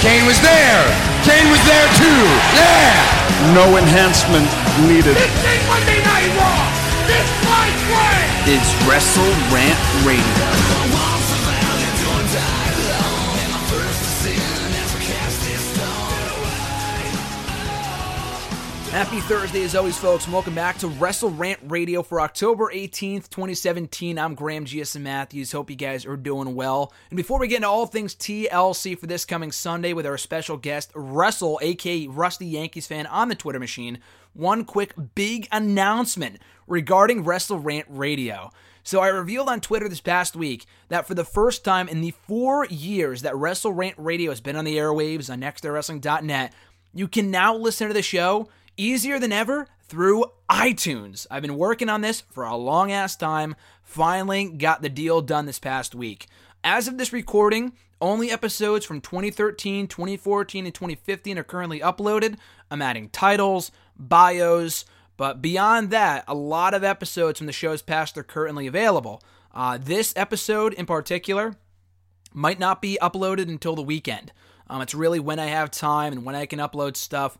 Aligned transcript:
Kane 0.00 0.24
was 0.24 0.40
there. 0.40 0.82
Kane 1.28 1.48
was 1.52 1.60
there 1.68 1.88
too. 2.00 2.22
Yeah. 2.56 3.52
No 3.52 3.76
enhancement 3.76 4.48
needed. 4.88 5.14
This 5.14 5.44
ain't 5.44 5.66
Monday 5.68 6.00
Night 6.00 6.32
Raw. 6.40 6.64
This 7.06 7.28
fight 7.44 7.76
way 7.92 8.54
is 8.56 8.64
Wrestle 8.88 9.28
Rant 9.52 9.78
Radio. 10.06 11.19
Happy 19.00 19.20
Thursday 19.20 19.62
as 19.64 19.74
always, 19.74 19.96
folks, 19.96 20.28
welcome 20.28 20.54
back 20.54 20.76
to 20.76 20.86
Wrestle 20.86 21.30
Rant 21.30 21.58
Radio 21.62 22.02
for 22.02 22.20
October 22.20 22.70
18th, 22.70 23.30
2017. 23.30 24.18
I'm 24.18 24.34
Graham 24.34 24.66
GSM 24.66 25.00
Matthews. 25.00 25.52
Hope 25.52 25.70
you 25.70 25.76
guys 25.76 26.04
are 26.04 26.18
doing 26.18 26.54
well. 26.54 26.92
And 27.08 27.16
before 27.16 27.40
we 27.40 27.48
get 27.48 27.56
into 27.56 27.68
all 27.68 27.86
things 27.86 28.14
TLC 28.14 28.98
for 28.98 29.06
this 29.06 29.24
coming 29.24 29.52
Sunday 29.52 29.94
with 29.94 30.04
our 30.04 30.18
special 30.18 30.58
guest, 30.58 30.92
Wrestle, 30.94 31.58
aka 31.62 32.08
Rusty 32.08 32.44
Yankees 32.44 32.86
fan 32.86 33.06
on 33.06 33.30
the 33.30 33.34
Twitter 33.34 33.58
machine, 33.58 34.00
one 34.34 34.66
quick 34.66 34.92
big 35.14 35.48
announcement 35.50 36.38
regarding 36.66 37.24
Russell 37.24 37.58
Rant 37.58 37.86
Radio. 37.88 38.50
So 38.82 39.00
I 39.00 39.08
revealed 39.08 39.48
on 39.48 39.62
Twitter 39.62 39.88
this 39.88 40.02
past 40.02 40.36
week 40.36 40.66
that 40.88 41.06
for 41.06 41.14
the 41.14 41.24
first 41.24 41.64
time 41.64 41.88
in 41.88 42.02
the 42.02 42.12
four 42.28 42.66
years 42.66 43.22
that 43.22 43.34
Wrestle 43.34 43.72
Rant 43.72 43.96
Radio 43.96 44.30
has 44.30 44.42
been 44.42 44.56
on 44.56 44.66
the 44.66 44.76
airwaves 44.76 45.32
on 45.32 45.40
nextwrestling.net, 45.40 46.52
you 46.92 47.08
can 47.08 47.30
now 47.30 47.56
listen 47.56 47.88
to 47.88 47.94
the 47.94 48.02
show 48.02 48.48
easier 48.80 49.18
than 49.18 49.30
ever 49.30 49.68
through 49.82 50.24
iTunes. 50.48 51.26
I've 51.30 51.42
been 51.42 51.58
working 51.58 51.88
on 51.88 52.00
this 52.00 52.22
for 52.22 52.44
a 52.44 52.56
long 52.56 52.90
ass 52.90 53.14
time. 53.14 53.54
Finally 53.82 54.50
got 54.50 54.80
the 54.80 54.88
deal 54.88 55.20
done 55.20 55.46
this 55.46 55.58
past 55.58 55.94
week. 55.94 56.26
As 56.64 56.88
of 56.88 56.96
this 56.96 57.12
recording, 57.12 57.72
only 58.00 58.30
episodes 58.30 58.86
from 58.86 59.00
2013, 59.00 59.86
2014, 59.86 60.64
and 60.64 60.74
2015 60.74 61.38
are 61.38 61.44
currently 61.44 61.80
uploaded. 61.80 62.38
I'm 62.70 62.80
adding 62.80 63.10
titles, 63.10 63.70
bios, 63.98 64.86
but 65.18 65.42
beyond 65.42 65.90
that, 65.90 66.24
a 66.26 66.34
lot 66.34 66.72
of 66.72 66.82
episodes 66.82 67.38
from 67.38 67.46
the 67.46 67.52
show's 67.52 67.82
past 67.82 68.16
are 68.16 68.22
currently 68.22 68.66
available. 68.66 69.22
Uh, 69.52 69.78
this 69.78 70.14
episode 70.16 70.72
in 70.74 70.86
particular 70.86 71.56
might 72.32 72.58
not 72.58 72.80
be 72.80 72.96
uploaded 73.02 73.48
until 73.48 73.74
the 73.74 73.82
weekend. 73.82 74.32
Um, 74.70 74.80
it's 74.80 74.94
really 74.94 75.20
when 75.20 75.38
I 75.38 75.46
have 75.46 75.70
time 75.70 76.12
and 76.12 76.24
when 76.24 76.34
I 76.34 76.46
can 76.46 76.60
upload 76.60 76.96
stuff. 76.96 77.36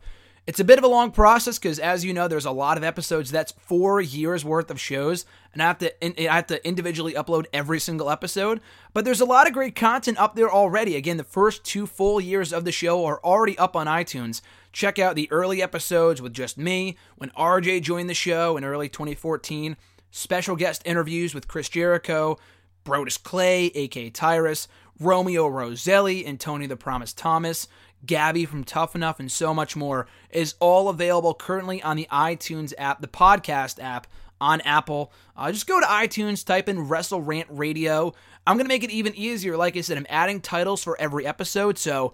It's 0.51 0.59
a 0.59 0.65
bit 0.65 0.77
of 0.77 0.83
a 0.83 0.89
long 0.89 1.11
process 1.11 1.57
because, 1.57 1.79
as 1.79 2.03
you 2.03 2.13
know, 2.13 2.27
there's 2.27 2.43
a 2.43 2.51
lot 2.51 2.75
of 2.75 2.83
episodes. 2.83 3.31
That's 3.31 3.53
four 3.53 4.01
years 4.01 4.43
worth 4.43 4.69
of 4.69 4.81
shows, 4.81 5.25
and 5.53 5.63
I 5.63 5.67
have 5.67 5.77
to 5.77 6.29
I 6.29 6.35
have 6.35 6.47
to 6.47 6.67
individually 6.67 7.13
upload 7.13 7.45
every 7.53 7.79
single 7.79 8.09
episode. 8.09 8.59
But 8.93 9.05
there's 9.05 9.21
a 9.21 9.25
lot 9.25 9.47
of 9.47 9.53
great 9.53 9.75
content 9.75 10.17
up 10.17 10.35
there 10.35 10.51
already. 10.51 10.97
Again, 10.97 11.15
the 11.15 11.23
first 11.23 11.63
two 11.63 11.87
full 11.87 12.19
years 12.19 12.51
of 12.51 12.65
the 12.65 12.71
show 12.73 13.05
are 13.05 13.21
already 13.23 13.57
up 13.57 13.77
on 13.77 13.87
iTunes. 13.87 14.41
Check 14.73 14.99
out 14.99 15.15
the 15.15 15.31
early 15.31 15.61
episodes 15.63 16.21
with 16.21 16.33
just 16.33 16.57
me 16.57 16.97
when 17.15 17.29
RJ 17.29 17.83
joined 17.83 18.09
the 18.09 18.13
show 18.13 18.57
in 18.57 18.65
early 18.65 18.89
2014. 18.89 19.77
Special 20.11 20.57
guest 20.57 20.81
interviews 20.83 21.33
with 21.33 21.47
Chris 21.47 21.69
Jericho, 21.69 22.37
Brodus 22.83 23.23
Clay, 23.23 23.67
aka 23.67 24.09
Tyrus, 24.09 24.67
Romeo 25.01 25.47
Roselli, 25.47 26.25
and 26.25 26.39
Tony 26.39 26.67
the 26.67 26.77
Promise 26.77 27.13
Thomas. 27.13 27.67
Gabby 28.05 28.45
from 28.45 28.63
Tough 28.63 28.95
Enough, 28.95 29.19
and 29.19 29.31
so 29.31 29.53
much 29.53 29.75
more 29.75 30.07
is 30.31 30.55
all 30.59 30.89
available 30.89 31.33
currently 31.33 31.81
on 31.83 31.97
the 31.97 32.07
iTunes 32.11 32.73
app, 32.77 33.01
the 33.01 33.07
podcast 33.07 33.81
app 33.81 34.07
on 34.39 34.59
Apple. 34.61 35.13
Uh, 35.37 35.51
just 35.51 35.67
go 35.67 35.79
to 35.79 35.85
iTunes, 35.85 36.45
type 36.45 36.67
in 36.67 36.87
Wrestle 36.87 37.21
Rant 37.21 37.47
Radio. 37.51 38.13
I'm 38.45 38.57
going 38.57 38.65
to 38.65 38.73
make 38.73 38.83
it 38.83 38.89
even 38.89 39.15
easier. 39.15 39.55
Like 39.55 39.77
I 39.77 39.81
said, 39.81 39.97
I'm 39.97 40.07
adding 40.09 40.41
titles 40.41 40.83
for 40.83 40.99
every 40.99 41.27
episode. 41.27 41.77
So, 41.77 42.13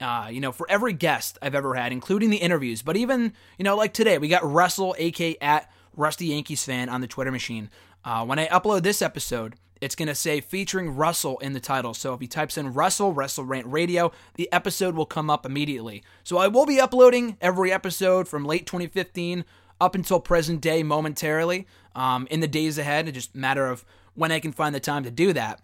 uh, 0.00 0.28
you 0.30 0.40
know, 0.40 0.52
for 0.52 0.70
every 0.70 0.92
guest 0.92 1.36
I've 1.42 1.54
ever 1.54 1.74
had, 1.74 1.90
including 1.90 2.30
the 2.30 2.36
interviews, 2.36 2.82
but 2.82 2.96
even, 2.96 3.32
you 3.58 3.64
know, 3.64 3.76
like 3.76 3.92
today, 3.92 4.18
we 4.18 4.28
got 4.28 4.48
Russell, 4.48 4.94
AK 4.98 5.42
at 5.42 5.70
Rusty 5.96 6.26
Yankees 6.26 6.64
fan 6.64 6.88
on 6.88 7.00
the 7.00 7.06
Twitter 7.08 7.32
machine. 7.32 7.70
Uh, 8.04 8.24
when 8.24 8.38
I 8.38 8.46
upload 8.46 8.82
this 8.82 9.02
episode, 9.02 9.54
it's 9.84 9.94
going 9.94 10.08
to 10.08 10.14
say 10.14 10.40
featuring 10.40 10.96
Russell 10.96 11.38
in 11.40 11.52
the 11.52 11.60
title. 11.60 11.92
So 11.92 12.14
if 12.14 12.20
he 12.20 12.26
types 12.26 12.56
in 12.56 12.72
Russell, 12.72 13.12
Russell 13.12 13.44
Rant 13.44 13.66
Radio, 13.66 14.12
the 14.36 14.50
episode 14.50 14.94
will 14.94 15.04
come 15.04 15.28
up 15.28 15.44
immediately. 15.44 16.02
So 16.22 16.38
I 16.38 16.48
will 16.48 16.64
be 16.64 16.80
uploading 16.80 17.36
every 17.38 17.70
episode 17.70 18.26
from 18.26 18.46
late 18.46 18.66
2015 18.66 19.44
up 19.82 19.94
until 19.94 20.20
present 20.20 20.62
day 20.62 20.82
momentarily 20.82 21.66
um, 21.94 22.26
in 22.30 22.40
the 22.40 22.48
days 22.48 22.78
ahead. 22.78 23.08
It's 23.08 23.14
just 23.14 23.34
a 23.34 23.38
matter 23.38 23.66
of 23.66 23.84
when 24.14 24.32
I 24.32 24.40
can 24.40 24.52
find 24.52 24.74
the 24.74 24.80
time 24.80 25.04
to 25.04 25.10
do 25.10 25.34
that. 25.34 25.60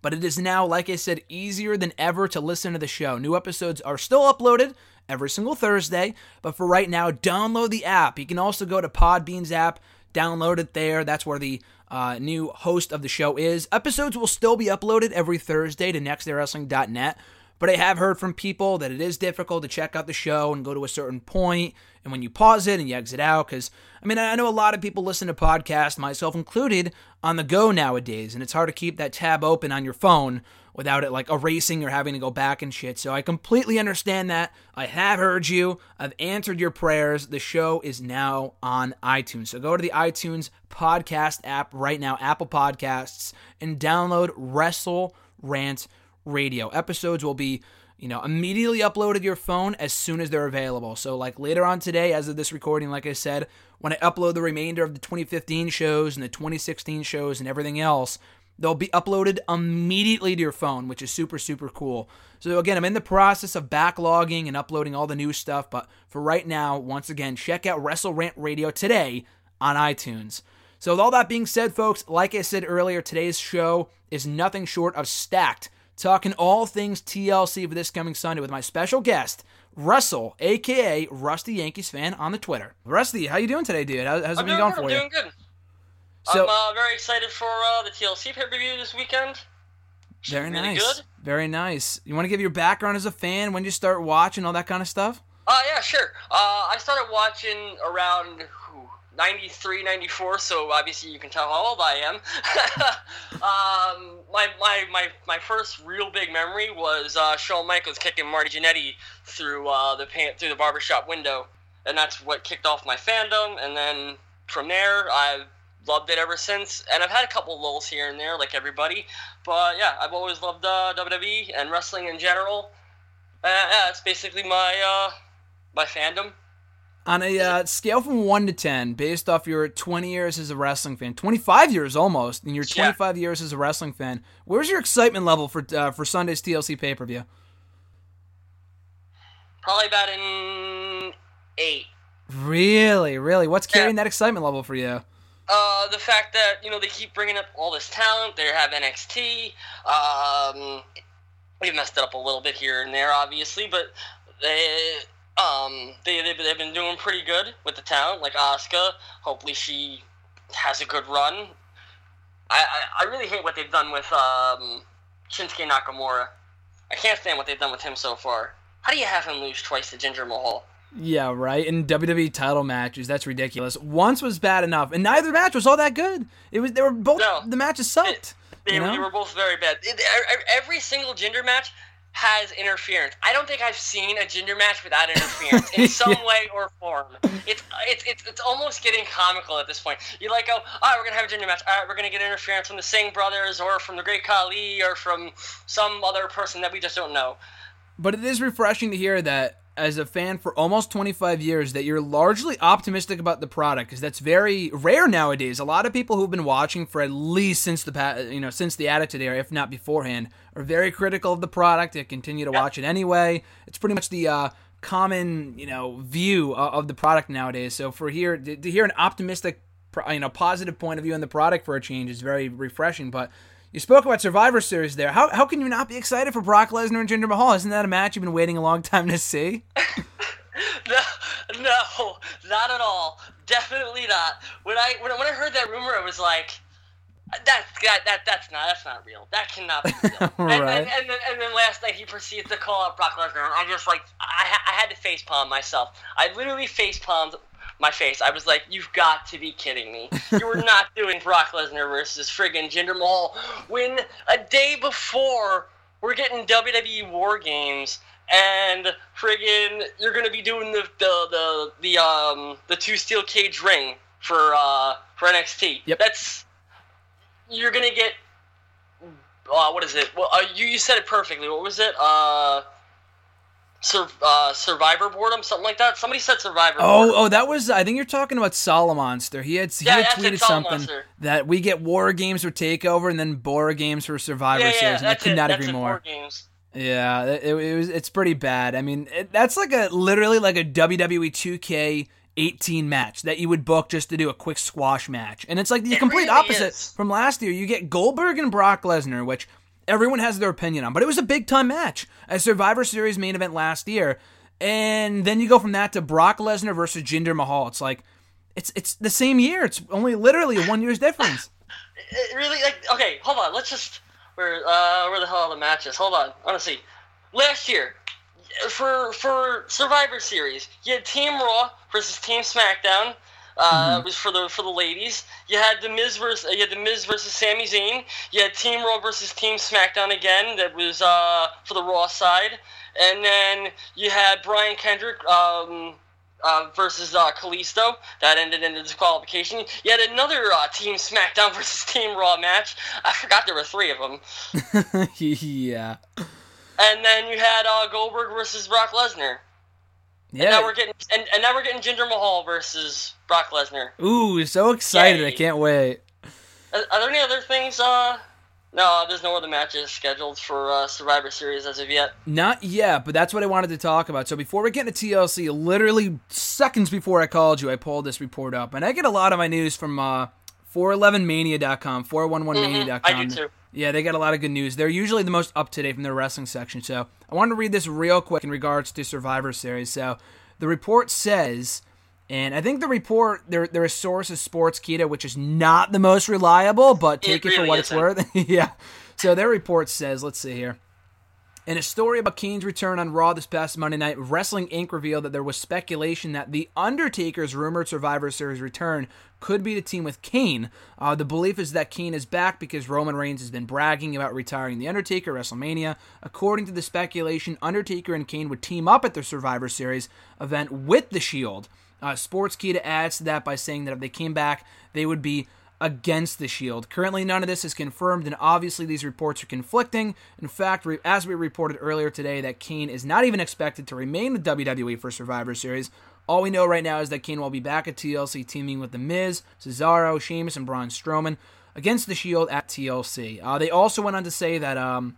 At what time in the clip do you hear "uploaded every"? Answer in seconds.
4.32-5.28, 14.66-15.38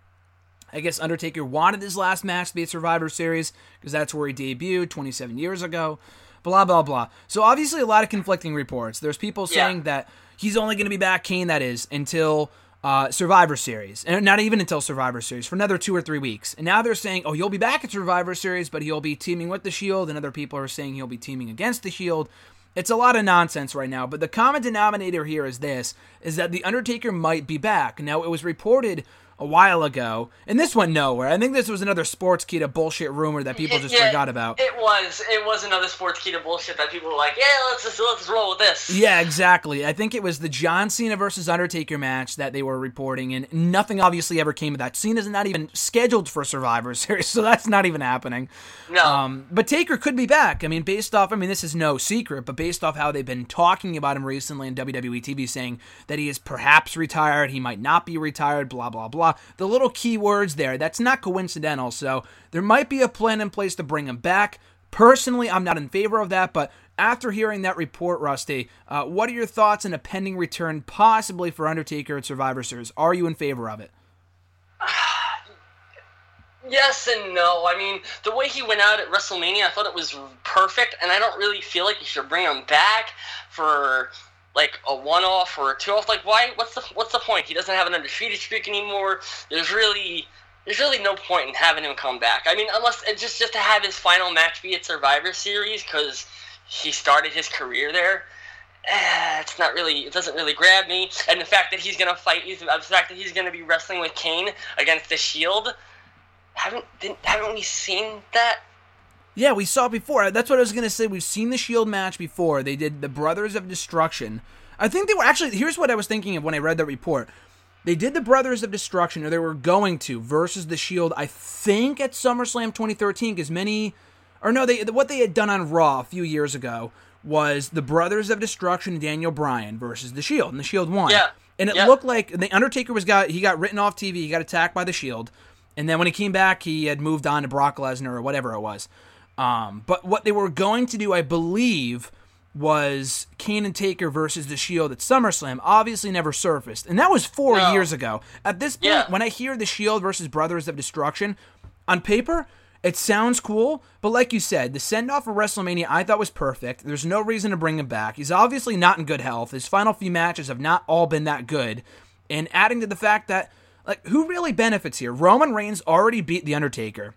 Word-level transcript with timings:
I 0.73 0.81
guess 0.81 1.01
Undertaker 1.01 1.45
wanted 1.45 1.81
his 1.81 1.97
last 1.97 2.25
match 2.25 2.49
to 2.49 2.55
be 2.57 2.65
at 2.65 2.69
Survivor 2.69 3.09
Series 3.09 3.53
because 3.81 3.93
that's 3.93 4.13
where 4.13 4.27
he 4.29 4.35
debuted 4.35 4.91
27 4.91 5.39
years 5.39 5.63
ago. 5.63 6.01
Blah, 6.47 6.65
blah, 6.65 6.83
blah. 6.83 7.09
So, 7.27 7.43
obviously, 7.43 7.81
a 7.81 7.87
lot 7.87 8.05
of 8.05 8.09
conflicting 8.09 8.55
reports. 8.55 9.01
There's 9.01 9.19
people 9.19 9.49
saying 9.49 9.79
yeah. 9.79 9.83
that 9.83 10.09
he's 10.37 10.57
only 10.57 10.77
going 10.77 10.87
to 10.87 10.91
be 10.91 10.97
back, 10.97 11.25
Kane, 11.25 11.49
that 11.49 11.61
is, 11.61 11.89
until 11.91 12.53
uh, 12.85 13.11
Survivor 13.11 13.57
Series. 13.57 14.05
And 14.05 14.25
not 14.25 14.39
even 14.39 14.61
until 14.61 14.81
Survivor 14.81 15.21
Series, 15.21 15.49
for 15.49 15.57
another 15.57 15.77
two 15.77 15.95
or 15.95 16.01
three 16.01 16.21
weeks. 16.21 16.55
And 16.55 16.65
now 16.65 16.83
they're 16.83 16.95
saying, 16.95 17.23
oh, 17.25 17.33
he'll 17.33 17.49
be 17.49 17.59
back 17.59 17.83
at 17.83 17.91
Survivor 17.91 18.33
Series, 18.37 18.69
but 18.69 18.83
he'll 18.83 19.01
be 19.01 19.17
teaming 19.17 19.49
with 19.49 19.65
The 19.65 19.73
Shield. 19.73 20.09
And 20.09 20.17
other 20.17 20.31
people 20.31 20.57
are 20.57 20.69
saying 20.69 20.95
he'll 20.95 21.09
be 21.09 21.19
teaming 21.19 21.51
against 21.51 21.83
The 21.83 21.91
Shield. 21.91 22.29
It's 22.77 22.91
a 22.91 22.97
lot 22.97 23.17
of 23.17 23.25
nonsense 23.25 23.75
right 23.75 23.91
now, 23.91 24.07
but 24.07 24.21
the 24.21 24.29
common 24.29 24.63
denominator 24.63 25.25
here 25.25 25.47
is 25.47 25.59
this 25.59 25.95
is 26.21 26.37
that 26.37 26.53
The 26.53 26.63
Undertaker 26.63 27.11
might 27.11 27.49
be 27.49 27.59
back. 27.59 28.01
Now, 28.01 28.23
it 28.23 28.31
was 28.31 28.45
reported 28.45 29.03
a 29.39 29.45
while 29.45 29.83
ago, 29.83 30.31
and 30.47 30.59
this 30.59 30.75
went 30.75 30.93
nowhere. 30.93 31.29
I 31.29 31.37
think 31.37 31.53
this 31.53 31.69
was 31.69 31.83
another 31.83 32.05
Sportskeeda 32.05 32.73
bullshit 32.73 33.11
rumor 33.13 33.43
that 33.43 33.57
people 33.57 33.79
just 33.79 33.95
yeah, 33.95 34.07
forgot 34.07 34.31
about. 34.31 34.59
It 34.59 34.75
was. 34.77 35.23
It 35.31 35.45
was 35.45 35.63
another 35.63 35.87
Sportskeeda 35.87 36.43
bullshit 36.43 36.79
that 36.79 36.91
people 36.91 37.11
were 37.11 37.17
like, 37.17 37.35
"Yeah, 37.37 37.45
let's 37.69 37.85
just 37.85 38.01
let's 38.01 38.29
roll 38.31 38.51
with 38.51 38.59
this." 38.59 38.89
Yeah, 38.91 39.21
exactly. 39.21 39.85
I 39.85 39.93
think 39.93 40.15
it 40.15 40.23
was 40.23 40.39
the 40.39 40.49
John 40.49 40.89
Cena 40.89 41.17
versus 41.17 41.49
Undertaker 41.49 41.99
match 41.99 42.37
that 42.37 42.55
they 42.55 42.63
were 42.63 42.79
reporting, 42.79 43.35
and 43.35 43.53
nothing 43.53 44.01
obviously 44.01 44.41
ever 44.41 44.55
came 44.55 44.75
of 44.75 44.79
that. 44.79 44.97
Cena's 44.97 45.29
not 45.29 45.47
even 45.47 45.69
scheduled 45.75 46.31
for 46.31 46.43
Survivor 46.43 46.95
Series, 46.95 47.27
so 47.27 47.43
that's 47.43 47.67
not 47.67 47.85
even 47.85 48.01
happening. 48.01 48.49
No. 48.91 49.05
Um, 49.05 49.47
but 49.51 49.67
Taker 49.67 49.99
could 49.99 50.17
be 50.17 50.27
back. 50.27 50.65
I 50.65 50.69
mean, 50.69 50.83
based 50.83 51.15
off. 51.15 51.31
I 51.31 51.37
mean, 51.37 51.51
this 51.51 51.65
is 51.65 51.75
no 51.75 51.99
secret, 51.99 52.47
but 52.47 52.57
based 52.57 52.83
off 52.83 52.97
how 52.97 53.13
they've 53.13 53.25
been 53.25 53.45
talking 53.45 53.99
about 53.99 54.17
him 54.17 54.25
recently 54.25 54.69
in 54.69 54.75
WWE 54.75 55.21
TV, 55.23 55.47
saying 55.47 55.79
that 56.07 56.19
he 56.19 56.31
is 56.31 56.39
perhaps 56.39 56.97
retired, 56.97 57.51
he 57.51 57.61
might 57.61 57.81
not 57.81 58.07
be 58.07 58.17
retired, 58.17 58.71
blah 58.71 58.89
blah 58.89 59.09
blah 59.09 59.26
the 59.57 59.67
little 59.67 59.91
keywords 59.91 60.57
there. 60.57 60.79
That's 60.79 61.01
not 61.01 61.23
coincidental. 61.23 61.91
So 61.91 62.25
there 62.51 62.63
might 62.63 62.89
be 62.89 63.03
a 63.03 63.09
plan 63.09 63.41
in 63.41 63.51
place 63.51 63.75
to 63.77 63.83
bring 63.83 64.07
him 64.07 64.19
back. 64.19 64.59
Personally, 64.91 65.51
I'm 65.51 65.65
not 65.65 65.77
in 65.77 65.89
favor 65.89 66.21
of 66.21 66.31
that, 66.31 66.53
but 66.53 66.73
after 66.99 67.31
hearing 67.31 67.63
that 67.63 67.77
report, 67.77 68.21
Rusty, 68.21 68.71
uh, 68.89 69.05
what 69.05 69.29
are 69.29 69.33
your 69.33 69.47
thoughts 69.47 69.85
on 69.85 69.93
a 69.93 69.99
pending 69.99 70.37
return 70.37 70.83
possibly 70.83 71.51
for 71.51 71.69
Undertaker 71.69 72.17
at 72.17 72.25
Survivor 72.25 72.63
Series? 72.63 72.93
Are 72.97 73.13
you 73.13 73.27
in 73.27 73.35
favor 73.35 73.69
of 73.69 73.81
it? 73.81 73.91
yes 76.69 77.09
and 77.13 77.35
no. 77.35 77.67
I 77.69 77.77
mean, 77.77 78.01
the 78.25 78.35
way 78.35 78.49
he 78.49 78.63
went 78.63 78.81
out 78.81 79.01
at 79.01 79.11
WrestleMania, 79.11 79.65
I 79.65 79.71
thought 79.71 79.87
it 79.87 79.95
was 79.95 80.17
perfect, 80.45 80.97
and 81.03 81.13
I 81.13 81.19
don't 81.19 81.37
really 81.39 81.61
feel 81.61 81.85
like 81.85 82.01
you 82.01 82.07
should 82.07 82.29
bring 82.29 82.45
him 82.47 82.65
back 82.67 83.11
for 83.51 84.11
like 84.57 84.81
a 84.89 84.97
one-off 84.97 85.59
or 85.59 85.73
a 85.73 85.79
two-off. 85.79 86.09
Like, 86.09 86.25
why? 86.25 86.51
What's 86.57 86.75
the 86.75 86.81
what's 86.95 87.13
the 87.13 87.21
point? 87.21 87.45
He 87.47 87.55
doesn't 87.55 87.73
have 87.73 87.87
an 87.87 87.95
undefeated 87.95 88.39
streak 88.39 88.67
anymore. 88.67 89.21
There's 89.51 89.71
really 89.71 90.27
there's 90.65 90.81
really 90.81 90.99
no 90.99 91.15
point 91.15 91.51
in 91.51 91.55
having 91.55 91.85
him 91.85 91.95
come 91.95 92.19
back. 92.19 92.47
I 92.47 92.57
mean, 92.57 92.67
unless 92.75 93.03
just 93.17 93.39
just 93.39 93.53
to 93.53 93.59
have 93.59 93.85
his 93.85 93.95
final 93.95 94.33
match 94.33 94.63
be 94.63 94.75
at 94.75 94.85
Survivor 94.85 95.33
Series 95.33 95.83
because 95.83 96.27
he 96.67 96.91
started 96.91 97.33
his 97.33 97.49
career 97.49 97.93
there. 97.93 98.25
Eh, 98.89 99.41
it's 99.41 99.59
not 99.59 99.75
really. 99.75 100.01
It 100.01 100.13
doesn't 100.13 100.35
really 100.35 100.55
grab 100.55 100.89
me. 100.89 101.11
And 101.29 101.41
the 101.41 101.45
fact 101.45 101.71
that 101.71 101.81
he's 101.81 101.97
gonna 101.97 102.17
fight, 102.17 102.43
the 102.47 102.67
fact 102.67 103.11
that 103.11 103.19
he's 103.19 103.33
gonna 103.33 103.51
be 103.51 103.63
wrestling 103.63 104.01
with 104.01 104.15
Kane 104.15 104.49
against 104.79 105.11
the 105.11 105.17
Shield. 105.17 105.75
Haven't 106.55 106.87
haven't 107.23 107.55
we 107.55 107.61
seen 107.61 108.23
that 108.33 108.61
yeah, 109.37 109.53
we 109.53 109.67
saw 109.67 109.89
before. 109.89 110.31
That's 110.31 110.51
what 110.51 110.59
I 110.59 110.61
was 110.61 110.73
gonna 110.73 110.91
say. 110.91 111.07
We've 111.07 111.23
seen 111.23 111.51
the 111.51 111.59
Shield 111.59 111.89
match 111.89 112.19
before. 112.19 112.63
They 112.63 112.75
did 112.75 113.03
the 113.03 113.09
Brothers 113.09 113.55
of 113.55 113.69
Destruction. 113.69 114.41
I 114.79 114.89
think 114.89 115.07
they 115.07 115.15
were 115.15 115.23
actually. 115.23 115.51
Here's 115.51 115.79
what 115.79 115.91
I 115.91 115.95
was 115.95 116.07
thinking 116.07 116.37
of 116.37 116.43
when 116.43 116.55
I 116.55 116.59
read 116.59 116.79
that 116.79 116.87
report. 116.87 117.29
They 117.85 117.95
did 117.95 118.15
the 118.15 118.21
Brothers 118.21 118.65
of 118.65 118.73
Destruction, 118.73 119.25
or 119.25 119.31
they 119.31 119.39
were 119.39 119.55
going 119.55 120.01
to, 120.01 120.21
versus 120.21 120.67
the 120.67 120.77
Shield. 120.77 121.13
I 121.17 121.27
think 121.27 122.01
at 122.01 122.13
SummerSlam 122.13 122.75
2013, 122.75 123.37
because 123.37 123.49
many, 123.49 123.95
or 124.43 124.51
no, 124.51 124.67
they 124.67 124.83
what 124.85 125.07
they 125.07 125.19
had 125.19 125.33
done 125.33 125.51
on 125.51 125.71
Raw 125.71 126.01
a 126.01 126.05
few 126.05 126.25
years 126.25 126.55
ago 126.55 126.91
was 127.23 127.69
the 127.69 127.83
Brothers 127.83 128.31
of 128.31 128.41
Destruction 128.41 128.99
Daniel 128.99 129.31
Bryan 129.31 129.79
versus 129.79 130.15
the 130.15 130.23
Shield, 130.23 130.51
and 130.51 130.59
the 130.59 130.65
Shield 130.65 130.91
won. 130.91 131.11
Yeah. 131.11 131.29
And 131.59 131.71
it 131.71 131.77
yeah. 131.77 131.87
looked 131.87 132.05
like 132.05 132.33
the 132.33 132.51
Undertaker 132.53 132.93
was 132.93 133.05
got 133.05 133.31
he 133.31 133.41
got 133.41 133.59
written 133.59 133.79
off 133.79 133.97
TV. 133.97 134.17
He 134.17 134.29
got 134.29 134.41
attacked 134.41 134.75
by 134.75 134.85
the 134.85 134.93
Shield, 134.93 135.31
and 135.77 135.89
then 135.89 135.99
when 135.99 136.07
he 136.07 136.13
came 136.13 136.33
back, 136.33 136.63
he 136.63 136.87
had 136.87 137.01
moved 137.01 137.27
on 137.27 137.43
to 137.43 137.49
Brock 137.49 137.77
Lesnar 137.77 138.15
or 138.15 138.23
whatever 138.23 138.53
it 138.53 138.61
was. 138.61 138.89
Um, 139.39 139.83
but 139.87 140.05
what 140.05 140.25
they 140.25 140.33
were 140.33 140.49
going 140.49 140.87
to 140.87 140.99
do, 140.99 141.13
I 141.13 141.23
believe, 141.23 142.11
was 142.55 143.27
Kane 143.39 143.67
and 143.67 143.75
Taker 143.75 144.11
versus 144.11 144.47
the 144.47 144.57
Shield 144.57 144.93
at 144.93 144.99
SummerSlam. 144.99 145.59
Obviously, 145.63 146.11
never 146.11 146.33
surfaced, 146.33 146.87
and 146.87 146.99
that 146.99 147.11
was 147.11 147.27
four 147.27 147.59
no. 147.59 147.73
years 147.73 147.93
ago. 147.93 148.23
At 148.45 148.61
this 148.61 148.77
point, 148.77 148.93
yeah. 148.93 149.11
when 149.11 149.23
I 149.23 149.29
hear 149.29 149.57
the 149.57 149.67
Shield 149.67 150.03
versus 150.03 150.29
Brothers 150.29 150.69
of 150.69 150.77
Destruction, 150.77 151.37
on 151.87 152.01
paper, 152.01 152.47
it 152.83 152.97
sounds 152.97 153.41
cool, 153.41 153.83
but 154.01 154.11
like 154.11 154.33
you 154.33 154.41
said, 154.41 154.73
the 154.73 154.81
send 154.81 155.11
off 155.11 155.27
of 155.27 155.35
WrestleMania 155.35 155.87
I 155.89 156.05
thought 156.05 156.19
was 156.19 156.31
perfect. 156.31 156.85
There's 156.85 157.05
no 157.07 157.21
reason 157.21 157.51
to 157.51 157.57
bring 157.57 157.79
him 157.79 157.87
back. 157.87 158.17
He's 158.17 158.33
obviously 158.33 158.77
not 158.77 158.99
in 158.99 159.05
good 159.05 159.21
health. 159.21 159.51
His 159.51 159.69
final 159.69 159.93
few 159.93 160.11
matches 160.11 160.49
have 160.49 160.61
not 160.61 160.85
all 160.87 161.07
been 161.07 161.25
that 161.25 161.47
good. 161.47 161.83
And 162.31 162.49
adding 162.53 162.81
to 162.81 162.87
the 162.87 162.97
fact 162.97 163.29
that, 163.29 163.53
like, 163.87 164.07
who 164.07 164.29
really 164.29 164.53
benefits 164.53 164.99
here? 164.99 165.13
Roman 165.13 165.53
Reigns 165.55 165.83
already 165.87 166.21
beat 166.21 166.45
The 166.45 166.55
Undertaker 166.55 167.15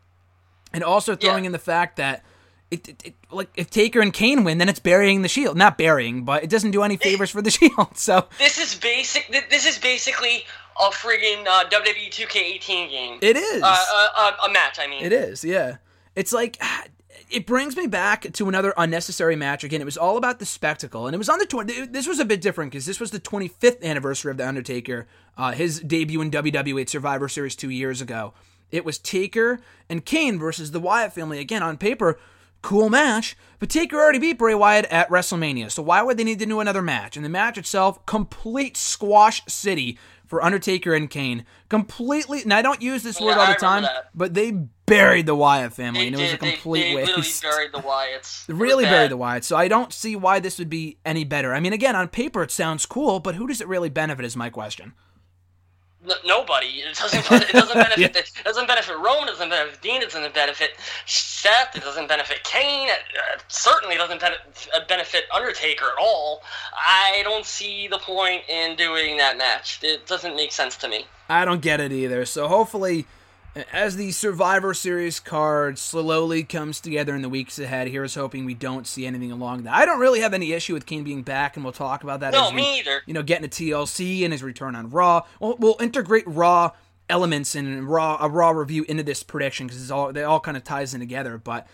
and 0.73 0.83
also 0.83 1.15
throwing 1.15 1.43
yeah. 1.43 1.49
in 1.49 1.51
the 1.51 1.59
fact 1.59 1.97
that 1.97 2.23
it, 2.71 2.87
it, 2.87 3.01
it, 3.05 3.15
like 3.31 3.49
if 3.55 3.69
Taker 3.69 3.99
and 3.99 4.13
Kane 4.13 4.43
win, 4.43 4.59
then 4.59 4.69
it's 4.69 4.79
burying 4.79 5.21
the 5.21 5.27
Shield. 5.27 5.57
Not 5.57 5.77
burying, 5.77 6.23
but 6.23 6.43
it 6.43 6.49
doesn't 6.49 6.71
do 6.71 6.83
any 6.83 6.97
favors 6.97 7.29
for 7.31 7.41
the 7.41 7.51
Shield. 7.51 7.97
So 7.97 8.27
this 8.37 8.57
is 8.59 8.75
basic. 8.75 9.27
This 9.49 9.65
is 9.65 9.77
basically 9.77 10.45
a 10.79 10.89
friggin' 10.91 11.45
uh, 11.47 11.65
WWE 11.69 12.09
2K18 12.09 12.89
game. 12.89 13.19
It 13.21 13.35
is 13.35 13.63
uh, 13.63 13.65
a, 13.65 14.21
uh, 14.21 14.31
a, 14.41 14.49
a 14.49 14.53
match. 14.53 14.77
I 14.79 14.87
mean, 14.87 15.03
it 15.03 15.11
is. 15.11 15.43
Yeah, 15.43 15.77
it's 16.15 16.31
like 16.31 16.61
it 17.31 17.47
brings 17.47 17.75
me 17.75 17.87
back 17.87 18.31
to 18.33 18.47
another 18.47 18.73
unnecessary 18.77 19.35
match 19.35 19.63
again. 19.63 19.81
It 19.81 19.85
was 19.85 19.97
all 19.97 20.17
about 20.17 20.39
the 20.39 20.45
spectacle, 20.45 21.07
and 21.07 21.15
it 21.15 21.17
was 21.17 21.29
on 21.29 21.39
the 21.39 21.45
20. 21.45 21.87
This 21.87 22.07
was 22.07 22.19
a 22.19 22.25
bit 22.25 22.41
different 22.41 22.71
because 22.71 22.85
this 22.85 22.99
was 22.99 23.11
the 23.11 23.19
25th 23.19 23.83
anniversary 23.83 24.31
of 24.31 24.37
the 24.37 24.47
Undertaker, 24.47 25.07
uh, 25.37 25.53
his 25.53 25.79
debut 25.79 26.21
in 26.21 26.29
WWE 26.29 26.81
at 26.81 26.89
Survivor 26.89 27.27
Series 27.27 27.55
two 27.55 27.69
years 27.69 27.99
ago. 27.99 28.33
It 28.71 28.85
was 28.85 28.97
Taker 28.97 29.59
and 29.89 30.05
Kane 30.05 30.39
versus 30.39 30.71
the 30.71 30.79
Wyatt 30.79 31.13
family. 31.13 31.39
Again, 31.39 31.63
on 31.63 31.77
paper, 31.77 32.19
cool 32.61 32.89
match, 32.89 33.37
but 33.57 33.69
Taker 33.69 33.97
already 33.97 34.19
beat 34.19 34.37
Bray 34.37 34.53
Wyatt 34.53 34.85
at 34.85 35.09
WrestleMania. 35.09 35.71
So 35.71 35.81
why 35.81 36.01
would 36.01 36.17
they 36.17 36.23
need 36.23 36.39
to 36.39 36.45
do 36.45 36.59
another 36.59 36.81
match? 36.81 37.15
And 37.15 37.25
the 37.25 37.29
match 37.29 37.57
itself, 37.57 38.05
complete 38.05 38.77
squash 38.77 39.41
city 39.47 39.97
for 40.25 40.43
Undertaker 40.43 40.93
and 40.93 41.09
Kane. 41.09 41.45
Completely, 41.69 42.43
and 42.43 42.53
I 42.53 42.61
don't 42.61 42.81
use 42.81 43.01
this 43.01 43.19
word 43.19 43.37
all 43.37 43.47
the 43.47 43.55
time, 43.55 43.85
but 44.13 44.35
they 44.35 44.51
buried 44.85 45.25
the 45.25 45.35
Wyatt 45.35 45.73
family, 45.73 46.01
they 46.01 46.07
and 46.07 46.15
it 46.15 46.21
was 46.21 46.33
a 46.33 46.37
complete 46.37 46.81
they, 46.81 47.05
they 47.05 47.13
waste. 47.15 47.43
Really 47.43 47.55
buried 47.55 47.71
the 47.73 47.87
Wyatts. 47.87 48.45
really 48.47 48.83
buried 48.85 49.11
the 49.11 49.17
Wyatts. 49.17 49.45
So 49.45 49.55
I 49.55 49.67
don't 49.67 49.91
see 49.91 50.15
why 50.15 50.39
this 50.39 50.59
would 50.59 50.69
be 50.69 50.97
any 51.03 51.23
better. 51.23 51.53
I 51.53 51.59
mean, 51.59 51.73
again, 51.73 51.95
on 51.95 52.07
paper 52.09 52.43
it 52.43 52.51
sounds 52.51 52.85
cool, 52.85 53.19
but 53.19 53.35
who 53.35 53.47
does 53.47 53.61
it 53.61 53.67
really 53.67 53.89
benefit? 53.89 54.23
Is 54.23 54.35
my 54.35 54.49
question 54.49 54.93
nobody. 56.25 56.67
It 56.67 56.95
doesn't. 56.95 57.19
It 57.49 57.53
doesn't 57.53 57.75
benefit. 57.75 57.99
yeah. 57.99 58.07
It 58.21 58.43
doesn't 58.43 58.67
benefit 58.67 58.95
Roman. 58.97 59.27
It 59.29 59.31
doesn't 59.31 59.49
benefit 59.49 59.81
Dean. 59.81 60.01
It 60.01 60.11
doesn't 60.11 60.33
benefit 60.33 60.71
Seth. 61.05 61.75
It 61.75 61.83
doesn't 61.83 62.07
benefit 62.07 62.43
Kane. 62.43 62.89
It 62.89 62.99
uh, 63.17 63.39
certainly 63.47 63.95
doesn't 63.95 64.21
uh, 64.23 64.29
benefit 64.87 65.23
Undertaker 65.33 65.85
at 65.85 65.97
all. 65.99 66.43
I 66.75 67.21
don't 67.23 67.45
see 67.45 67.87
the 67.87 67.97
point 67.97 68.43
in 68.49 68.75
doing 68.75 69.17
that 69.17 69.37
match. 69.37 69.79
It 69.83 70.07
doesn't 70.07 70.35
make 70.35 70.51
sense 70.51 70.77
to 70.77 70.87
me. 70.87 71.05
I 71.27 71.45
don't 71.45 71.61
get 71.61 71.79
it 71.79 71.91
either. 71.91 72.25
So 72.25 72.47
hopefully 72.47 73.05
as 73.71 73.95
the 73.95 74.11
Survivor 74.11 74.73
Series 74.73 75.19
card 75.19 75.77
slowly 75.77 76.43
comes 76.43 76.79
together 76.79 77.15
in 77.15 77.21
the 77.21 77.29
weeks 77.29 77.59
ahead, 77.59 77.87
here's 77.87 78.15
hoping 78.15 78.45
we 78.45 78.53
don't 78.53 78.85
see 78.85 79.05
anything 79.05 79.31
along 79.31 79.63
that. 79.63 79.73
I 79.73 79.85
don't 79.85 79.99
really 79.99 80.19
have 80.21 80.33
any 80.33 80.53
issue 80.53 80.73
with 80.73 80.85
Kane 80.85 81.03
being 81.03 81.23
back, 81.23 81.55
and 81.55 81.63
we'll 81.63 81.73
talk 81.73 82.03
about 82.03 82.19
that. 82.19 82.33
No, 82.33 82.47
as 82.47 82.51
we, 82.51 82.57
me 82.57 82.79
either. 82.79 83.01
You 83.05 83.13
know, 83.13 83.23
getting 83.23 83.45
a 83.45 83.49
TLC 83.49 84.23
and 84.23 84.31
his 84.31 84.43
return 84.43 84.75
on 84.75 84.89
Raw. 84.89 85.23
We'll, 85.39 85.57
we'll 85.57 85.77
integrate 85.79 86.27
Raw 86.27 86.71
elements 87.09 87.55
and 87.55 87.89
Raw 87.89 88.17
a 88.21 88.29
Raw 88.29 88.51
review 88.51 88.85
into 88.87 89.03
this 89.03 89.23
prediction 89.23 89.67
because 89.67 89.89
all 89.89 90.13
they 90.13 90.23
all 90.23 90.39
kind 90.39 90.55
of 90.55 90.63
ties 90.63 90.93
in 90.93 90.99
together. 90.99 91.37
But 91.37 91.67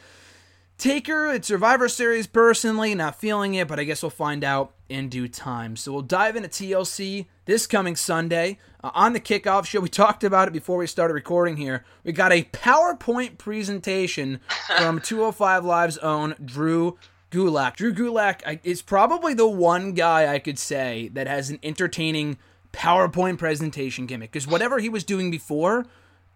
Taker 0.77 1.27
at 1.27 1.46
Survivor 1.46 1.88
Series, 1.88 2.27
personally, 2.27 2.96
not 2.96 3.20
feeling 3.20 3.53
it, 3.53 3.67
but 3.67 3.79
I 3.79 3.86
guess 3.86 4.01
we'll 4.01 4.10
find 4.10 4.44
out 4.44 4.74
in 4.89 5.10
due 5.10 5.27
time. 5.27 5.75
So 5.75 5.94
we'll 5.94 6.01
dive 6.01 6.36
into 6.36 6.50
TLC 6.50 7.27
this 7.46 7.65
coming 7.65 7.96
Sunday. 7.96 8.60
Uh, 8.86 8.92
on 8.94 9.13
the 9.13 9.20
kickoff 9.20 9.65
show, 9.65 9.80
we 9.80 9.89
talked 9.89 10.24
about 10.24 10.48
it 10.48 10.51
before 10.51 10.77
we 10.77 10.86
started 10.86 11.15
recording 11.15 11.58
here. 11.58 11.84
We 12.04 12.12
got 12.12 12.32
a 12.32 12.44
PowerPoint 12.44 13.39
presentation 13.39 14.39
from 14.77 15.01
205 15.01 15.65
Live's 15.65 15.98
own 15.98 16.36
Drew 16.46 16.96
Gulak. 17.32 17.77
Drew 17.77 17.92
Gulak 17.92 18.42
I, 18.46 18.60
is 18.63 18.84
probably 18.84 19.34
the 19.34 19.48
one 19.48 19.94
guy 19.94 20.32
I 20.32 20.38
could 20.38 20.60
say 20.60 21.10
that 21.13 21.25
has 21.25 21.50
an 21.50 21.58
entertaining 21.63 22.38
PowerPoint 22.74 23.39
presentation 23.39 24.06
gimmick. 24.06 24.32
Because 24.32 24.46
whatever 24.46 24.77
he 24.77 24.89
was 24.89 25.04
doing 25.04 25.32
before, 25.32 25.88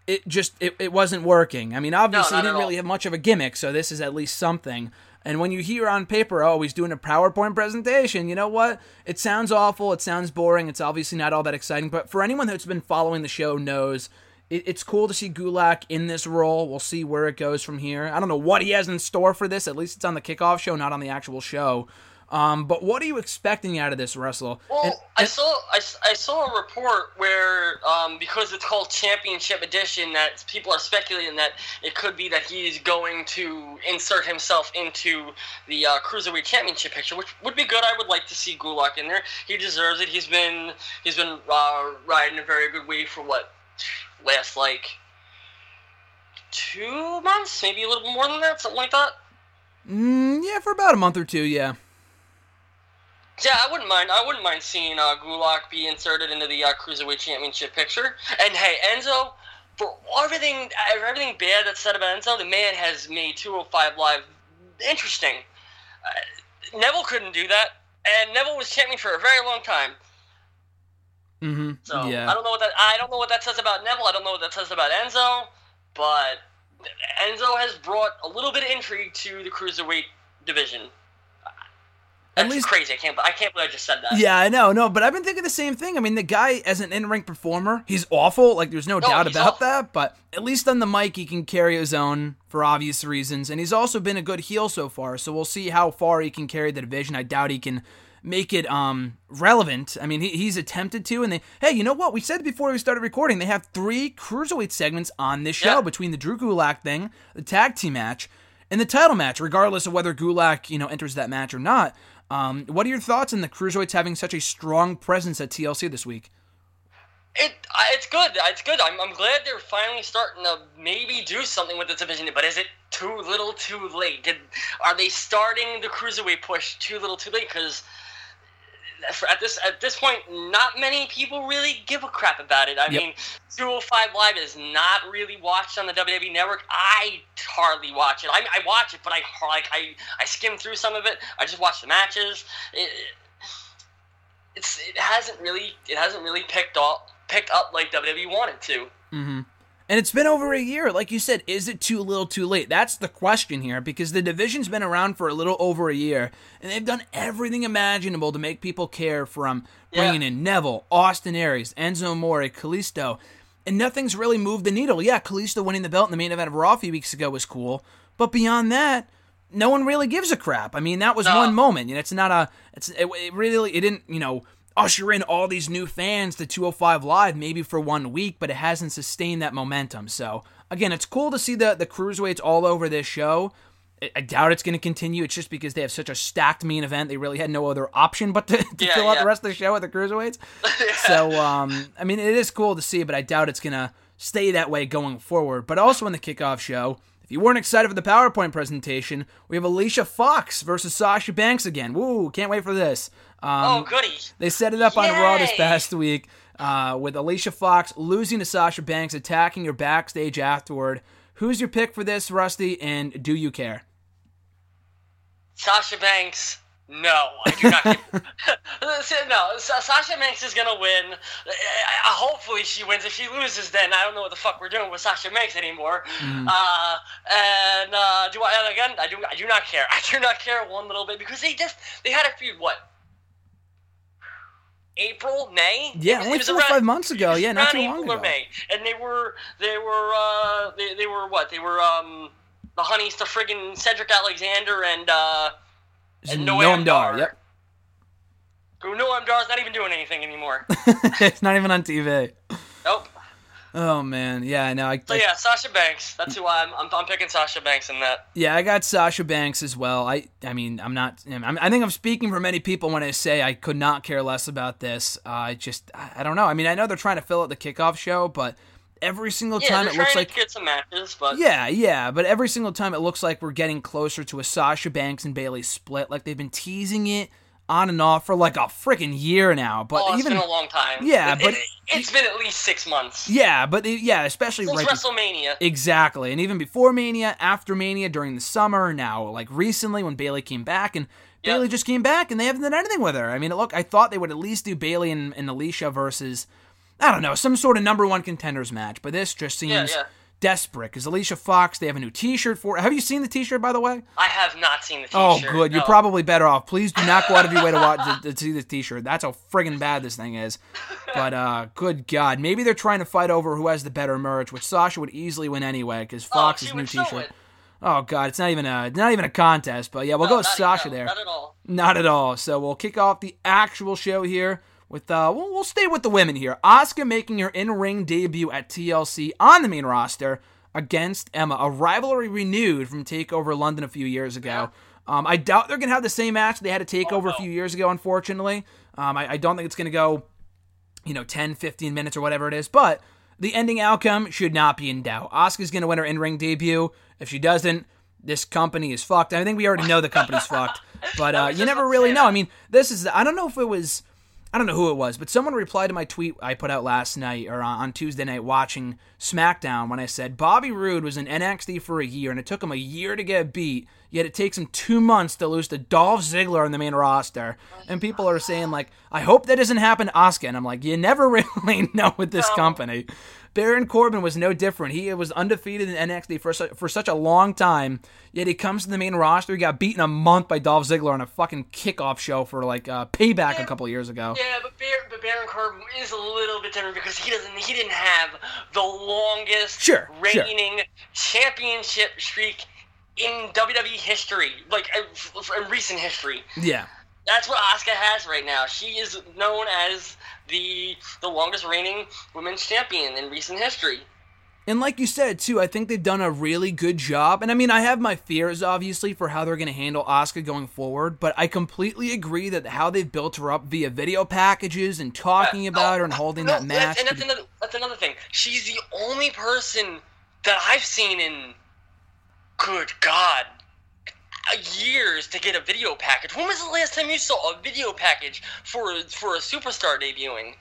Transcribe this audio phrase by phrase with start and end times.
[0.08, 1.76] it just it, it wasn't working.
[1.76, 4.00] I mean, obviously not he didn't really have much of a gimmick, so this is
[4.00, 4.90] at least something.
[5.22, 8.80] And when you hear on paper, oh, he's doing a PowerPoint presentation, you know what?
[9.04, 9.92] It sounds awful.
[9.92, 10.68] It sounds boring.
[10.68, 11.90] It's obviously not all that exciting.
[11.90, 14.08] But for anyone that's been following the show knows
[14.48, 16.68] it, it's cool to see Gulak in this role.
[16.68, 18.10] We'll see where it goes from here.
[18.12, 19.68] I don't know what he has in store for this.
[19.68, 21.86] At least it's on the kickoff show, not on the actual show.
[22.30, 24.60] Um, but what are you expecting out of this, Russell?
[24.70, 28.88] Well, And- I and- saw I, I saw a report where um, because it's called
[28.90, 34.24] Championship Edition, that people are speculating that it could be that he's going to insert
[34.26, 35.32] himself into
[35.66, 37.82] the uh, cruiserweight championship picture, which would be good.
[37.84, 39.22] I would like to see Gulak in there.
[39.48, 40.08] He deserves it.
[40.08, 40.72] He's been
[41.02, 43.52] he's been uh, riding a very good wave for what
[44.24, 44.86] last like
[46.50, 49.10] two months, maybe a little more than that, something like that.
[49.88, 51.74] Mm, yeah, for about a month or two, yeah.
[53.44, 54.10] Yeah, I wouldn't mind.
[54.10, 58.16] I wouldn't mind seeing uh, Gulak be inserted into the uh, cruiserweight championship picture.
[58.42, 59.32] And hey, Enzo,
[59.76, 64.20] for everything, everything bad that's said about Enzo, the man has made 205 Live
[64.88, 65.36] interesting.
[66.04, 67.68] Uh, Neville couldn't do that,
[68.04, 69.90] and Neville was champion for a very long time.
[71.42, 71.70] Mm-hmm.
[71.84, 72.30] So yeah.
[72.30, 72.70] I don't know what that.
[72.78, 74.06] I don't know what that says about Neville.
[74.06, 75.46] I don't know what that says about Enzo,
[75.94, 76.38] but
[77.22, 80.04] Enzo has brought a little bit of intrigue to the cruiserweight
[80.44, 80.82] division.
[82.36, 82.94] At That's least- crazy.
[82.94, 83.18] I can't.
[83.18, 84.18] I can't believe I just said that.
[84.18, 85.96] Yeah, I know, no, but I've been thinking the same thing.
[85.96, 88.54] I mean, the guy as an in-ring performer, he's awful.
[88.56, 89.66] Like, there's no doubt about awful.
[89.66, 89.92] that.
[89.92, 93.58] But at least on the mic, he can carry his own for obvious reasons, and
[93.58, 95.18] he's also been a good heel so far.
[95.18, 97.16] So we'll see how far he can carry the division.
[97.16, 97.82] I doubt he can
[98.22, 99.96] make it um relevant.
[100.00, 102.12] I mean, he, he's attempted to, and they hey, you know what?
[102.12, 105.80] We said before we started recording, they have three cruiserweight segments on this show Yeah.
[105.80, 108.28] between the Drew Gulak thing, the tag team match,
[108.70, 111.96] and the title match, regardless of whether Gulak, you know, enters that match or not.
[112.30, 115.90] Um, what are your thoughts on the cruiserweights having such a strong presence at TLC
[115.90, 116.30] this week?
[117.34, 117.52] It
[117.92, 118.30] it's good.
[118.34, 118.80] It's good.
[118.80, 122.28] I'm, I'm glad they're finally starting to maybe do something with the division.
[122.34, 124.24] But is it too little, too late?
[124.24, 124.36] Did
[124.84, 127.48] are they starting the cruiserweight push too little, too late?
[127.48, 127.82] Because
[129.28, 132.78] at this at this point, not many people really give a crap about it.
[132.78, 133.02] I Yep.
[133.02, 133.14] mean,
[133.56, 136.64] 205 Live is not really watched on the WWE Network.
[136.70, 138.30] I hardly watch it.
[138.32, 141.18] I, I watch it, but I like I I skim through some of it.
[141.38, 142.44] I just watch the matches.
[142.72, 142.90] It,
[144.56, 148.86] it's it hasn't really it hasn't really picked up picked up like WWE wanted to.
[149.12, 149.40] Mm-hmm.
[149.90, 150.92] And it's been over a year.
[150.92, 152.68] Like you said, is it too little too late?
[152.68, 156.30] That's the question here because the division's been around for a little over a year
[156.62, 160.28] and they've done everything imaginable to make people care from bringing Yeah.
[160.28, 163.18] in Neville, Austin Aries, Enzo Amore, Kalisto.
[163.66, 165.02] And nothing's really moved the needle.
[165.02, 167.28] Yeah, Kalisto winning the belt in the main event of Raw a few weeks ago
[167.28, 167.84] was cool.
[168.16, 169.10] But beyond that,
[169.52, 170.76] no one really gives a crap.
[170.76, 171.36] I mean, that was No.
[171.38, 171.88] one moment.
[171.88, 174.44] You know, it's not a, it's, it, it really, it didn't, you know,
[174.80, 178.56] usher in all these new fans to 205 Live maybe for one week, but it
[178.56, 180.08] hasn't sustained that momentum.
[180.08, 183.52] So again, it's cool to see the the cruiserweights all over this show.
[184.02, 185.24] I- I doubt it's going to continue.
[185.24, 187.10] It's just because they have such a stacked main event.
[187.10, 189.20] They really had no other option but to, to Yeah, fill out yeah.
[189.22, 190.38] the rest of the show with the cruiserweights.
[191.06, 193.92] So, um, I mean, it is cool to see, but I doubt it's going to
[194.16, 195.66] stay that way going forward.
[195.66, 199.56] But also in the kickoff show, if you weren't excited for the PowerPoint presentation, we
[199.56, 201.92] have Alicia Fox versus Sasha Banks again.
[201.94, 203.10] Woo, can't wait for this.
[203.42, 204.12] Um, Oh goody!
[204.38, 208.44] they set it up on Raw this past week uh, with Alicia Fox losing to
[208.44, 211.00] Sasha Banks, attacking her backstage afterward.
[211.34, 213.82] Who's your pick for this, Rusty, and do you care?
[215.54, 216.58] Sasha Banks.
[216.88, 217.98] No, I do not.
[219.28, 221.12] No, Sasha Banks is gonna win.
[221.12, 221.52] Uh,
[222.04, 223.04] hopefully, she wins.
[223.04, 225.54] If she loses, then I don't know what the fuck we're doing with Sasha Banks
[225.54, 226.02] anymore.
[226.20, 226.96] Uh,
[227.30, 228.52] and uh, do I?
[228.64, 229.16] And again, I do.
[229.30, 229.84] I do not care.
[229.90, 232.58] I do not care one little bit because they just they had a feud.
[232.58, 232.89] What?
[235.00, 235.92] April, May.
[235.98, 237.34] Yeah, only it four or five months ago.
[237.34, 238.22] Yeah, not too long April or ago.
[238.22, 242.28] May, and they were they were uh they, they were what they were um
[242.76, 245.50] the honeys to friggin' Cedric Alexander and uh
[246.30, 247.12] and Noam Noam Dar.
[247.12, 247.18] Dar.
[247.18, 247.38] Yep.
[248.82, 250.66] who Noam Dar's not even doing anything anymore.
[251.20, 252.32] it's not even on TV.
[252.84, 253.08] nope.
[253.72, 254.86] Oh man, yeah, I know.
[254.86, 256.14] I, So yeah, Sasha Banks.
[256.14, 256.70] That's who I'm.
[256.76, 258.26] I'm, I'm picking Sasha Banks in that.
[258.34, 260.08] Yeah, I got Sasha Banks as well.
[260.08, 261.22] I, I mean, I'm not.
[261.30, 264.22] I'm, I think I'm speaking for many people when I say I could not care
[264.22, 265.18] less about this.
[265.24, 266.46] Uh, I just, I, don't know.
[266.46, 268.56] I mean, I know they're trying to fill out the kickoff show, but
[269.00, 272.48] every single Yeah, time it looks like, get some matches, but yeah, yeah, but every
[272.48, 276.10] single time it looks like we're getting closer to a Sasha Banks and Bayley split.
[276.10, 277.30] Like they've been teasing it
[277.70, 279.84] on and off for like a freaking year now.
[279.84, 280.98] But oh, it's even been a long time.
[281.06, 284.64] Yeah, It- but- it, has been at least six months yeah, but it- yeah, especially
[284.66, 285.56] since right be- WrestleMania.
[285.60, 286.30] Exactly.
[286.32, 290.62] And even before Mania, after Mania, during the summer, now like recently when Bayley came
[290.64, 291.06] back and
[291.42, 291.54] Yep.
[291.54, 293.30] Bayley just came back and they haven't done anything with her.
[293.30, 296.46] I mean, look, I thought they would at least do Bayley and, and Alicia versus
[297.00, 299.86] I don't know, some sort of number one contenders match, but this just seems Yeah,
[299.96, 300.02] yeah.
[300.40, 302.76] Desperate because Alicia Fox, they have a new T-shirt for.
[302.78, 304.02] Have you seen the T-shirt by the way?
[304.18, 305.50] I have not seen the Oh, T-shirt.
[305.50, 305.72] Oh, good.
[305.72, 306.66] You're probably better off.
[306.66, 309.04] Please do not go out of your way to watch to, to see the T-shirt.
[309.04, 310.58] That's how friggin' bad this thing is.
[311.14, 314.52] But uh, good God, maybe they're trying to fight over who has the better merch,
[314.52, 317.30] which Sasha would easily win anyway because Oh, Fox's she new T-shirt.
[317.82, 319.90] Oh God, it's not even a not even a contest.
[319.92, 321.04] But yeah, we'll No, go with Sasha no, there.
[321.06, 321.56] Not at all.
[321.66, 322.36] Not at all.
[322.36, 326.10] So we'll kick off the actual show here with uh we'll, we'll stay with the
[326.10, 326.58] women here.
[326.62, 330.42] Asuka making her in-ring debut at TLC on the main roster
[330.74, 334.70] against Emma, a rivalry renewed from Takeover London a few years ago.
[335.06, 337.32] Um, I doubt they're gonna have the same match they had to Takeover a no.
[337.32, 337.88] few years ago.
[337.88, 338.66] Unfortunately,
[338.98, 340.24] um, I, I don't think it's gonna go
[341.04, 343.00] you know 10 15 minutes or whatever it is but
[343.38, 346.90] the ending outcome should not be in doubt Asuka's going to win her in-ring debut
[347.18, 347.86] if she doesn't
[348.22, 350.80] this company is fucked i think we already know the company's fucked
[351.18, 353.64] but uh, you never really know i mean this is i don't know if it
[353.64, 354.02] was
[354.52, 356.82] I don't know who it was, but someone replied to my tweet I put out
[356.82, 361.26] last night or on Tuesday night watching SmackDown when I said Bobby Roode was in
[361.26, 364.34] NXT for a year and it took him a year to get beat, yet it
[364.34, 367.58] takes him two months to lose to Dolph Ziggler on the main roster.
[367.86, 370.48] And people are saying like, I hope that doesn't happen to Asuka.
[370.48, 371.28] And I'm like, you never
[371.64, 373.06] really know with this company.
[373.52, 374.94] Baron Corbin was no different.
[374.94, 378.00] He was undefeated in NXT for su- for such a long time.
[378.32, 379.54] Yet he comes to the main roster.
[379.54, 382.86] He got beaten a month by Dolph Ziggler on a fucking kickoff show for like
[382.88, 384.34] uh, Payback a couple years ago.
[384.38, 387.52] Yeah, but, Bar- but Baron Corbin is a little bit different because he doesn't.
[387.58, 388.30] He didn't have
[388.72, 390.44] the longest Sure, sure.
[390.44, 390.80] reigning
[391.12, 392.64] championship streak
[393.16, 396.42] in WWE history, like uh, in recent history.
[396.56, 396.86] Yeah.
[397.30, 398.66] That's what Asuka has right now.
[398.66, 400.16] She is known as
[400.48, 404.00] the the longest reigning women's champion in recent history.
[404.66, 407.42] And like you said too, I think they've done a really good job.
[407.42, 410.44] And I mean, I have my fears obviously for how they're going to handle Asuka
[410.44, 414.98] going forward, but I completely agree that how they've built her up via video packages
[415.00, 416.98] and talking uh, about her oh, and holding No, that match.
[416.98, 418.14] And that's another, that's another thing.
[418.32, 420.00] She's the only person
[420.44, 421.54] that I've seen in,
[422.58, 423.46] good God,
[424.60, 426.36] years to get a video package.
[426.36, 430.54] When was the last time you saw a video package for for a superstar debuting?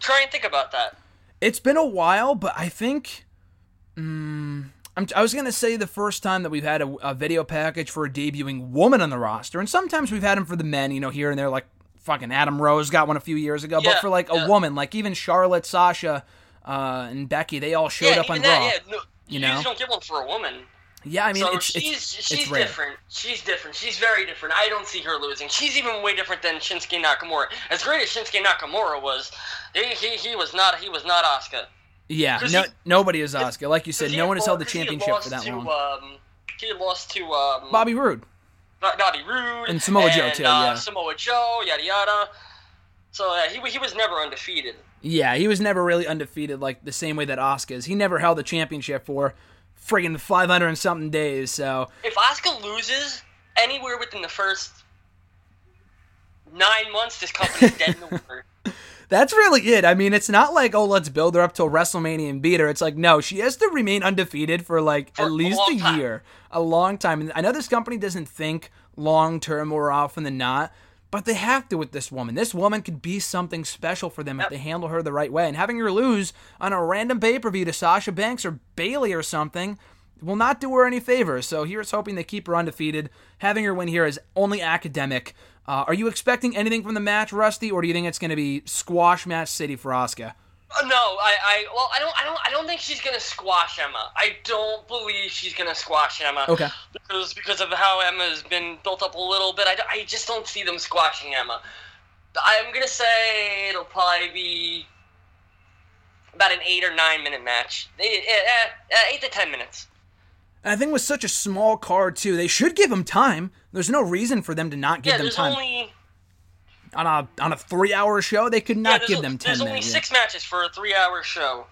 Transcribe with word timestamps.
Try 0.00 0.20
and 0.22 0.30
think 0.30 0.44
about 0.44 0.72
that. 0.72 0.96
It's 1.40 1.60
been 1.60 1.76
a 1.76 1.86
while, 1.86 2.34
but 2.34 2.54
I 2.56 2.68
think. 2.68 3.24
I'm, 4.96 5.06
I 5.14 5.22
was 5.22 5.34
going 5.34 5.44
to 5.44 5.52
say 5.52 5.76
the 5.76 5.86
first 5.86 6.22
time 6.22 6.42
that 6.42 6.50
we've 6.50 6.64
had 6.64 6.80
a, 6.80 6.88
a 7.02 7.14
video 7.14 7.44
package 7.44 7.90
for 7.90 8.04
a 8.06 8.10
debuting 8.10 8.70
woman 8.70 9.00
on 9.00 9.10
the 9.10 9.18
roster, 9.18 9.60
and 9.60 9.68
sometimes 9.68 10.10
we've 10.10 10.22
had 10.22 10.38
them 10.38 10.46
for 10.46 10.56
the 10.56 10.64
men, 10.64 10.90
you 10.90 11.00
know, 11.00 11.10
here 11.10 11.30
and 11.30 11.38
there, 11.38 11.50
like 11.50 11.66
fucking 11.98 12.32
Adam 12.32 12.60
Rose 12.62 12.88
got 12.88 13.06
one 13.06 13.16
a 13.16 13.20
few 13.20 13.36
years 13.36 13.64
ago, 13.64 13.80
but 13.82 13.98
for 13.98 14.08
like 14.08 14.30
a 14.30 14.46
woman, 14.48 14.74
like 14.74 14.94
even 14.94 15.12
Charlotte, 15.12 15.66
Sasha, 15.66 16.24
uh, 16.64 17.08
and 17.10 17.28
Becky, 17.28 17.58
they 17.58 17.74
all 17.74 17.88
showed 17.88 18.14
yeah, 18.14 18.20
up 18.20 18.30
on 18.30 18.40
that, 18.42 18.58
Raw. 18.58 18.66
yeah, 18.66 18.78
no, 18.88 18.96
you 18.96 19.02
you 19.28 19.38
know? 19.40 19.48
just 19.48 19.64
don't 19.64 19.78
get 19.78 19.90
one 19.90 20.00
for 20.00 20.22
a 20.22 20.26
woman. 20.26 20.54
Yeah, 21.08 21.24
I 21.24 21.32
mean, 21.32 21.44
so 21.44 21.54
it's, 21.54 21.66
she's 21.66 21.92
it's, 21.92 22.12
she's 22.24 22.40
it's 22.40 22.50
different. 22.50 22.96
She's 23.08 23.40
different. 23.42 23.76
She's 23.76 23.96
very 23.96 24.26
different. 24.26 24.54
I 24.56 24.68
don't 24.68 24.86
see 24.86 25.00
her 25.02 25.16
losing. 25.20 25.48
She's 25.48 25.76
even 25.78 26.02
way 26.02 26.16
different 26.16 26.42
than 26.42 26.56
Shinsuke 26.56 27.00
Nakamura. 27.02 27.46
As 27.70 27.84
great 27.84 28.02
as 28.02 28.08
Shinsuke 28.08 28.42
Nakamura 28.44 29.00
was, 29.00 29.30
he 29.72 29.84
he, 29.94 30.16
he 30.16 30.34
was 30.34 30.52
not 30.52 30.80
he 30.80 30.88
was 30.88 31.04
not 31.04 31.24
Asuka. 31.24 31.66
Yeah, 32.08 32.40
no, 32.50 32.62
he- 32.62 32.68
nobody 32.84 33.20
is 33.20 33.34
Asuka. 33.34 33.68
Like 33.68 33.86
you 33.86 33.92
said, 33.92 34.12
no 34.12 34.26
one 34.26 34.36
has 34.36 34.46
held 34.46 34.60
the 34.60 34.64
championship 34.64 35.22
for 35.22 35.30
that 35.30 35.42
to, 35.42 35.56
long. 35.56 35.68
Um, 35.68 36.16
he 36.58 36.72
lost 36.72 37.10
to 37.12 37.24
um, 37.24 37.70
Bobby 37.70 37.94
Roode. 37.94 38.24
Not 38.82 38.98
Bobby 38.98 39.20
Roode 39.26 39.68
And 39.68 39.80
Samoa 39.80 40.10
Joe, 40.10 40.24
and, 40.24 40.34
too, 40.34 40.44
uh, 40.44 40.64
yeah. 40.64 40.74
Samoa 40.74 41.14
Joe, 41.16 41.60
yada 41.64 41.82
yada. 41.82 42.28
So 43.12 43.32
uh, 43.32 43.48
he 43.48 43.60
he 43.70 43.78
was 43.78 43.94
never 43.94 44.16
undefeated. 44.16 44.74
Yeah, 45.02 45.36
he 45.36 45.46
was 45.46 45.60
never 45.60 45.84
really 45.84 46.06
undefeated 46.06 46.60
like 46.60 46.84
the 46.84 46.92
same 46.92 47.16
way 47.16 47.24
that 47.26 47.38
Asuka 47.38 47.72
is. 47.72 47.84
He 47.84 47.94
never 47.94 48.18
held 48.18 48.38
the 48.38 48.42
championship 48.42 49.06
for 49.06 49.34
friggin' 49.84 50.18
500 50.18 50.66
and 50.66 50.78
something 50.78 51.10
days. 51.10 51.50
So 51.50 51.88
If 52.04 52.14
Asuka 52.14 52.62
loses 52.62 53.22
anywhere 53.56 53.98
within 53.98 54.22
the 54.22 54.28
first 54.28 54.72
nine 56.52 56.92
months, 56.92 57.20
this 57.20 57.32
company's 57.32 57.76
dead 57.76 57.94
in 57.94 58.00
the 58.00 58.06
water. 58.06 58.44
that's 59.08 59.32
really 59.32 59.60
it. 59.68 59.84
I 59.84 59.94
mean, 59.94 60.12
it's 60.12 60.28
not 60.28 60.52
like 60.52 60.74
oh, 60.74 60.84
let's 60.84 61.08
build 61.08 61.34
her 61.34 61.40
up 61.40 61.54
till 61.54 61.70
WrestleMania 61.70 62.28
and 62.28 62.42
beat 62.42 62.60
her. 62.60 62.68
It's 62.68 62.80
like 62.80 62.96
no, 62.96 63.20
she 63.20 63.38
has 63.38 63.56
to 63.56 63.68
remain 63.72 64.02
undefeated 64.02 64.66
for 64.66 64.80
like 64.80 65.14
For 65.14 65.22
at 65.22 65.32
least 65.32 65.58
long 65.58 65.80
a 65.80 65.96
year, 65.96 66.22
a 66.50 66.60
long 66.60 66.98
time. 66.98 67.20
And 67.20 67.32
I 67.34 67.40
know 67.40 67.52
this 67.52 67.68
company 67.68 67.96
doesn't 67.96 68.28
think 68.28 68.70
long 68.96 69.40
term 69.40 69.68
more 69.68 69.92
often 69.92 70.24
than 70.24 70.38
not. 70.38 70.72
But 71.16 71.24
they 71.24 71.32
have 71.32 71.66
to 71.70 71.78
with 71.78 71.92
this 71.92 72.12
woman. 72.12 72.34
This 72.34 72.52
woman 72.52 72.82
could 72.82 73.00
be 73.00 73.20
something 73.20 73.64
special 73.64 74.10
for 74.10 74.22
them 74.22 74.38
if 74.38 74.50
they 74.50 74.58
handle 74.58 74.90
her 74.90 75.02
the 75.02 75.14
right 75.14 75.32
way. 75.32 75.46
And 75.48 75.56
having 75.56 75.78
her 75.78 75.90
lose 75.90 76.34
on 76.60 76.74
a 76.74 76.84
random 76.84 77.20
pay 77.20 77.38
per 77.38 77.48
view 77.50 77.64
to 77.64 77.72
Sasha 77.72 78.12
Banks 78.12 78.44
or 78.44 78.60
Bayley 78.76 79.14
or 79.14 79.22
something 79.22 79.78
will 80.20 80.36
not 80.36 80.60
do 80.60 80.70
her 80.74 80.86
any 80.86 81.00
favors. 81.00 81.46
So 81.46 81.64
here's 81.64 81.90
hoping 81.90 82.16
they 82.16 82.22
keep 82.22 82.46
her 82.48 82.54
undefeated. 82.54 83.08
Having 83.38 83.64
her 83.64 83.72
win 83.72 83.88
here 83.88 84.04
is 84.04 84.20
only 84.36 84.60
academic. 84.60 85.34
Uh, 85.66 85.84
are 85.86 85.94
you 85.94 86.06
expecting 86.06 86.54
anything 86.54 86.82
from 86.82 86.92
the 86.92 87.00
match, 87.00 87.32
Rusty, 87.32 87.70
or 87.70 87.80
do 87.80 87.88
you 87.88 87.94
think 87.94 88.06
it's 88.06 88.18
going 88.18 88.28
to 88.28 88.36
be 88.36 88.60
squash 88.66 89.24
match 89.24 89.48
city 89.48 89.74
for 89.74 89.92
Asuka? 89.92 90.34
Uh, 90.70 90.86
no, 90.86 90.96
I, 90.96 91.34
I, 91.44 91.64
well, 91.72 91.88
I 91.94 92.00
don't, 92.00 92.20
I 92.20 92.24
don't, 92.24 92.38
I 92.46 92.50
don't 92.50 92.66
think 92.66 92.80
she's 92.80 93.00
gonna 93.00 93.20
squash 93.20 93.78
Emma. 93.78 94.10
I 94.16 94.36
don't 94.44 94.86
believe 94.88 95.30
she's 95.30 95.54
gonna 95.54 95.74
squash 95.74 96.20
Emma. 96.20 96.44
Okay. 96.48 96.68
Because 96.92 97.34
because 97.34 97.60
of 97.60 97.68
how 97.70 98.00
Emma's 98.00 98.42
been 98.42 98.78
built 98.82 99.02
up 99.02 99.14
a 99.14 99.20
little 99.20 99.52
bit, 99.52 99.66
I, 99.68 99.76
I 99.90 100.04
just 100.04 100.26
don't 100.26 100.46
see 100.46 100.64
them 100.64 100.78
squashing 100.78 101.34
Emma. 101.34 101.62
I'm 102.44 102.72
gonna 102.74 102.88
say 102.88 103.68
it'll 103.68 103.84
probably 103.84 104.28
be 104.30 104.86
about 106.34 106.52
an 106.52 106.58
eight 106.66 106.84
or 106.84 106.94
nine 106.94 107.22
minute 107.22 107.44
match. 107.44 107.88
Eight, 107.98 108.24
eh, 108.26 108.32
eh, 108.32 108.68
eh, 108.90 109.14
eight 109.14 109.20
to 109.22 109.28
ten 109.28 109.50
minutes. 109.50 109.86
And 110.64 110.72
I 110.72 110.76
think 110.76 110.92
with 110.92 111.02
such 111.02 111.22
a 111.22 111.28
small 111.28 111.76
card 111.76 112.16
too, 112.16 112.36
they 112.36 112.48
should 112.48 112.74
give 112.74 112.90
him 112.90 113.04
time. 113.04 113.52
There's 113.72 113.88
no 113.88 114.02
reason 114.02 114.42
for 114.42 114.54
them 114.54 114.70
to 114.70 114.76
not 114.76 115.02
give 115.02 115.12
yeah, 115.12 115.18
them 115.18 115.30
time 115.30 115.52
only 115.52 115.92
on 116.94 117.06
a 117.06 117.28
on 117.42 117.52
a 117.52 117.56
three 117.56 117.92
hour 117.92 118.20
show. 118.22 118.48
They 118.48 118.60
could 118.60 118.76
not 118.78 119.00
there's, 119.00 119.08
give 119.10 119.22
them 119.22 119.38
ten 119.38 119.50
there's 119.50 119.60
only 119.60 119.72
minutes. 119.72 119.88
yeah. 119.88 119.92
six 119.94 120.12
matches 120.12 120.44
for 120.44 120.64
a 120.64 120.68
three 120.68 120.94
hour 120.94 121.22
show. 121.22 121.66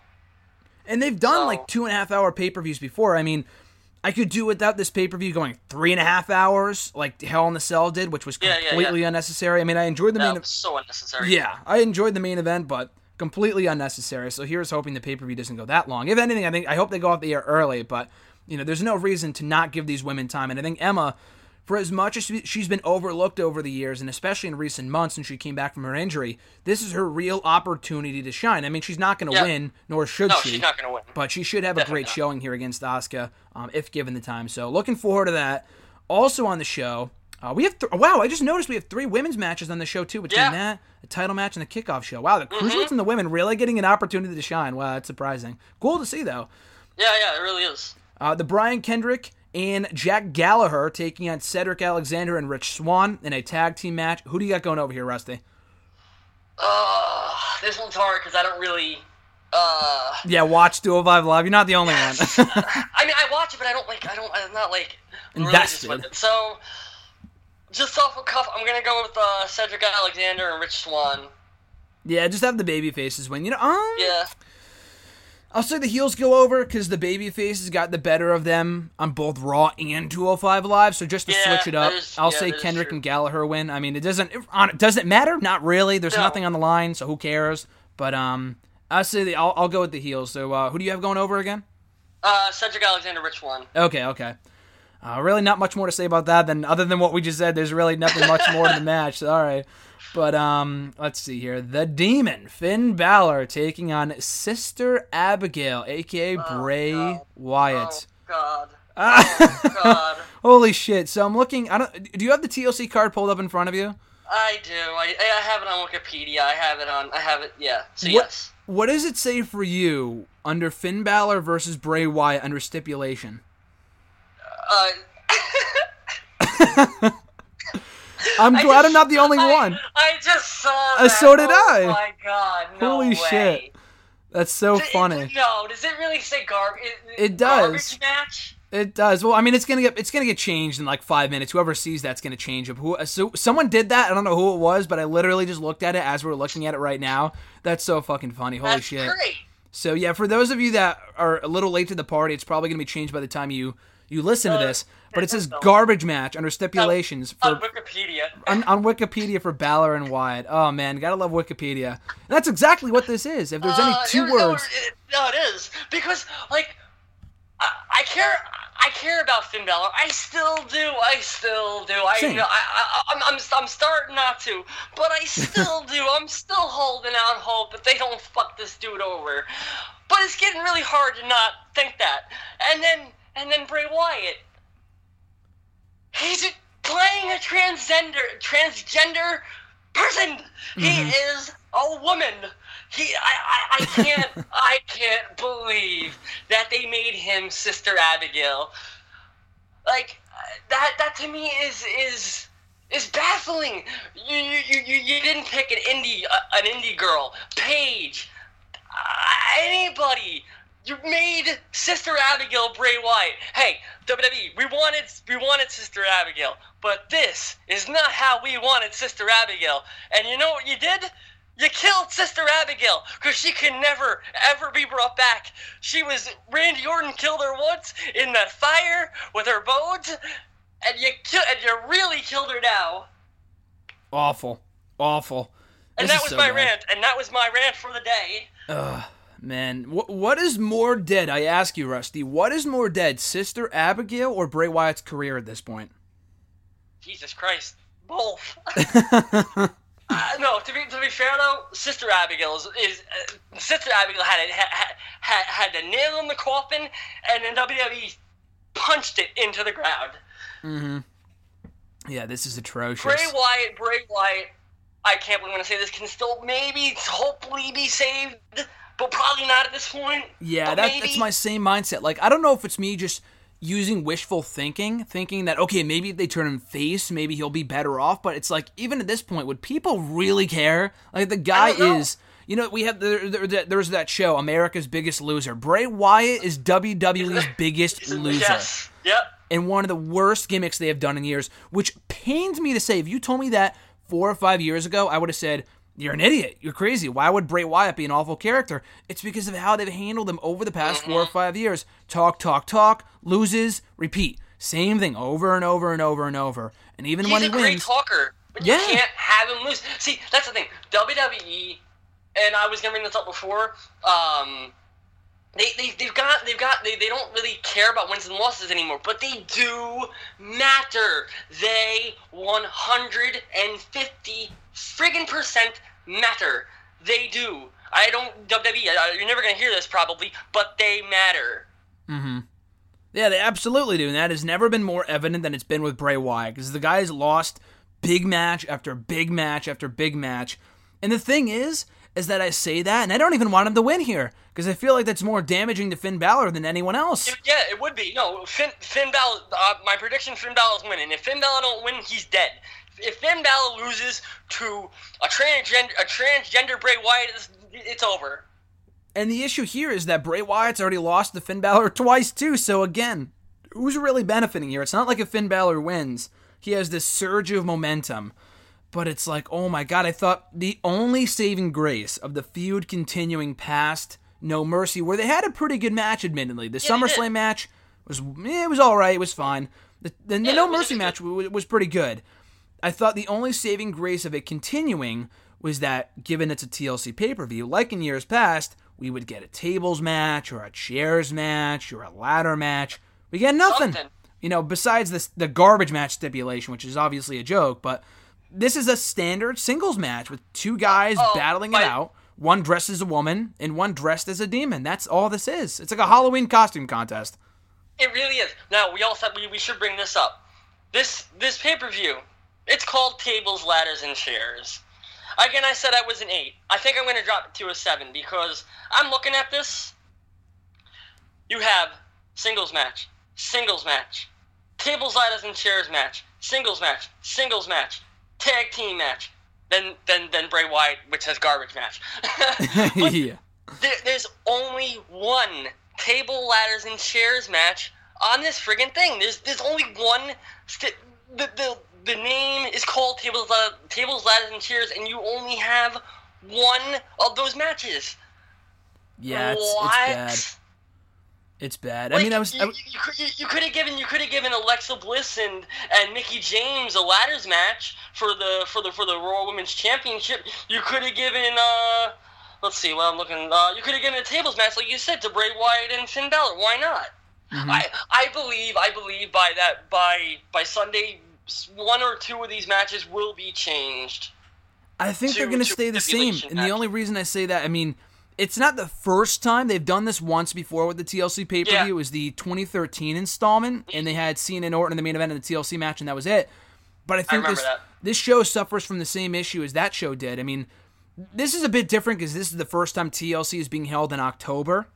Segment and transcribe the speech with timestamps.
[0.87, 3.17] And they've done So- like two and a half hour pay per views before.
[3.17, 3.45] I mean,
[4.03, 7.23] I could do without this pay per view going three and a half hours, like
[7.23, 9.07] Hell in the Cell did, which was Yeah, yeah, completely yeah.
[9.09, 9.61] unnecessary.
[9.61, 10.35] I mean, I enjoyed the main.
[10.35, 11.35] was so unnecessary.
[11.35, 14.31] Yeah, I enjoyed the main event, but completely unnecessary.
[14.31, 16.09] So here's hoping the pay per view doesn't go that long.
[16.09, 17.83] If anything, I think I hope they go off the air early.
[17.83, 18.11] But
[18.47, 20.51] you know, there's no reason to not give these women time.
[20.51, 21.17] And I think Emma,
[21.65, 25.15] for as much as she's been overlooked over the years, and especially in recent months
[25.15, 28.65] since she came back from her injury, this is her real opportunity to shine.
[28.65, 29.45] I mean, she's not going to Yeah.
[29.45, 30.51] win, nor should No, she.
[30.51, 31.03] she's not going to win.
[31.15, 32.15] But she should have a great not.
[32.15, 34.49] showing here against Asuka, um, if given the time.
[34.49, 35.67] So looking forward to that.
[36.07, 37.11] Also on the show,
[37.43, 38.21] uh, we have th- wow!
[38.21, 40.21] I just noticed we have three women's matches on the show too.
[40.21, 40.51] Between Yeah.
[40.51, 42.21] that, a title match, and the kickoff show.
[42.21, 44.77] Wow, the cruiserweights and the women really getting an opportunity to shine.
[44.77, 45.59] Wow, that's surprising.
[45.81, 46.49] Cool to see though.
[46.99, 47.95] Yeah, yeah, it really is.
[48.21, 53.33] Uh, the Brian Kendrick and Jack Gallagher taking on Cedric Alexander and Rich Swann in
[53.33, 54.21] a tag team match.
[54.27, 55.41] Who do you got going over here, Rusty?
[56.59, 58.99] Uh, this one's hard because I don't really.
[59.53, 61.45] Uh, Yeah, watch 205 Live.
[61.45, 62.01] You're not the only one.
[62.29, 64.09] I mean, I watch it, but I don't like.
[64.11, 64.31] I don't.
[64.35, 64.99] I'm not like
[65.37, 65.91] Invested.
[65.91, 66.15] with it.
[66.15, 66.59] So,
[67.71, 71.21] just off the cuff, I'm gonna go with uh, Cedric Alexander and Rich Swann.
[72.05, 73.45] yeah, just have the baby faces win.
[73.45, 74.25] You know, um, Yeah,
[75.55, 78.91] I'll say the heels go over because the baby faces got the better of them
[78.99, 80.97] on both Raw and 205 Live.
[80.97, 83.71] So just to Yeah, switch it up, is- I'll yeah, say Kendrick and Gallagher win.
[83.71, 85.39] I mean, it doesn't it, on- it matter?
[85.41, 85.99] Not really.
[85.99, 86.23] There's No.
[86.23, 87.69] nothing on the line, so who cares?
[87.97, 88.57] But um,
[88.91, 90.33] I'll say the, I'll, I'll go with the heels.
[90.33, 91.63] So uh, who do you have going over again?
[92.25, 93.65] uh, Cedric Alexander, Rich Swann.
[93.77, 94.35] Okay, okay.
[95.07, 97.37] Uh, really, not much more to say about that than other than what we just
[97.39, 97.55] said.
[97.55, 99.19] There's really nothing much more to the match.
[99.19, 99.65] So, all right,
[100.15, 101.61] but um, let's see here.
[101.61, 107.21] The Demon Finn Balor taking on Sister Abigail, aka Bray God.
[107.37, 108.07] Wyatt.
[108.29, 108.69] Oh God.
[108.97, 110.17] Oh God.
[110.43, 111.09] Holy shit!
[111.09, 111.69] So I'm looking.
[111.69, 112.13] I don't.
[112.13, 113.95] Do you have the TLC card pulled up in front of you?
[114.31, 114.73] I do.
[114.73, 116.41] I, I have it on Wikipedia.
[116.41, 117.11] I have it on.
[117.13, 117.53] I have it.
[117.59, 117.83] Yeah.
[117.97, 118.53] So What- yes.
[118.67, 123.41] What does it say for you under Finn Balor versus Bray Wyatt under stipulation?
[124.71, 124.87] Uh,
[128.39, 129.79] I'm I glad just- I'm not the only I- one.
[129.97, 131.87] I just saw Uh, so did oh I.
[131.87, 132.67] my God.
[132.81, 133.15] No Holy way.
[133.15, 133.77] shit.
[134.31, 135.31] That's so funny.
[135.35, 136.75] no, does it really say garb?
[137.17, 137.61] It, does.
[137.61, 138.57] Garbage match.
[138.73, 139.23] It does.
[139.23, 141.53] Well, I mean, it's gonna get it's gonna get changed in like five minutes.
[141.53, 142.77] Whoever sees that's gonna change it.
[142.79, 142.97] Who?
[143.05, 144.11] So someone did that.
[144.11, 146.35] I don't know who it was, but I literally just looked at it as we're
[146.35, 147.33] looking at it right now.
[147.63, 148.57] That's so fucking funny.
[148.57, 149.09] Holy That's shit.
[149.09, 149.37] great.
[149.71, 152.43] So yeah, for those of you that are a little late to the party, it's
[152.43, 153.77] probably gonna be changed by the time you
[154.09, 154.85] you listen to Uh, this.
[155.15, 158.29] But it says garbage match under stipulations for On Wikipedia.
[158.47, 160.47] on, on Wikipedia for Balor and Wyatt.
[160.49, 161.93] Oh man, gotta love Wikipedia.
[162.09, 163.53] And that's exactly what this is.
[163.53, 166.77] If there's any Uh, two it- no, words, it- No, it is because like
[167.61, 168.35] I, I care.
[168.77, 169.89] I care about Finn Balor.
[169.99, 170.77] I still do.
[171.07, 171.95] I still do.
[171.95, 172.39] I, Same.
[172.39, 174.63] I, I I'm, I'm, I'm starting not to,
[174.95, 176.05] but I still do.
[176.11, 179.47] I'm still holding out hope that they don't fuck this dude over.
[180.09, 182.25] But it's getting really hard to not think that.
[182.73, 182.99] And then,
[183.37, 184.37] and then Bray Wyatt.
[186.15, 186.45] He's
[186.83, 189.41] playing a transgender, transgender
[189.93, 190.39] person.
[190.77, 192.35] He is a woman.
[192.91, 196.17] He, I, I, I can't, I can't believe
[196.51, 198.71] that they made him Sister Abigail.
[199.87, 200.21] Like
[200.69, 202.47] that, that to me is is
[202.91, 203.85] is baffling.
[204.15, 208.31] You, you, you, you you didn't pick an indie, uh, an indie girl, Paige,
[208.75, 210.45] uh, anybody.
[210.85, 213.33] You made Sister Abigail Bray Wyatt.
[213.55, 218.93] Hey, WWE, we wanted we wanted Sister Abigail, but this is not how we wanted
[218.93, 219.83] Sister Abigail.
[220.17, 221.11] And you know what you did?
[221.57, 225.53] You killed Sister Abigail because she can never ever be brought back.
[225.81, 230.15] She was Randy Orton killed her once in that fire with her bones,
[230.87, 233.07] and you ki- and you really killed her now.
[234.13, 234.61] awful,
[234.99, 235.51] awful.
[235.97, 236.57] And This that was so my bad.
[236.57, 238.49] rant, and that was my rant for the day.
[239.45, 241.29] Man, wh- what is more dead?
[241.29, 242.23] I ask you, Rusty.
[242.23, 245.91] What is more dead, Sister Abigail or Bray Wyatt's career at this point?
[247.01, 247.77] Jesus Christ,
[248.09, 248.59] both.
[250.11, 254.23] Uh, no, to be to be fair though, Sister Abigail is, is uh, Sister Abigail
[254.23, 256.83] had, a, had had had the nail in the coffin,
[257.33, 258.15] and then WWE
[258.75, 260.11] punched it into the ground.
[260.63, 260.99] Mm-hmm.
[262.07, 263.03] Yeah, this is atrocious.
[263.03, 264.49] Bray Wyatt, Bray Wyatt,
[265.07, 268.37] I can't believe I'm gonna say this can still maybe hopefully be saved,
[268.99, 270.25] but probably not at this point.
[270.41, 272.03] Yeah, that, that's my same mindset.
[272.03, 273.23] Like, I don't know if it's me just
[273.61, 277.63] using wishful thinking, thinking that, okay, maybe if they turn him face, maybe he'll be
[277.63, 278.23] better off.
[278.23, 280.93] But it's like, even at this point, would people really care?
[281.13, 282.17] Like, the guy is.
[282.47, 285.55] You know, we have there, there, there's that show, America's Biggest Loser.
[285.55, 288.39] Bray Wyatt is WWE's biggest loser.
[288.41, 288.91] Yes.
[289.03, 289.17] Yep.
[289.51, 292.81] and one of the worst gimmicks they have done in years, which pains me to
[292.81, 292.99] say.
[292.99, 293.79] If you told me that
[294.09, 295.65] four or five years ago, I would have said,
[295.97, 296.57] You're an idiot.
[296.61, 297.09] You're crazy.
[297.09, 298.83] Why would Bray Wyatt be an awful character?
[299.09, 301.87] It's because of how they've handled him over the past four or five years.
[302.09, 304.41] Talk, talk, talk, loses, repeat.
[304.59, 306.73] Same thing over and over and over and over.
[306.99, 307.65] And even when he wins.
[307.65, 308.81] He's a great talker, but Yeah.
[308.81, 309.83] you can't have him lose.
[309.99, 310.67] See, that's the thing.
[310.91, 311.79] WWE,
[312.45, 313.77] and I was gonna bring this up before.
[314.03, 314.73] Um,
[315.57, 318.71] they, they they've got they've got they, they don't really care about wins and losses
[318.73, 320.07] anymore, but they do
[320.41, 321.29] matter.
[321.61, 326.67] They 150 friggin' percent matter.
[327.05, 327.69] They do.
[327.93, 329.17] I don't WWE.
[329.17, 331.67] You're never gonna hear this probably, but they matter.
[332.09, 332.39] Mm-hmm.
[333.13, 335.97] Yeah, they absolutely do, and that has never been more evident than it's been with
[335.97, 337.61] Bray Wyatt because the guy's lost
[338.03, 340.59] big match after big match after big match,
[341.01, 343.75] and the thing is, is that I say that, and I don't even want him
[343.75, 346.95] to win here because I feel like that's more damaging to Finn Balor than anyone
[346.95, 347.29] else.
[347.45, 348.13] Yeah, it would be.
[348.15, 349.41] No, Finn, Finn Balor.
[349.53, 351.13] Uh, my prediction: Finn Balor's winning.
[351.13, 352.51] If Finn Balor don't win, he's dead.
[352.99, 354.89] If Finn Balor loses to
[355.23, 358.45] a transgender, a transgender Bray Wyatt, it's, it's over.
[359.17, 362.57] And the issue here is that Bray Wyatt's already lost to Finn Balor twice too.
[362.57, 363.33] So again,
[363.73, 364.83] who's really benefiting here?
[364.83, 366.31] It's not like if Finn Balor wins,
[366.61, 368.33] he has this surge of momentum.
[368.91, 372.87] But it's like, oh my god, I thought the only saving grace of the feud
[372.87, 376.69] continuing past No Mercy, where they had a pretty good match, admittedly.
[376.69, 377.69] The Yeah, SummerSlam match
[378.07, 379.69] was, it was all right, it was fine.
[380.01, 382.23] The, the, the Yeah, No Mercy match was, was pretty good.
[382.85, 387.17] I thought the only saving grace of it continuing was that, given it's a TLC
[387.17, 390.71] pay per view, like in years past, we would get a tables match or a
[390.71, 393.01] chairs match or a ladder match.
[393.31, 393.93] We get nothing.
[393.93, 394.11] Something.
[394.43, 398.05] You know, besides this the garbage match stipulation, which is obviously a joke, but
[398.51, 402.13] this is a standard singles match with two guys Oh, battling my- it out.
[402.37, 404.83] One dressed as a woman and one dressed as a demon.
[404.83, 405.79] That's all this is.
[405.81, 407.39] It's like a Halloween costume contest.
[407.99, 408.51] It really is.
[408.73, 410.45] Now we also we, we should bring this up.
[410.93, 412.17] This this pay per view,
[412.67, 414.81] it's called Tables, Ladders, and Chairs.
[415.39, 416.55] Again, I said I was an eight.
[416.71, 419.93] I think I'm going to drop it to a seven because I'm looking at this.
[421.51, 421.89] You have
[422.35, 424.29] singles match, singles match,
[424.79, 428.01] tables, ladders, and chairs match, singles match, singles match,
[428.39, 429.31] tag team match,
[429.71, 432.01] then then then Bray Wyatt, which has garbage match.
[433.13, 433.35] Yeah.
[433.81, 439.19] there, there's only one table, ladders, and chairs match on this friggin' thing.
[439.19, 440.33] There's there's only one.
[440.67, 440.95] St-
[441.37, 445.57] the, the the name is called tables, La- tables, ladders, and chairs, and you only
[445.57, 446.01] have
[446.49, 448.17] one of those matches.
[449.19, 450.39] Yeah, it's, it's bad.
[451.61, 452.13] It's bad.
[452.13, 452.55] I mean, I was.
[452.55, 454.97] you, I, you, you could you, you could have given you could have given Alexa
[454.97, 455.65] Bliss and
[455.99, 460.41] and Mickie James a ladders match for the for the for the Raw Women's Championship.
[460.69, 462.13] You could have given uh
[462.63, 464.99] let's see, well I'm looking uh you could have given a tables match like you
[464.99, 466.57] said to Bray Wyatt and Finn Balor.
[466.57, 467.07] Why not?
[467.53, 467.71] Mm-hmm.
[467.71, 471.21] I I believe I believe by that by by Sunday
[471.75, 474.31] one or two of these matches will be changed.
[474.99, 476.37] I think they're going to to stay the same.
[476.49, 477.97] And the only reason I say that, I mean,
[478.39, 481.71] it's not the first time they've done this once before with the TLC pay per
[481.71, 481.79] view.
[481.79, 481.87] Yeah.
[481.87, 483.99] It was the 2013 installment, mm-hmm.
[483.99, 486.09] and they had Cena and Orton in the main event of the TLC match, and
[486.09, 486.49] that was it.
[487.07, 487.81] But I think remember this that.
[488.03, 490.41] this show suffers from the same issue as that show did.
[490.41, 490.67] I mean,
[491.33, 494.13] this is a bit different because this is the first time TLC is being held
[494.13, 494.87] in October.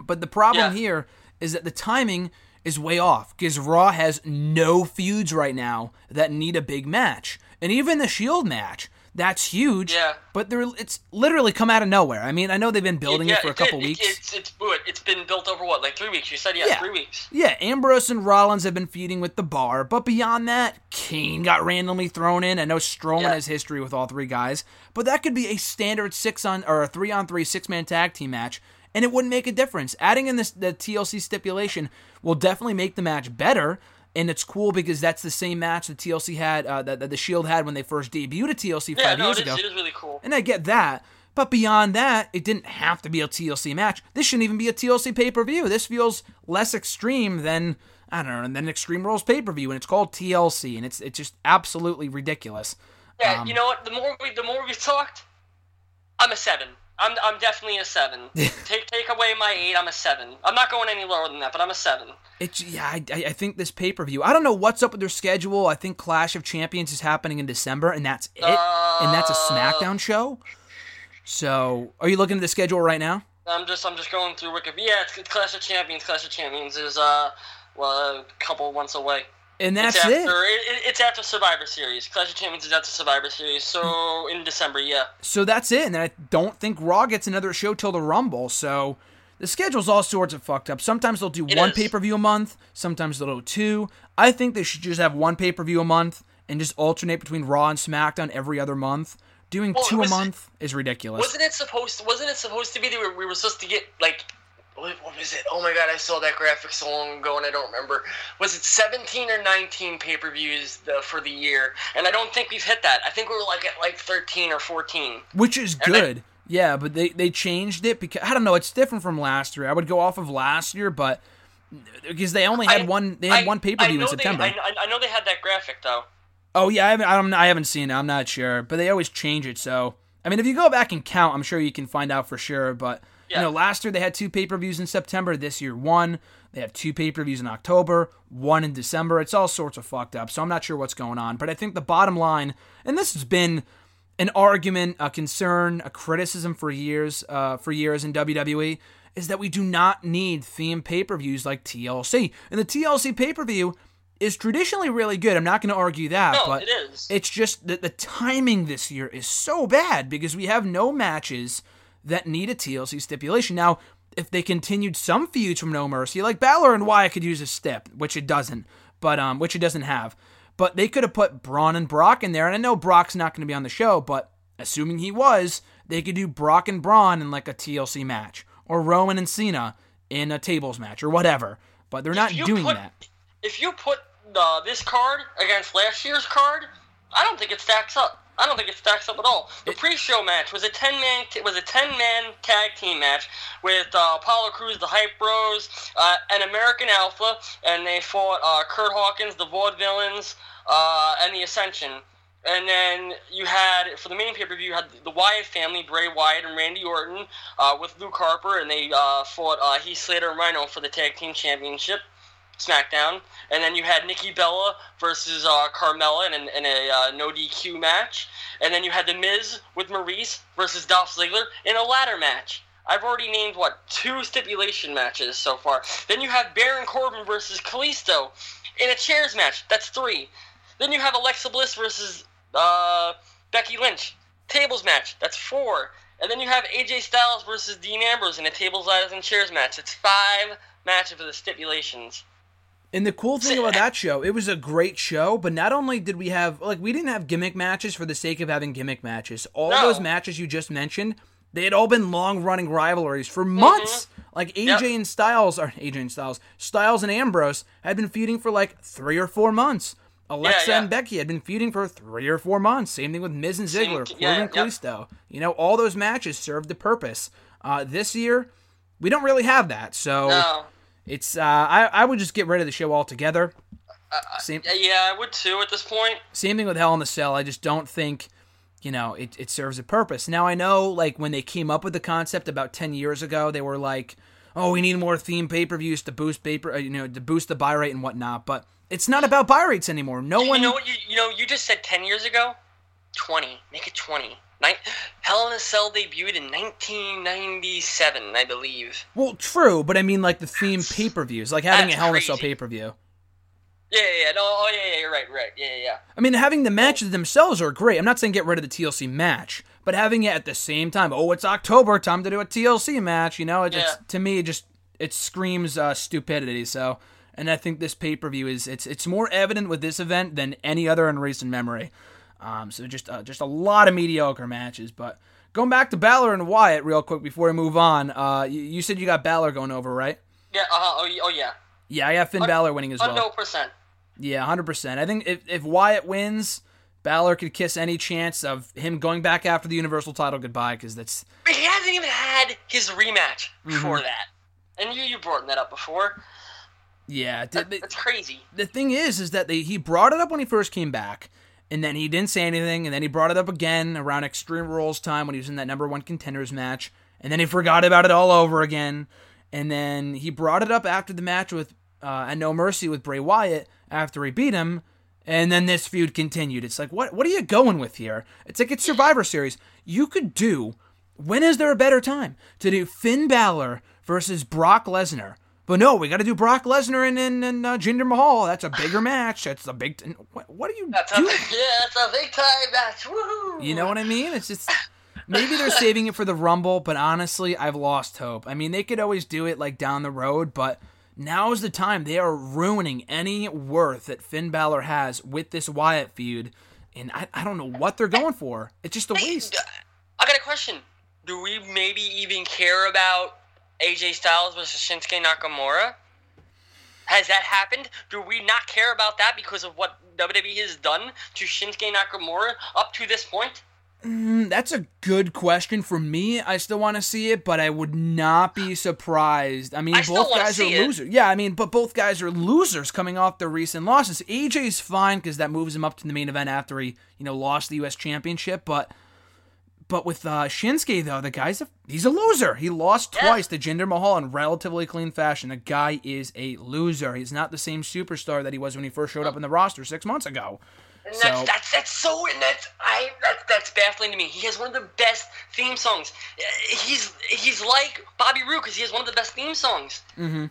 [0.00, 0.78] But the problem Yeah.
[0.78, 1.06] here
[1.40, 2.30] is that the timing
[2.66, 7.38] is way off because Raw has no feuds right now that need a big match.
[7.62, 9.94] And even the Shield match, that's huge.
[9.94, 10.14] Yeah.
[10.34, 12.22] But they're, it's literally come out of nowhere.
[12.22, 13.56] I mean, I know they've been building yeah, it for a did.
[13.58, 14.00] couple It- weeks.
[14.02, 14.52] It's it's.
[14.86, 16.30] It's been built over what like three weeks.
[16.30, 16.78] You said yeah, Yeah.
[16.80, 17.28] three weeks.
[17.32, 21.64] Yeah, Ambrose and Rollins have been feuding with the bar, but beyond that, Kane got
[21.64, 22.58] randomly thrown in.
[22.58, 23.34] I know Strowman Yeah.
[23.34, 26.82] has history with all three guys, but that could be a standard six on or
[26.82, 28.60] a three on three six man tag team match,
[28.96, 29.94] and it wouldn't make a difference.
[30.00, 31.90] Adding in this the TLC stipulation
[32.22, 33.78] will definitely make the match better.
[34.16, 37.18] And it's cool because that's the same match the TLC had, uh, that, that the
[37.18, 39.62] Shield had when they first debuted at TLC Yeah, five no, years it is, ago.
[39.62, 40.20] it is really cool.
[40.24, 41.04] And I get that.
[41.34, 44.02] But beyond that, it didn't have to be a TLC match.
[44.14, 45.68] This shouldn't even be a TLC pay per view.
[45.68, 47.76] This feels less extreme than
[48.08, 51.02] I don't know than Extreme Rules pay per view, and it's called TLC, and it's
[51.02, 52.76] it's just absolutely ridiculous.
[53.20, 53.84] Yeah, Um, you know what?
[53.84, 55.24] The more we the more we've talked,
[56.18, 56.68] I'm a seven.
[56.98, 58.20] I'm I'm definitely a seven.
[58.34, 59.76] take take away my eight.
[59.76, 60.34] I'm a seven.
[60.44, 62.08] I'm not going any lower than that, but I'm a seven.
[62.40, 64.22] It's yeah, I, I think this pay per view.
[64.22, 65.66] I don't know what's up with their schedule.
[65.66, 68.44] I think Clash of Champions is happening in December, and that's it.
[68.44, 70.38] and that's a Uh, SmackDown show.
[71.24, 73.22] So, are you looking at the schedule right now?
[73.46, 74.86] I'm just I'm just going through Wikipedia.
[74.86, 76.04] Yeah, it's, it's Clash of Champions.
[76.04, 77.30] Clash of Champions is uh
[77.76, 79.22] well a couple months away.
[79.58, 80.24] And that's it's after, it.
[80.24, 80.82] it.
[80.86, 82.08] It's after Survivor Series.
[82.08, 83.64] Clash of Champions is after Survivor Series.
[83.64, 84.36] So hmm.
[84.36, 85.04] in December, yeah.
[85.22, 85.86] So that's it.
[85.86, 88.48] And I don't think Raw gets another show till the Rumble.
[88.48, 88.96] So
[89.38, 90.80] the schedule's all sorts of fucked up.
[90.80, 92.56] Sometimes they'll do It one pay per view a month.
[92.72, 93.88] Sometimes they'll do two.
[94.18, 97.20] I think they should just have one pay per view a month and just alternate
[97.20, 99.16] between Raw and SmackDown every other month.
[99.48, 101.20] Doing Well, two a was it- month is ridiculous.
[101.20, 102.04] Wasn't it supposed?
[102.06, 104.24] Wasn't it supposed to be that we were supposed to get like?
[104.76, 105.42] What, what was it?
[105.50, 105.88] Oh my god!
[105.90, 108.04] I saw that graphic so long ago, and I don't remember.
[108.38, 111.74] Was it 17 or 19 pay-per-views the, for the year?
[111.96, 113.00] And I don't think we've hit that.
[113.06, 115.20] I think we were like at like 13 or 14.
[115.34, 116.22] Which is And good.
[116.46, 118.54] Yeah, but they they changed it because I don't know.
[118.54, 119.66] It's different from last year.
[119.68, 121.20] I would go off of last year, but
[122.06, 124.44] because they only had I- one they had I- one pay-per-view in September.
[124.44, 126.04] They, I, I know they had that graphic though.
[126.54, 127.94] Oh yeah, I haven't, I'm, I haven't seen it.
[127.94, 129.58] I'm not sure, but they always change it.
[129.58, 132.28] So I mean, if you go back and count, I'm sure you can find out
[132.28, 132.74] for sure.
[132.74, 133.38] But Yeah.
[133.38, 135.36] you know, last year they had two pay per views in September.
[135.36, 136.18] This year, one.
[136.52, 139.20] They have two pay per views in October, one in December.
[139.20, 140.30] It's all sorts of fucked up.
[140.30, 141.36] So I'm not sure what's going on.
[141.36, 142.54] But I think the bottom line,
[142.84, 143.62] and this has been
[144.18, 148.78] an argument, a concern, a criticism for years, uh, for years in WWE,
[149.14, 152.30] is that we do not need theme pay per views like TLC.
[152.50, 153.74] And the TLC pay per view
[154.18, 155.36] is traditionally really good.
[155.36, 157.06] I'm not going to argue that, No, but it is.
[157.10, 161.60] it's just that the timing this year is so bad because we have no matches
[162.06, 163.56] that need a TLC stipulation.
[163.56, 163.78] Now,
[164.16, 167.46] if they continued some feuds from No Mercy, like Balor and Wyatt could use a
[167.46, 168.66] stip, which it doesn't,
[169.00, 170.16] but um, which it doesn't have.
[170.56, 173.34] But they could have put Braun and Brock in there, and I know Brock's not
[173.34, 176.80] going to be on the show, but assuming he was, they could do Brock and
[176.80, 179.76] Braun in like a TLC match, or Roman and Cena
[180.08, 181.58] in a tables match, or whatever.
[181.90, 183.08] But they're not doing put- that.
[183.42, 183.98] If you put
[184.34, 186.64] uh, this card against last year's card,
[187.12, 188.25] I don't think it stacks up.
[188.38, 189.50] I don't think it stacks up at all.
[189.64, 193.28] The pre-show match was a ten man was a ten man tag team match
[193.62, 198.62] with uh, Apollo Crews, the Hype Bros, uh, and American Alpha, and they fought uh,
[198.68, 200.34] Kurt Hawkins, the Vaudevillains,
[200.66, 201.92] uh, and the Ascension.
[202.48, 205.82] And then you had for the main pay per view, you had the Wyatt family,
[205.82, 207.26] Bray Wyatt and Randy Orton,
[207.58, 210.88] uh, with Luke Harper, and they uh, fought uh, Heath Slater and Rhyno for the
[210.88, 212.00] tag team championship.
[212.58, 217.30] SmackDown, and then you had Nikki Bella versus uh, Carmella in, in a uh, no
[217.30, 218.28] DQ match,
[218.60, 222.62] and then you had The Miz with Maurice versus Dolph Ziggler in a ladder match.
[222.86, 225.82] I've already named what two stipulation matches so far.
[226.06, 228.30] Then you have Baron Corbin versus Kalisto
[228.78, 229.64] in a chairs match.
[229.68, 230.28] That's three.
[230.78, 233.14] Then you have Alexa Bliss versus uh,
[233.50, 234.14] Becky Lynch
[234.48, 235.16] tables match.
[235.18, 235.90] That's four.
[236.20, 239.52] And then you have AJ Styles versus Dean Ambrose in a tables, ladders, and chairs
[239.52, 239.78] match.
[239.78, 242.24] It's five matches for the stipulations.
[242.92, 246.00] And the cool thing about that show, it was a great show, but not only
[246.00, 249.02] did we have like we didn't have gimmick matches for the sake of having gimmick
[249.04, 249.46] matches.
[249.52, 249.82] All No.
[249.82, 251.16] those matches you just mentioned,
[251.52, 254.06] they had all been long running rivalries for months.
[254.34, 254.82] Like AJ Yep.
[254.82, 259.18] and Styles or AJ and Styles, Styles and Ambrose had been feuding for like three
[259.18, 259.96] or four months.
[260.28, 260.80] Alexa yeah.
[260.80, 262.90] and Becky had been feuding for three or four months.
[262.90, 265.08] Same thing with Miz and Same- Ziggler, yeah, Corbin and yep.
[265.28, 267.30] You know, all those matches served a purpose.
[267.62, 268.50] Uh, this year,
[269.00, 269.94] we don't really have that.
[269.94, 270.64] So No.
[271.06, 273.52] It's uh, I I would just get rid of the show altogether.
[274.38, 276.18] Same Yeah, I would too at this point.
[276.32, 277.34] same thing with Hell in the Cell.
[277.34, 278.28] I just don't think
[278.82, 280.28] you know it, it serves a purpose.
[280.28, 283.50] Now I know like when they came up with the concept about ten years ago,
[283.50, 284.16] they were like,
[284.54, 287.20] oh, we need more theme pay per views to boost paper, uh, you know, to
[287.20, 288.46] boost the buy rate and whatnot.
[288.46, 290.22] But it's not about buy rates anymore.
[290.22, 290.62] No You one.
[290.62, 290.86] know what?
[290.86, 292.54] You, you know, you just said ten years ago.
[293.16, 293.58] Twenty.
[293.72, 294.38] Make it twenty.
[294.62, 294.74] Nin-
[295.20, 299.04] Hell in a Cell debuted in 1997, I believe.
[299.14, 302.10] well, true, but I mean like the theme pay per views, like having a Hell
[302.10, 302.94] in a Cell pay per view.
[303.90, 304.32] Yeah, yeah, yeah.
[304.32, 305.50] No, oh, yeah, yeah, you're right, right.
[305.56, 305.96] Yeah, yeah, yeah.
[306.16, 307.98] I mean, having the matches themselves are great.
[307.98, 310.90] I'm not saying get rid of the TLC match, but having it at the same
[310.90, 311.12] time.
[311.12, 313.38] Oh, it's October, time to do a TLC match.
[313.38, 313.94] You know, it, it's Yeah.
[314.08, 314.64] to me it just
[314.98, 316.64] it screams uh, stupidity.
[316.64, 316.98] So,
[317.34, 320.34] and I think this pay per view is it's it's more evident with this event
[320.34, 321.92] than any other in recent memory.
[322.40, 324.90] Um, so just uh, just a lot of mediocre matches.
[324.90, 325.18] But
[325.52, 328.10] going back to Balor and Wyatt real quick before we move on.
[328.10, 330.18] Uh, you, you said you got Balor going over, right?
[330.54, 330.98] Yeah, uh-huh.
[331.02, 331.52] oh, oh, yeah.
[331.88, 333.14] Yeah, I got Finn Balor winning as well.
[333.14, 333.70] Hundred percent.
[334.18, 334.98] Yeah, hundred percent.
[335.00, 336.62] I think if if Wyatt wins,
[337.02, 340.94] Balor could kiss any chance of him going back after the Universal title goodbye because
[340.96, 344.02] that's But he hasn't even had his rematch Mm-hmm.
[344.02, 344.26] that.
[344.78, 346.20] And you you brought that up before.
[347.06, 347.46] yeah.
[347.46, 348.40] The, That's crazy.
[348.54, 351.30] the thing is, is that they, he brought it up when he first came back,
[351.70, 354.68] and then he didn't say anything, and then he brought it up again around Extreme
[354.68, 357.84] Rules time when he was in that number one contenders match, and then he forgot
[357.84, 359.06] about it all over again,
[359.52, 363.02] and then he brought it up after the match with uh, at No Mercy with
[363.02, 364.82] Bray Wyatt after he beat him.
[365.28, 366.62] And then this feud continued.
[366.62, 367.12] It's like, what?
[367.12, 368.24] What are you going with here?
[368.44, 369.58] It's like it's Survivor Series.
[369.84, 370.76] You could do.
[371.16, 375.34] When is there a better time to do Finn Balor versus Brock Lesnar?
[375.66, 378.46] But no, we got to do Brock Lesnar and and, and uh, Jinder Mahal.
[378.46, 379.44] That's a bigger match.
[379.44, 379.96] That's a big.
[379.96, 381.28] T- what, what are you That's a doing?
[381.50, 383.04] yeah, that's a big time match.
[383.04, 383.62] Woohoo!
[383.62, 384.32] You know what I mean?
[384.32, 384.70] It's just
[385.26, 388.46] maybe they're saving it for the Rumble, but honestly, I've lost hope.
[388.46, 390.80] I mean, they could always do it like down the road, but
[391.16, 392.04] now is the time.
[392.04, 396.52] They are ruining any worth that Finn Balor has with this Wyatt feud,
[396.94, 398.70] and I, I don't know what they're going for.
[398.84, 399.56] It's just a waste.
[400.18, 400.76] I got a question.
[401.26, 403.38] Do we maybe even care about
[403.80, 405.94] AJ Styles versus Shinsuke Nakamura?
[407.06, 407.88] Has that happened?
[408.10, 412.52] Do we not care about that because of what WWE has done to Shinsuke Nakamura
[412.74, 413.62] up to this point?
[414.04, 416.40] Mm, that's a good question for me.
[416.40, 419.74] I still want to see it, but I would not be surprised.
[419.74, 420.86] I mean, I both guys are it.
[420.86, 421.08] losers.
[421.08, 424.22] Yeah, I mean, but both guys are losers coming off their recent losses.
[424.28, 427.36] AJ's fine because that moves him up to the main event after he, you know,
[427.36, 427.96] lost the U.S.
[427.96, 428.64] Championship.
[428.64, 428.92] But,
[429.88, 432.54] but with uh, Shinsuke though, the guy's a, he's a loser.
[432.56, 433.28] He lost Yeah.
[433.28, 435.48] twice to Jinder Mahal in relatively clean fashion.
[435.50, 437.14] The guy is a loser.
[437.14, 439.48] He's not the same superstar that he was when he first showed up in the
[439.48, 440.58] roster six months ago.
[441.04, 444.24] And So- that's, that's that's so and that's I that's that's baffling to me.
[444.24, 446.12] He has one of the best theme songs.
[446.68, 450.02] He's he's like Bobby Roode because he has one of the best theme songs.
[450.18, 450.46] Mm-hmm.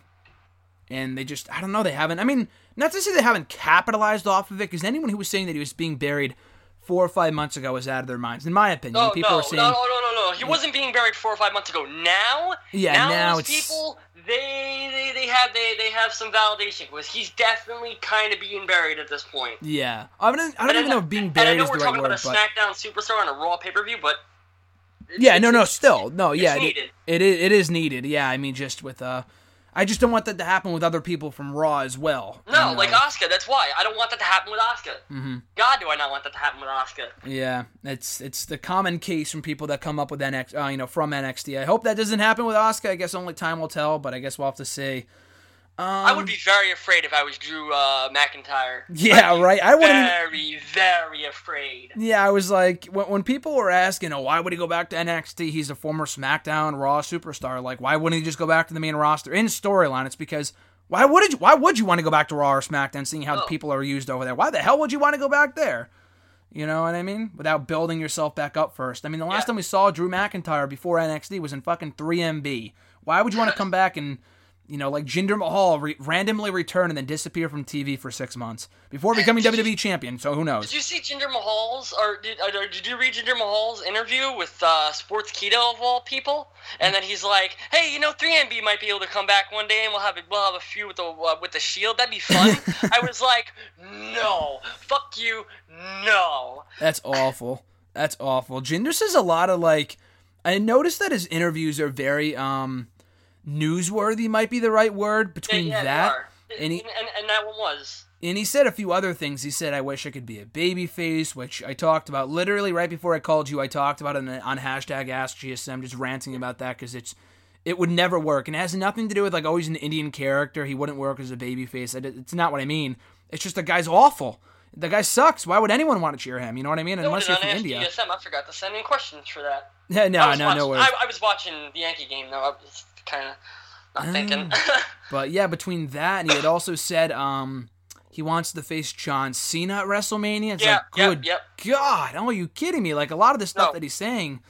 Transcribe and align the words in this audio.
and 0.90 1.18
they 1.18 1.24
just 1.24 1.50
I 1.52 1.60
don't 1.60 1.72
know 1.72 1.82
they 1.82 1.92
haven't 1.92 2.20
I 2.20 2.24
mean 2.24 2.48
not 2.74 2.92
to 2.92 3.00
say 3.02 3.12
they 3.14 3.22
haven't 3.22 3.48
capitalized 3.48 4.26
off 4.26 4.50
of 4.50 4.58
it 4.60 4.70
because 4.70 4.84
anyone 4.84 5.08
who 5.10 5.16
was 5.16 5.28
saying 5.28 5.46
that 5.46 5.52
he 5.54 5.58
was 5.58 5.72
being 5.72 5.96
buried 5.96 6.34
four 6.86 7.04
or 7.04 7.08
five 7.08 7.34
months 7.34 7.56
ago 7.56 7.72
was 7.72 7.86
out 7.88 8.00
of 8.00 8.06
their 8.06 8.18
minds 8.18 8.46
in 8.46 8.52
my 8.52 8.70
opinion 8.70 9.02
No, 9.02 9.10
people 9.10 9.30
no, 9.30 9.36
are 9.38 9.42
saying 9.42 9.62
no, 9.62 9.70
no, 9.70 9.74
no, 9.74 10.12
no, 10.14 10.30
no. 10.30 10.32
He 10.36 10.44
wasn't 10.44 10.72
being 10.72 10.92
buried 10.92 11.14
four 11.14 11.32
or 11.32 11.36
five 11.36 11.52
months 11.52 11.70
ago. 11.70 11.84
Now, 11.86 12.54
Yeah, 12.72 12.92
now, 12.94 13.08
now 13.08 13.38
it's- 13.38 13.68
people 13.68 13.98
they, 14.26 14.88
they 14.90 15.12
they 15.20 15.26
have 15.28 15.52
they 15.54 15.74
they 15.78 15.90
have 15.90 16.12
some 16.12 16.32
validation 16.32 16.90
because 16.90 17.06
he's 17.06 17.30
definitely 17.30 17.96
kind 18.00 18.32
of 18.32 18.40
being 18.40 18.66
buried 18.66 18.98
at 18.98 19.08
this 19.08 19.22
point. 19.22 19.54
yeah 19.62 20.06
I 20.18 20.34
don't, 20.34 20.40
I 20.58 20.66
don't 20.66 20.70
And 20.70 20.78
even 20.78 20.90
know 20.90 20.98
if 20.98 21.08
being 21.08 21.24
and 21.28 21.38
I 21.38 21.44
buried 21.44 21.58
know 21.58 21.64
is 21.64 21.70
we're 21.70 21.78
the 21.78 21.84
right 21.84 21.90
talking 21.90 22.02
word 22.02 22.06
about 22.12 22.24
a 22.24 22.28
but 22.28 22.36
SmackDown 22.36 22.70
superstar 22.72 23.20
on 23.20 23.28
a 23.28 23.32
Raw 23.32 23.56
pay 23.56 23.70
per 23.70 23.84
view, 23.84 23.98
but 24.02 24.16
yeah 25.18 25.38
no 25.38 25.52
no 25.52 25.64
still 25.64 26.10
no 26.10 26.32
yeah 26.32 26.56
it, 26.56 26.76
it 27.06 27.22
is 27.22 27.40
it 27.40 27.52
is 27.52 27.70
needed 27.70 28.04
yeah 28.04 28.28
I 28.28 28.36
mean 28.36 28.54
just 28.56 28.82
with 28.82 29.00
uh 29.00 29.22
I 29.76 29.84
just 29.84 30.00
don't 30.00 30.10
want 30.10 30.24
that 30.24 30.38
to 30.38 30.44
happen 30.44 30.72
with 30.72 30.82
other 30.82 31.02
people 31.02 31.30
from 31.30 31.52
Raw 31.52 31.80
as 31.80 31.98
well 31.98 32.40
No, 32.50 32.72
like 32.76 32.90
Asuka. 32.90 33.28
That's 33.28 33.46
why 33.46 33.70
I 33.78 33.82
don't 33.82 33.96
want 33.96 34.10
that 34.10 34.18
to 34.18 34.24
happen 34.24 34.50
with 34.50 34.60
Asuka. 34.60 34.94
Mm-hmm. 35.12 35.36
God, 35.54 35.78
do 35.80 35.88
I 35.90 35.96
not 35.96 36.10
want 36.10 36.24
that 36.24 36.32
to 36.32 36.38
happen 36.38 36.60
with 36.60 36.70
Asuka? 36.70 37.08
Yeah, 37.24 37.64
it's 37.84 38.20
it's 38.20 38.46
the 38.46 38.56
common 38.58 38.98
case 38.98 39.30
from 39.30 39.42
people 39.42 39.66
that 39.66 39.82
come 39.82 39.98
up 40.00 40.10
with 40.10 40.20
NX, 40.20 40.54
uh, 40.58 40.68
you 40.68 40.78
know, 40.78 40.86
from 40.86 41.10
NXT. 41.10 41.60
I 41.60 41.64
hope 41.66 41.84
that 41.84 41.96
doesn't 41.98 42.18
happen 42.18 42.46
with 42.46 42.56
Asuka. 42.56 42.90
I 42.90 42.94
guess 42.96 43.14
only 43.14 43.34
time 43.34 43.60
will 43.60 43.68
tell, 43.68 43.98
but 43.98 44.14
I 44.14 44.18
guess 44.18 44.38
we'll 44.38 44.48
have 44.48 44.56
to 44.56 44.64
see. 44.64 45.04
I 45.78 46.10
Um, 46.10 46.16
would 46.16 46.26
be 46.26 46.36
very 46.42 46.70
afraid 46.70 47.04
if 47.04 47.12
I 47.12 47.22
was 47.22 47.36
Drew 47.36 47.70
uh, 47.72 48.08
McIntyre. 48.08 48.82
Yeah, 48.94 49.38
right. 49.38 49.62
I 49.62 49.74
even- 49.74 49.80
Very, 49.88 50.58
very 50.72 51.24
afraid. 51.26 51.92
Yeah, 51.96 52.24
I 52.26 52.30
was 52.30 52.50
like, 52.50 52.86
when, 52.86 53.06
when 53.06 53.22
people 53.22 53.54
were 53.54 53.70
asking, 53.70 54.12
oh, 54.12 54.20
why 54.22 54.40
would 54.40 54.52
he 54.52 54.56
go 54.56 54.66
back 54.66 54.88
to 54.90 54.96
NXT? 54.96 55.50
He's 55.50 55.68
a 55.68 55.74
former 55.74 56.06
SmackDown 56.06 56.80
Raw 56.80 57.02
superstar. 57.02 57.62
Like, 57.62 57.80
why 57.80 57.96
wouldn't 57.96 58.18
he 58.18 58.24
just 58.24 58.38
go 58.38 58.46
back 58.46 58.68
to 58.68 58.74
the 58.74 58.80
main 58.80 58.96
roster? 58.96 59.32
In 59.34 59.46
storyline, 59.46 60.06
it's 60.06 60.16
because 60.16 60.54
why 60.88 61.04
would 61.04 61.30
you? 61.32 61.38
Why 61.38 61.54
would 61.54 61.78
you 61.78 61.84
want 61.84 61.98
to 61.98 62.04
go 62.04 62.10
back 62.10 62.28
to 62.28 62.36
Raw 62.36 62.52
or 62.54 62.60
SmackDown, 62.60 63.06
seeing 63.06 63.22
how 63.24 63.36
the 63.36 63.42
Oh. 63.42 63.46
people 63.46 63.70
are 63.72 63.82
used 63.82 64.08
over 64.08 64.24
there? 64.24 64.34
Why 64.36 64.50
the 64.50 64.58
hell 64.60 64.78
would 64.78 64.92
you 64.92 64.98
want 64.98 65.14
to 65.14 65.20
go 65.20 65.28
back 65.28 65.56
there? 65.56 65.90
You 66.52 66.66
know 66.66 66.82
what 66.82 66.94
I 66.94 67.02
mean? 67.02 67.32
Without 67.36 67.66
building 67.66 68.00
yourself 68.00 68.34
back 68.34 68.56
up 68.56 68.74
first. 68.74 69.04
I 69.04 69.08
mean, 69.10 69.18
the 69.18 69.26
last 69.26 69.42
Yeah. 69.42 69.46
time 69.48 69.56
we 69.56 69.62
saw 69.62 69.90
Drew 69.90 70.08
McIntyre 70.08 70.66
before 70.68 70.98
NXT 70.98 71.38
was 71.40 71.52
in 71.52 71.60
fucking 71.60 71.92
3MB. 71.98 72.72
Why 73.04 73.20
would 73.20 73.34
you 73.34 73.38
want 73.38 73.50
to 73.50 73.56
come 73.58 73.70
back 73.70 73.96
and, 73.98 74.18
you 74.68 74.78
know, 74.78 74.90
like 74.90 75.04
Jinder 75.04 75.38
Mahal 75.38 75.78
re- 75.78 75.96
randomly 75.98 76.50
return 76.50 76.90
and 76.90 76.96
then 76.96 77.06
disappear 77.06 77.48
from 77.48 77.64
TV 77.64 77.98
for 77.98 78.10
six 78.10 78.36
months 78.36 78.68
before 78.90 79.14
becoming 79.14 79.42
WWE 79.44 79.76
champion? 79.78 80.18
So 80.18 80.34
who 80.34 80.44
knows? 80.44 80.66
Did 80.66 80.74
you 80.74 80.80
see 80.80 81.00
Jinder 81.00 81.30
Mahal's, 81.30 81.92
or 81.92 82.18
did, 82.20 82.38
or 82.40 82.66
did 82.66 82.86
you 82.86 82.98
read 82.98 83.14
Jinder 83.14 83.36
Mahal's 83.36 83.82
interview 83.82 84.36
with 84.36 84.56
uh, 84.62 84.90
Sportskeeda 84.92 85.54
of 85.54 85.80
all 85.80 86.00
people? 86.00 86.48
And 86.80 86.94
then 86.94 87.02
he's 87.02 87.22
like, 87.24 87.56
"Hey, 87.70 87.92
you 87.92 88.00
know, 88.00 88.12
3MB 88.12 88.62
might 88.62 88.80
be 88.80 88.88
able 88.88 89.00
to 89.00 89.06
come 89.06 89.26
back 89.26 89.52
one 89.52 89.68
day, 89.68 89.82
and 89.84 89.92
we'll 89.92 90.02
have 90.02 90.16
a, 90.16 90.20
we'll 90.30 90.44
have 90.44 90.54
a 90.54 90.64
feud 90.64 90.88
with 90.88 90.96
the 90.96 91.04
uh, 91.04 91.36
with 91.40 91.52
the 91.52 91.60
Shield. 91.60 91.98
That'd 91.98 92.10
be 92.12 92.18
fun." 92.18 92.56
I 92.92 93.00
was 93.06 93.20
like, 93.20 93.52
"No, 93.82 94.60
fuck 94.78 95.14
you, 95.16 95.44
no." 96.04 96.64
That's 96.80 97.00
awful. 97.04 97.64
That's 97.92 98.16
awful. 98.20 98.60
Jinder 98.60 98.92
says 98.92 99.14
a 99.14 99.22
lot 99.22 99.50
of 99.50 99.60
like. 99.60 99.96
I 100.44 100.58
noticed 100.58 101.00
that 101.00 101.10
his 101.10 101.26
interviews 101.26 101.80
are 101.80 101.88
very 101.88 102.36
um 102.36 102.86
newsworthy. 103.46 104.28
Might 104.28 104.50
be 104.50 104.58
the 104.58 104.70
right 104.70 104.92
word 104.92 105.34
between 105.34 105.66
yeah, 105.66 105.80
they 105.80 105.84
that 105.84 106.16
and 106.58 106.72
he 106.72 106.80
and, 106.80 107.08
and 107.18 107.28
that 107.28 107.46
one 107.46 107.56
was. 107.56 108.04
and 108.22 108.38
he 108.38 108.44
said 108.44 108.66
a 108.66 108.72
few 108.72 108.92
other 108.92 109.14
things. 109.14 109.42
He 109.42 109.50
said, 109.50 109.74
"I 109.74 109.80
wish 109.80 110.06
I 110.06 110.10
could 110.10 110.26
be 110.26 110.40
a 110.40 110.46
baby 110.46 110.86
face," 110.86 111.34
which 111.34 111.62
I 111.62 111.74
talked 111.74 112.08
about 112.08 112.28
literally 112.28 112.72
right 112.72 112.90
before 112.90 113.14
I 113.14 113.18
called 113.18 113.48
you. 113.48 113.60
I 113.60 113.66
talked 113.66 114.00
about 114.00 114.16
it 114.16 114.20
on, 114.20 114.28
on 114.28 114.58
hashtag 114.58 115.08
Ask 115.08 115.38
GSM, 115.38 115.82
just 115.82 115.94
ranting 115.94 116.34
about 116.34 116.58
that 116.58 116.76
because 116.76 116.94
it's 116.94 117.14
it 117.64 117.78
would 117.78 117.90
never 117.90 118.18
work, 118.18 118.48
and 118.48 118.56
it 118.56 118.60
has 118.60 118.74
nothing 118.74 119.08
to 119.08 119.14
do 119.14 119.22
with 119.22 119.32
like 119.32 119.44
always 119.44 119.68
an 119.68 119.76
Indian 119.76 120.10
character. 120.10 120.64
He 120.64 120.74
wouldn't 120.74 120.98
work 120.98 121.20
as 121.20 121.30
a 121.30 121.36
baby 121.36 121.66
face. 121.66 121.94
It's 121.94 122.34
not 122.34 122.52
what 122.52 122.60
I 122.60 122.64
mean. 122.64 122.96
It's 123.30 123.42
just 123.42 123.56
the 123.56 123.62
guy's 123.62 123.88
awful. 123.88 124.40
The 124.78 124.88
guy 124.90 125.00
sucks. 125.00 125.46
Why 125.46 125.58
would 125.58 125.70
anyone 125.70 126.02
want 126.02 126.18
to 126.18 126.22
cheer 126.22 126.38
him? 126.38 126.56
You 126.58 126.62
know 126.62 126.68
what 126.68 126.78
I 126.78 126.82
mean? 126.82 126.98
Unless 126.98 127.28
you're 127.28 127.38
from 127.38 127.48
India. 127.48 127.80
SDSM, 127.80 128.10
I 128.10 128.18
forgot 128.18 128.46
to 128.46 128.52
send 128.52 128.76
in 128.76 128.84
questions 128.84 129.26
for 129.28 129.42
that. 129.42 129.70
Yeah, 129.88 130.08
no, 130.08 130.34
no, 130.34 130.46
watching, 130.46 130.58
no 130.58 130.68
worries. 130.68 130.82
I, 130.82 131.04
I 131.04 131.06
was 131.06 131.20
watching 131.22 131.54
the 131.72 131.78
Yankee 131.78 132.06
game 132.06 132.26
though. 132.28 132.40
I 132.40 132.48
was 132.48 132.84
kind 133.06 133.28
of 133.28 133.34
not 134.04 134.12
thinking. 134.12 134.52
But 135.10 135.30
yeah, 135.30 135.46
between 135.46 135.86
that 135.88 136.20
and 136.20 136.30
he 136.30 136.36
had 136.36 136.44
also 136.44 136.74
said 136.74 137.12
um 137.12 137.68
he 138.10 138.22
wants 138.22 138.52
to 138.52 138.62
face 138.62 138.92
John 138.92 139.32
Cena 139.34 139.74
at 139.74 139.86
WrestleMania. 139.86 140.54
It's 140.54 140.64
Yeah, 140.64 140.72
like, 140.76 140.82
yep, 140.96 141.08
good 141.10 141.24
yep. 141.26 141.40
God, 141.64 142.14
oh, 142.16 142.26
are 142.26 142.32
you 142.32 142.48
kidding 142.48 142.82
me? 142.82 142.92
Like 142.94 143.10
a 143.12 143.16
lot 143.16 143.34
of 143.34 143.40
the 143.40 143.46
stuff 143.46 143.68
No. 143.68 143.72
that 143.74 143.82
he's 143.82 143.94
saying, 143.94 144.40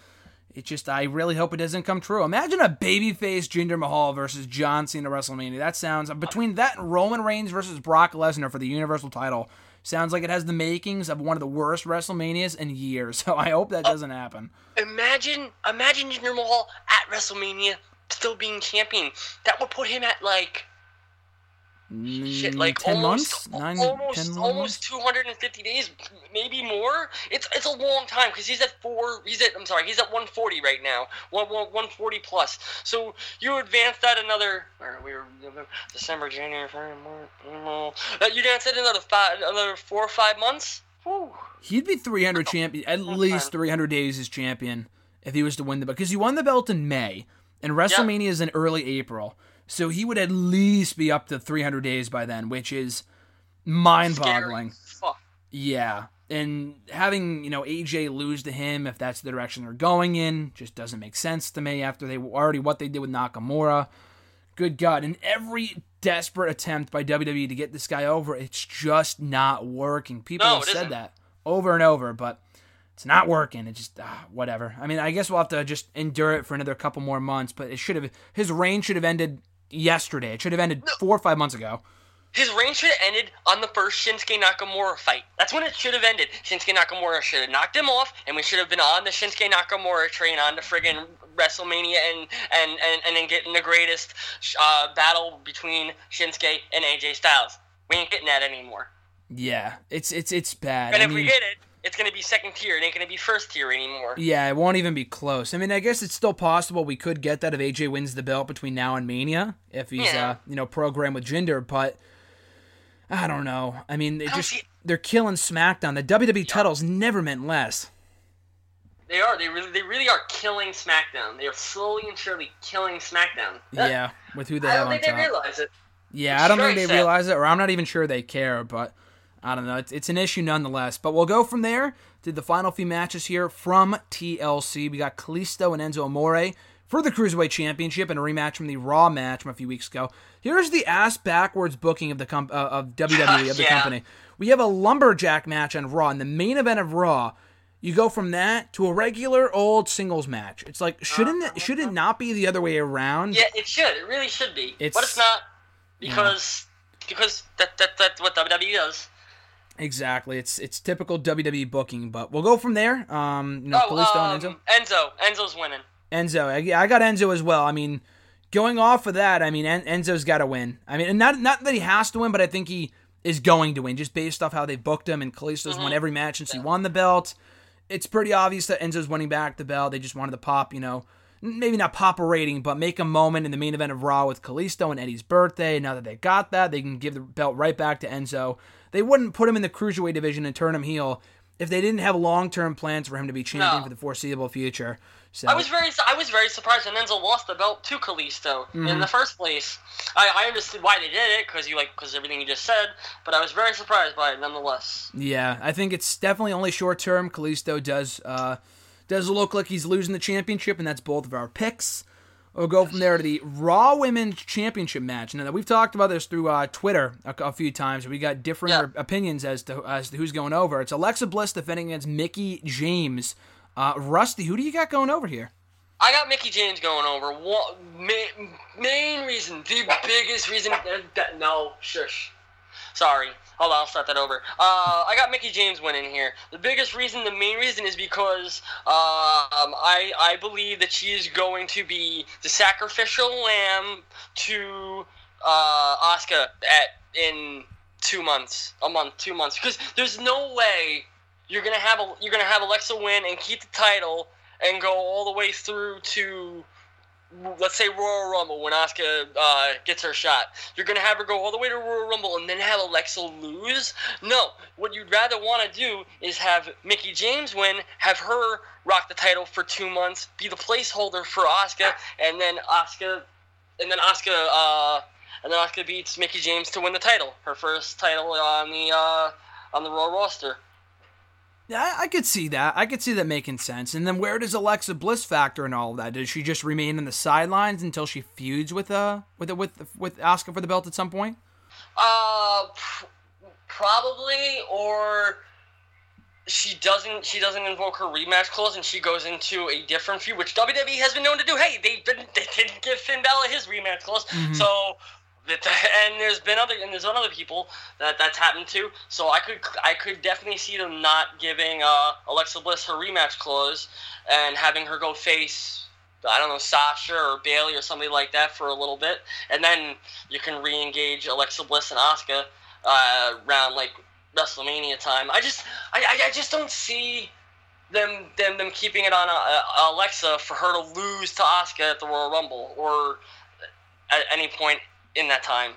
it 0.55 0.65
just 0.65 0.89
I 0.89 1.03
really 1.03 1.35
hope 1.35 1.53
it 1.53 1.59
doesn't 1.59 1.83
come 1.83 2.01
true. 2.01 2.25
Imagine 2.25 2.61
a 2.61 2.69
babyface 2.71 3.49
Jinder 3.49 3.79
Mahal 3.79 4.15
versus 4.15 4.47
John 4.47 4.87
Cena 4.87 5.11
at 5.11 5.15
WrestleMania. 5.15 5.59
That 5.59 5.77
sounds 5.77 6.11
between 6.15 6.55
that 6.55 6.79
and 6.79 6.91
Roman 6.91 7.23
Reigns 7.23 7.51
versus 7.51 7.79
Brock 7.81 8.13
Lesnar 8.13 8.51
for 8.51 8.59
the 8.59 8.67
Universal 8.69 9.11
title. 9.11 9.51
Sounds 9.83 10.13
like 10.13 10.25
it 10.25 10.31
has 10.31 10.47
the 10.47 10.53
makings 10.53 11.09
of 11.09 11.21
one 11.21 11.37
of 11.37 11.41
the 11.41 11.47
worst 11.47 11.85
WrestleManias 11.85 12.57
in 12.57 12.71
years. 12.71 13.19
So 13.27 13.37
I 13.37 13.51
hope 13.51 13.71
that 13.71 13.85
doesn't 13.85 14.11
happen. 14.11 14.51
imagine, 14.77 15.51
imagine 15.69 16.09
Jinder 16.11 16.35
Mahal 16.35 16.69
at 16.89 17.13
WrestleMania 17.15 17.75
still 18.11 18.37
being 18.37 18.61
champion. 18.61 19.11
That 19.45 19.61
would 19.61 19.71
put 19.71 19.89
him 19.89 20.03
at 20.03 20.23
like 20.23 20.65
shit, 21.89 22.55
Mm, 22.55 22.59
like 22.59 22.79
ten 22.79 22.97
almost, 22.97 23.49
months, 23.51 23.79
nine, 23.79 23.79
almost, 23.79 24.33
ten 24.33 24.39
almost 24.39 24.83
250 24.83 25.63
days, 25.63 25.91
maybe 26.33 26.63
more. 26.63 27.11
It's 27.31 27.49
it's 27.55 27.67
a 27.67 27.71
long 27.71 28.07
time 28.07 28.31
because 28.31 28.47
he's 28.47 28.61
at 28.61 28.75
four. 28.81 29.23
He's 29.25 29.41
at 29.41 29.51
I'm 29.57 29.67
sorry, 29.67 29.87
he's 29.87 29.99
at 29.99 30.07
140 30.07 30.61
right 30.63 30.83
now, 30.83 31.07
one, 31.31 31.47
one 31.47 31.67
140 31.67 32.19
plus. 32.21 32.59
So 32.83 33.15
you 33.41 33.59
advance 33.59 33.99
that 33.99 34.19
another. 34.19 34.65
Are 34.81 34.99
we 35.05 35.13
were 35.13 35.25
December, 35.93 36.29
January, 36.29 36.69
February, 36.69 36.97
March. 37.05 37.95
Uh, 38.21 38.27
you 38.27 38.41
advance 38.41 38.67
it 38.67 38.77
another 38.77 39.01
five, 39.01 39.39
another 39.39 39.77
four 39.77 40.03
or 40.03 40.09
five 40.09 40.39
months. 40.39 40.83
Whew. 41.05 41.31
He'd 41.61 41.87
be 41.87 41.97
300 41.97 42.47
champion, 42.47 42.85
at 42.89 43.01
least 43.01 43.53
300 43.53 43.89
days 43.89 44.19
as 44.19 44.29
champion 44.29 44.89
if 45.23 45.35
he 45.35 45.43
was 45.43 45.57
to 45.57 45.65
win 45.65 45.81
the 45.81 45.87
belt. 45.87 45.97
Because 45.97 46.11
he 46.11 46.17
won 46.17 46.35
the 46.35 46.43
belt 46.43 46.69
in 46.69 46.89
May, 46.89 47.27
and 47.67 47.75
WrestleMania 47.77 48.29
is 48.29 48.41
in 48.41 48.51
early 48.55 48.99
April. 48.99 49.37
So 49.67 49.89
he 49.89 50.05
would 50.05 50.19
at 50.19 50.31
least 50.31 50.97
be 50.97 51.11
up 51.11 51.27
to 51.29 51.39
300 51.39 51.81
days 51.81 52.09
by 52.09 52.25
then, 52.25 52.49
which 52.49 52.73
is 52.73 53.03
mind-boggling. 53.65 54.73
Yeah, 55.51 56.07
and 56.29 56.77
having 56.91 57.45
you 57.45 57.51
know 57.51 57.63
AJ 57.63 58.11
lose 58.15 58.43
to 58.45 58.53
him 58.53 58.87
if 58.87 58.99
that's 58.99 59.21
the 59.21 59.31
direction 59.31 59.65
they're 59.65 59.73
going 59.73 60.17
in 60.17 60.53
just 60.55 60.75
doesn't 60.75 61.01
make 61.01 61.17
sense 61.17 61.51
to 61.53 61.61
me. 61.61 61.83
After 61.83 62.07
they 62.07 62.19
already 62.19 62.59
what 62.59 62.79
they 62.79 62.89
did 62.89 62.99
with 62.99 63.11
Nakamura, 63.11 63.89
good 64.57 64.77
God! 64.77 65.05
And 65.05 65.17
every 65.23 65.83
desperate 66.01 66.51
attempt 66.51 66.93
by 66.93 67.03
WWE 67.05 67.49
to 67.49 67.55
get 67.55 67.73
this 67.73 67.87
guy 67.87 68.05
over, 68.05 68.37
it's 68.37 68.65
just 68.65 69.21
not 69.21 69.67
working. 69.67 70.23
People 70.23 70.47
No, 70.47 70.55
have 70.57 70.65
said 70.65 70.77
isn't. 70.77 70.91
that 70.91 71.15
over 71.45 71.75
and 71.75 71.83
over, 71.83 72.13
but 72.13 72.41
it's 72.97 73.05
not 73.05 73.29
working. 73.29 73.67
It 73.67 73.75
just 73.75 74.01
ah, 74.01 74.25
whatever. 74.33 74.75
I 74.81 74.87
mean, 74.87 74.99
I 74.99 75.11
guess 75.11 75.29
we'll 75.29 75.37
have 75.37 75.49
to 75.49 75.63
just 75.65 75.89
endure 75.95 76.33
it 76.33 76.47
for 76.47 76.55
another 76.55 76.75
couple 76.75 77.03
more 77.03 77.21
months. 77.21 77.53
But 77.53 77.69
it 77.71 77.77
should 77.77 77.95
have 77.95 78.11
his 78.33 78.51
reign 78.51 78.81
should 78.81 78.97
have 78.97 79.05
ended 79.05 79.43
yesterday. 79.69 80.33
It 80.33 80.41
should 80.41 80.53
have 80.53 80.61
ended 80.61 80.83
four 80.99 81.15
or 81.15 81.19
five 81.19 81.37
months 81.37 81.55
ago. 81.55 81.83
His 82.33 82.51
reign 82.55 82.73
should 82.73 82.89
have 82.89 82.99
ended 83.07 83.33
on 83.47 83.61
the 83.61 83.67
first 83.67 83.99
Shinsuke 83.99 84.41
Nakamura 84.41 84.97
fight. 84.97 85.25
That's 85.39 85.53
when 85.53 85.63
it 85.63 85.75
should 85.75 85.93
have 85.93 86.05
ended. 86.05 86.29
Shinsuke 86.43 86.75
Nakamura 86.75 87.21
should 87.21 87.43
have 87.43 87.51
knocked 87.51 87.77
him 87.77 87.91
off, 87.91 88.15
and 88.27 88.35
we 88.35 88.43
should 88.43 88.59
have 88.59 88.71
been 88.71 88.81
on 88.81 89.05
the 89.05 89.11
Shinsuke 89.11 89.51
Nakamura 89.51 90.09
train 90.09 90.39
on 90.39 90.57
the 90.57 90.63
friggin' 90.63 91.05
WrestleMania 91.37 91.99
and 92.13 92.21
and 92.51 92.71
and, 92.71 93.03
and 93.07 93.15
then 93.15 93.29
getting 93.29 93.53
the 93.53 93.61
greatest 93.61 94.15
uh, 94.59 94.95
battle 94.95 95.39
between 95.45 95.93
Shinsuke 96.11 96.61
and 96.73 96.83
AJ 96.83 97.17
Styles. 97.17 97.59
We 97.91 97.97
ain't 97.97 98.11
getting 98.11 98.27
that 98.27 98.43
anymore. 98.43 98.89
Yeah, 99.29 99.75
it's 99.91 100.13
it's 100.13 100.33
it's 100.33 100.55
bad. 100.55 100.95
And 100.95 101.03
I 101.03 101.07
if 101.07 101.13
we 101.13 101.25
get 101.25 101.43
it, 101.43 101.59
it's 101.87 101.97
gonna 101.97 102.13
be 102.13 102.21
second 102.23 102.55
tier. 102.55 102.77
It 102.77 102.83
ain't 102.83 102.93
gonna 102.95 103.07
be 103.07 103.17
first 103.17 103.51
tier 103.53 103.71
anymore. 103.73 104.15
Yeah, 104.19 104.49
it 104.49 104.57
won't 104.57 104.77
even 104.77 104.93
be 104.93 105.05
close. 105.05 105.55
I 105.55 105.59
mean, 105.59 105.73
I 105.73 105.79
guess 105.81 106.03
it's 106.03 106.15
still 106.15 106.35
possible 106.35 106.85
we 106.85 106.97
could 106.97 107.23
get 107.23 107.41
that 107.41 107.55
if 107.55 107.61
AJ 107.61 107.89
wins 107.89 108.15
the 108.15 108.23
belt 108.23 108.47
between 108.49 108.75
now 108.75 108.97
and 108.97 109.07
Mania, 109.07 109.55
if 109.73 109.91
he's 109.91 110.13
Yeah. 110.13 110.31
uh, 110.31 110.35
you 110.47 110.57
know 110.57 110.67
programmed 110.67 111.15
with 111.15 111.25
Jinder. 111.25 111.67
But 111.67 111.97
I 113.09 113.27
don't 113.27 113.45
know. 113.45 113.77
I 113.89 113.97
mean, 113.97 114.19
they 114.19 114.27
don't 114.27 114.35
just 114.37 114.51
see- 114.51 114.63
they're 114.85 114.97
killing 114.97 115.35
SmackDown. 115.37 115.95
The 115.95 116.03
WWE 116.03 116.45
titles 116.47 116.83
never 116.83 117.23
meant 117.23 117.47
less. 117.47 117.91
They 119.09 119.21
are. 119.21 119.39
They 119.39 119.49
really, 119.49 119.71
they 119.71 119.83
really 119.83 120.09
are 120.09 120.21
killing 120.29 120.71
SmackDown. 120.71 121.39
They 121.39 121.47
are 121.47 121.53
slowly 121.53 122.09
and 122.09 122.19
surely 122.19 122.51
killing 122.61 122.97
SmackDown. 122.97 123.61
Yeah, 123.73 124.11
with 124.35 124.49
who 124.49 124.59
they 124.59 124.67
I 124.69 124.73
have 124.73 124.79
don't 124.87 124.95
on 124.95 125.01
think 125.01 125.17
they 125.17 125.23
realize 125.23 125.59
it. 125.61 125.71
Yeah, 126.13 126.35
It's 126.37 126.45
I 126.45 126.49
don't 126.49 126.59
think 126.59 126.77
they 126.77 126.87
sad. 126.87 126.95
realize 126.95 127.29
it, 127.29 127.35
or 127.37 127.47
I'm 127.47 127.59
not 127.59 127.71
even 127.71 127.85
sure 127.85 128.07
they 128.09 128.23
care, 128.23 128.65
but 128.65 128.95
I 129.43 129.55
don't 129.55 129.67
know. 129.67 129.77
It's, 129.77 129.93
it's 129.93 130.09
an 130.09 130.19
issue 130.19 130.43
nonetheless. 130.43 130.99
But 130.99 131.13
we'll 131.15 131.27
go 131.27 131.45
from 131.45 131.63
there 131.63 131.95
to 132.23 132.33
the 132.33 132.43
final 132.43 132.71
few 132.71 132.87
matches 132.87 133.27
here 133.27 133.49
from 133.49 133.97
TLC. 134.11 134.91
We 134.91 134.99
got 134.99 135.17
Kalisto 135.17 135.73
and 135.73 135.83
Enzo 135.95 136.05
Amore 136.05 136.53
for 136.87 137.03
the 137.03 137.11
Cruiserweight 137.11 137.51
Championship 137.51 138.11
and 138.11 138.19
a 138.19 138.23
rematch 138.23 138.57
from 138.57 138.67
the 138.67 138.77
Raw 138.77 139.09
match 139.09 139.43
from 139.43 139.51
a 139.51 139.55
few 139.55 139.69
weeks 139.69 139.89
ago. 139.89 140.11
Here's 140.41 140.71
the 140.71 140.87
ass 140.87 141.17
backwards 141.17 141.77
booking 141.77 142.11
of 142.11 142.19
the 142.19 142.27
com- 142.27 142.51
uh, 142.53 142.55
of 142.55 142.87
WWE 142.97 143.51
of 143.51 143.57
the 143.57 143.63
Yeah. 143.65 143.81
company. 143.83 144.03
We 144.39 144.49
have 144.49 144.61
a 144.61 144.67
lumberjack 144.67 145.47
match 145.47 145.75
on 145.77 145.91
Raw, 145.91 146.11
and 146.11 146.21
the 146.21 146.25
main 146.27 146.59
event 146.59 146.79
of 146.81 146.93
Raw. 146.93 147.33
You 147.81 147.95
go 147.95 148.09
from 148.09 148.31
that 148.33 148.73
to 148.75 148.87
a 148.87 148.93
regular 148.93 149.55
old 149.55 149.89
singles 149.89 150.27
match. 150.27 150.65
It's 150.67 150.81
like 150.81 151.05
shouldn't 151.05 151.43
it 151.45 151.61
should 151.61 151.79
it 151.79 151.93
not 151.93 152.19
be 152.19 152.33
the 152.33 152.47
other 152.47 152.61
way 152.61 152.79
around? 152.79 153.37
Yeah, 153.37 153.45
it 153.55 153.67
should. 153.69 153.97
It 153.97 154.07
really 154.09 154.29
should 154.29 154.55
be. 154.55 154.75
It's- 154.79 154.93
but 154.95 155.05
it's 155.05 155.17
not 155.17 155.43
because 156.01 156.67
because 157.07 157.45
that, 157.59 157.77
that 157.79 157.91
that's 157.99 158.21
what 158.21 158.35
WWE 158.35 158.73
does. 158.75 159.09
Exactly. 159.79 160.39
It's 160.39 160.59
it's 160.59 160.81
typical 160.81 161.19
WWE 161.19 161.71
booking, 161.71 162.11
but 162.11 162.33
we'll 162.33 162.43
go 162.43 162.57
from 162.57 162.75
there. 162.75 163.11
Um, 163.13 163.61
you 163.65 163.71
know, 163.71 163.81
Oh, 163.89 163.97
um, 163.99 164.35
and 164.35 164.43
Enzo. 164.43 164.57
Enzo. 164.69 165.11
Enzo's 165.23 165.57
winning. 165.57 165.81
Enzo. 166.13 166.47
I- 166.47 166.57
Yeah, 166.59 166.81
I 166.81 166.87
got 166.87 167.03
Enzo 167.03 167.33
as 167.35 167.43
well. 167.43 167.65
I 167.65 167.73
mean, 167.73 168.01
going 168.51 168.79
off 168.79 169.07
of 169.07 169.15
that, 169.15 169.43
I 169.43 169.51
mean, 169.51 169.67
En- 169.67 169.83
Enzo's 169.85 170.25
got 170.25 170.39
to 170.39 170.47
win. 170.47 170.79
I 170.87 170.97
mean, 170.97 171.09
and 171.09 171.19
not 171.19 171.39
not 171.41 171.65
that 171.65 171.75
he 171.75 171.81
has 171.81 172.11
to 172.13 172.19
win, 172.21 172.33
but 172.33 172.41
I 172.41 172.47
think 172.47 172.69
he 172.69 172.93
is 173.25 173.41
going 173.41 173.75
to 173.75 173.83
win 173.83 173.97
just 173.97 174.15
based 174.15 174.43
off 174.43 174.53
how 174.53 174.65
they 174.67 174.77
booked 174.77 175.09
him. 175.09 175.21
And 175.23 175.35
Kalisto's 175.35 175.75
Mm-hmm. 175.75 175.83
won 175.83 175.93
every 175.93 176.11
match 176.11 176.39
since 176.39 176.53
he 176.53 176.59
won 176.59 176.83
the 176.83 176.91
belt. 176.91 177.35
It's 177.89 178.07
pretty 178.07 178.33
obvious 178.33 178.67
that 178.67 178.81
Enzo's 178.81 179.09
winning 179.09 179.29
back 179.29 179.57
the 179.57 179.65
belt. 179.65 179.93
They 179.93 179.99
just 179.99 180.15
wanted 180.17 180.33
to 180.33 180.39
pop, 180.39 180.73
you 180.75 180.81
know, 180.81 181.05
maybe 181.43 181.77
not 181.77 181.93
pop 181.93 182.19
a 182.19 182.25
rating, 182.25 182.63
but 182.63 182.79
make 182.79 182.99
a 182.99 183.05
moment 183.05 183.45
in 183.47 183.53
the 183.53 183.57
main 183.57 183.75
event 183.75 183.93
of 183.93 184.03
Raw 184.03 184.27
with 184.27 184.43
Kalisto 184.43 184.91
and 184.91 184.99
Eddie's 184.99 185.23
birthday. 185.23 185.79
Now 185.79 185.95
that 185.95 186.03
they 186.05 186.17
got 186.17 186.51
that, 186.53 186.71
they 186.73 186.81
can 186.83 186.99
give 186.99 187.15
the 187.15 187.21
belt 187.21 187.57
right 187.57 187.77
back 187.77 188.01
to 188.01 188.09
Enzo. 188.09 188.59
They 188.97 189.03
wouldn't 189.03 189.35
put 189.35 189.47
him 189.47 189.57
in 189.57 189.63
the 189.63 189.69
cruiserweight 189.69 190.15
division 190.15 190.47
and 190.47 190.57
turn 190.57 190.75
him 190.75 190.83
heel 190.85 191.21
if 191.59 191.69
they 191.69 191.83
didn't 191.83 192.01
have 192.01 192.17
long-term 192.17 192.75
plans 192.77 193.09
for 193.09 193.19
him 193.19 193.27
to 193.27 193.33
be 193.35 193.43
champion 193.45 193.77
No. 193.77 193.83
for 193.83 193.91
the 193.91 193.97
foreseeable 193.97 194.49
future. 194.49 194.99
So 195.33 195.49
I 195.49 195.55
was 195.55 195.69
very 195.69 195.91
I 196.07 196.15
was 196.15 196.31
very 196.31 196.49
surprised 196.49 196.87
when 196.87 196.95
Enzo 196.95 197.23
lost 197.23 197.47
the 197.47 197.55
belt 197.55 197.85
to 197.85 197.99
Kalisto 197.99 198.65
Mm-hmm. 198.69 198.87
in 198.87 199.01
the 199.01 199.07
first 199.07 199.37
place. 199.37 199.79
I, 200.17 200.31
I 200.35 200.49
understood 200.49 200.83
why 200.83 200.97
they 200.99 201.09
did 201.09 201.41
it 201.41 201.47
because 201.47 201.69
you 201.69 201.77
like 201.77 201.91
because 201.95 202.15
everything 202.15 202.41
you 202.41 202.47
just 202.47 202.65
said, 202.65 202.87
but 203.27 203.35
I 203.35 203.41
was 203.43 203.53
very 203.53 203.75
surprised 203.75 204.17
by 204.17 204.33
it 204.33 204.41
nonetheless. 204.41 205.11
Yeah, 205.13 205.59
I 205.61 205.73
think 205.73 205.93
it's 205.93 206.17
definitely 206.17 206.55
only 206.55 206.71
short 206.71 206.99
term. 206.99 207.29
Kalisto 207.29 207.83
does 207.83 208.19
uh, 208.25 208.57
does 209.09 209.29
look 209.29 209.53
like 209.53 209.67
he's 209.67 209.85
losing 209.85 210.15
the 210.15 210.19
championship, 210.19 210.79
and 210.79 210.87
that's 210.89 211.03
both 211.03 211.27
of 211.27 211.35
our 211.35 211.49
picks. 211.49 212.03
We'll 212.57 212.67
go 212.69 212.87
from 212.87 212.99
there 213.01 213.19
to 213.19 213.23
the 213.23 213.41
Raw 213.45 213.97
Women's 213.97 214.37
Championship 214.37 215.03
match. 215.03 215.35
Now, 215.35 215.45
that 215.45 215.53
we've 215.53 215.67
talked 215.67 215.95
about 215.95 216.09
this 216.09 216.25
through 216.25 216.49
uh, 216.49 216.67
Twitter 216.73 217.13
a, 217.25 217.35
a 217.45 217.53
few 217.53 217.71
times. 217.71 218.09
We 218.09 218.19
got 218.19 218.43
different 218.43 218.73
Yeah. 218.95 219.01
opinions 219.01 219.45
as 219.45 219.63
to 219.65 219.83
as 219.85 220.09
to 220.11 220.17
who's 220.17 220.33
going 220.33 220.55
over. 220.55 220.81
It's 220.81 220.93
Alexa 220.93 221.27
Bliss 221.27 221.53
defending 221.53 221.89
against 221.89 222.07
Mickie 222.07 222.63
James. 222.65 223.35
Uh, 223.77 223.93
Rusty, 223.99 224.45
who 224.45 224.57
do 224.57 224.63
you 224.63 224.73
got 224.73 224.89
going 224.89 225.11
over 225.11 225.27
here? 225.27 225.53
I 226.01 226.13
got 226.13 226.29
Mickie 226.29 226.51
James 226.51 226.81
going 226.81 227.07
over. 227.07 227.33
One, 227.33 227.75
main, 227.99 228.51
main 228.79 229.27
reason, 229.27 229.63
the 229.67 229.85
biggest 230.07 230.51
reason. 230.51 230.73
That, 230.73 231.03
that, 231.15 231.39
no, 231.39 231.73
shush. 231.81 232.33
Sorry. 232.95 233.29
Hold 233.59 233.73
on, 233.73 233.79
I'll 233.79 233.87
start 233.87 234.07
that 234.09 234.19
over. 234.19 234.43
Uh, 234.59 235.05
I 235.09 235.15
got 235.17 235.31
Mickie 235.31 235.51
James 235.51 235.81
winning 235.81 236.11
here. 236.11 236.33
The 236.51 236.59
biggest 236.59 236.95
reason, 236.95 237.25
the 237.25 237.31
main 237.31 237.57
reason, 237.59 237.87
is 237.87 237.97
because 237.97 238.61
um, 238.87 239.73
I 239.75 240.13
I 240.21 240.37
believe 240.41 240.81
that 240.81 240.93
she 240.93 241.13
is 241.13 241.29
going 241.29 241.67
to 241.69 241.85
be 241.85 242.27
the 242.43 242.51
sacrificial 242.51 243.31
lamb 243.43 244.03
to 244.35 245.07
uh, 245.45 245.97
Asuka 246.17 246.49
at 246.63 247.01
in 247.15 247.65
two 248.03 248.23
months, 248.23 248.75
a 248.83 248.89
month, 248.89 249.17
two 249.17 249.33
months. 249.33 249.59
Because 249.59 249.79
there's 249.97 250.21
no 250.21 250.55
way 250.55 251.07
you're 251.49 251.63
gonna 251.63 251.77
have 251.77 252.01
a, 252.01 252.13
you're 252.21 252.33
gonna 252.33 252.45
have 252.45 252.63
Alexa 252.63 252.97
win 252.97 253.25
and 253.27 253.39
keep 253.39 253.61
the 253.61 253.67
title 253.73 254.29
and 254.65 254.81
go 254.81 254.95
all 254.95 255.25
the 255.25 255.33
way 255.33 255.53
through 255.53 256.01
to 256.01 256.65
let's 257.61 257.75
say 257.77 257.89
Royal 257.89 258.31
Rumble 258.31 258.63
when 258.63 258.73
Asuka 258.73 259.27
uh, 259.39 259.73
gets 259.85 260.03
her 260.03 260.13
shot. 260.13 260.47
You're 260.77 260.87
gonna 260.87 261.01
have 261.01 261.19
her 261.19 261.25
go 261.25 261.39
all 261.39 261.51
the 261.51 261.59
way 261.59 261.69
to 261.69 261.75
Royal 261.75 262.09
Rumble 262.09 262.37
and 262.37 262.49
then 262.49 262.59
have 262.59 262.81
Alexa 262.81 263.21
lose. 263.21 263.95
No, 264.23 264.51
what 264.77 264.95
you'd 264.95 265.11
rather 265.11 265.37
want 265.37 265.71
to 265.71 265.79
do 265.79 266.05
is 266.21 266.39
have 266.39 266.69
Mickie 266.85 267.13
James 267.13 267.55
win, 267.55 267.77
have 267.99 268.19
her 268.19 268.61
rock 268.85 269.09
the 269.09 269.15
title 269.15 269.45
for 269.45 269.63
two 269.63 269.91
months, 269.91 270.29
be 270.39 270.49
the 270.49 270.57
placeholder 270.57 271.25
for 271.25 271.45
Asuka, 271.45 271.93
and 272.19 272.41
then 272.41 272.57
Asuka, 272.71 273.23
and 273.81 273.91
then 273.91 273.99
Asuka, 273.99 274.47
uh, 274.53 275.01
and 275.45 275.53
then 275.53 275.59
Asuka 275.59 275.87
beats 275.87 276.17
Mickie 276.17 276.41
James 276.41 276.71
to 276.71 276.81
win 276.81 276.93
the 276.93 276.99
title, 276.99 277.35
her 277.45 277.55
first 277.55 277.99
title 277.99 278.33
on 278.33 278.71
the 278.71 278.93
uh, 278.95 279.31
on 279.75 279.83
the 279.83 279.91
Raw 279.91 280.07
roster. 280.07 280.57
Yeah, 281.69 281.83
I, 281.83 282.03
I 282.03 282.09
could 282.09 282.25
see 282.25 282.49
that. 282.49 282.75
I 282.77 282.87
could 282.87 283.03
see 283.03 283.13
that 283.15 283.27
making 283.27 283.59
sense. 283.59 283.95
And 283.95 284.07
then 284.07 284.19
where 284.19 284.39
does 284.39 284.55
Alexa 284.55 284.95
Bliss 284.95 285.25
factor 285.25 285.67
in 285.67 285.73
all 285.73 285.93
of 285.93 285.97
that? 285.97 286.13
Does 286.13 286.29
she 286.29 286.43
just 286.43 286.63
remain 286.63 286.99
in 286.99 287.05
the 287.05 287.13
sidelines 287.13 287.83
until 287.83 288.07
she 288.07 288.21
feuds 288.21 288.73
with 288.73 288.91
uh 288.91 289.23
with 289.39 289.51
with 289.51 289.89
with 289.99 290.19
Asuka 290.19 290.55
for 290.55 290.61
the 290.61 290.69
belt 290.69 290.87
at 290.87 290.95
some 290.95 291.11
point? 291.11 291.39
Uh, 291.97 292.67
pr- 292.75 293.07
probably, 293.69 294.59
or 294.71 295.39
she 296.47 296.79
doesn't. 296.79 297.25
She 297.25 297.41
doesn't 297.41 297.65
invoke 297.65 297.97
her 297.97 298.05
rematch 298.05 298.51
clause, 298.51 298.77
and 298.77 298.85
she 298.85 299.01
goes 299.01 299.27
into 299.27 299.69
a 299.69 299.85
different 299.87 300.23
feud, 300.23 300.39
which 300.39 300.55
WWE 300.55 301.01
has 301.01 301.15
been 301.15 301.25
known 301.25 301.39
to 301.39 301.45
do. 301.45 301.57
Hey, 301.57 301.79
they 301.83 302.03
didn't. 302.05 302.29
They 302.35 302.47
didn't 302.55 302.81
give 302.83 302.99
Finn 302.99 303.23
Balor 303.23 303.49
his 303.51 303.67
rematch 303.67 304.05
clause, 304.05 304.25
so. 304.57 304.97
And 306.07 306.21
there's 306.21 306.41
been 306.41 306.59
other 306.59 306.75
and 306.83 306.93
there's 306.93 307.05
other 307.05 307.29
people 307.29 307.69
that 307.99 308.19
that's 308.19 308.39
happened 308.39 308.67
to. 308.69 308.91
So 309.09 309.31
I 309.31 309.41
could 309.41 309.61
I 309.85 309.95
could 309.95 310.23
definitely 310.23 310.59
see 310.59 310.77
them 310.77 311.03
not 311.03 311.39
giving 311.39 311.83
uh, 311.83 312.13
Alexa 312.29 312.61
Bliss 312.61 312.85
her 312.87 312.95
rematch 312.95 313.39
clause 313.39 313.89
and 314.31 314.57
having 314.57 314.87
her 314.87 314.99
go 314.99 315.15
face 315.15 315.87
I 316.29 316.39
don't 316.39 316.49
know, 316.49 316.59
Sasha 316.59 317.15
or 317.15 317.41
Bayley 317.45 317.77
or 317.77 317.83
somebody 317.83 318.11
like 318.11 318.33
that 318.33 318.57
for 318.57 318.69
a 318.69 318.75
little 318.75 318.97
bit, 318.97 319.21
and 319.51 319.63
then 319.63 319.97
you 320.29 320.41
can 320.41 320.63
re-engage 320.63 321.27
Alexa 321.27 321.65
Bliss 321.65 321.91
and 321.91 322.01
Asuka 322.01 322.45
uh, 322.85 323.35
around 323.47 323.75
like 323.75 323.91
WrestleMania 324.37 324.99
time. 324.99 325.31
I 325.31 325.41
just, 325.41 325.65
I, 325.93 326.01
I, 326.01 326.29
I 326.29 326.31
just 326.31 326.51
don't 326.51 326.71
see 326.71 327.31
them, 327.93 328.27
them, 328.37 328.59
them 328.59 328.71
keeping 328.73 329.05
it 329.05 329.13
on 329.13 329.29
uh, 329.31 329.93
Alexa 329.93 330.39
for 330.39 330.55
her 330.55 330.73
to 330.73 331.01
lose 331.01 331.33
to 331.35 331.43
Asuka 331.43 331.93
at 331.93 332.01
the 332.01 332.07
Royal 332.07 332.31
Rumble 332.31 332.75
or 332.77 333.19
at 334.11 334.25
any 334.33 334.49
point 334.49 334.81
in 335.17 335.29
that 335.29 335.43
time. 335.43 335.73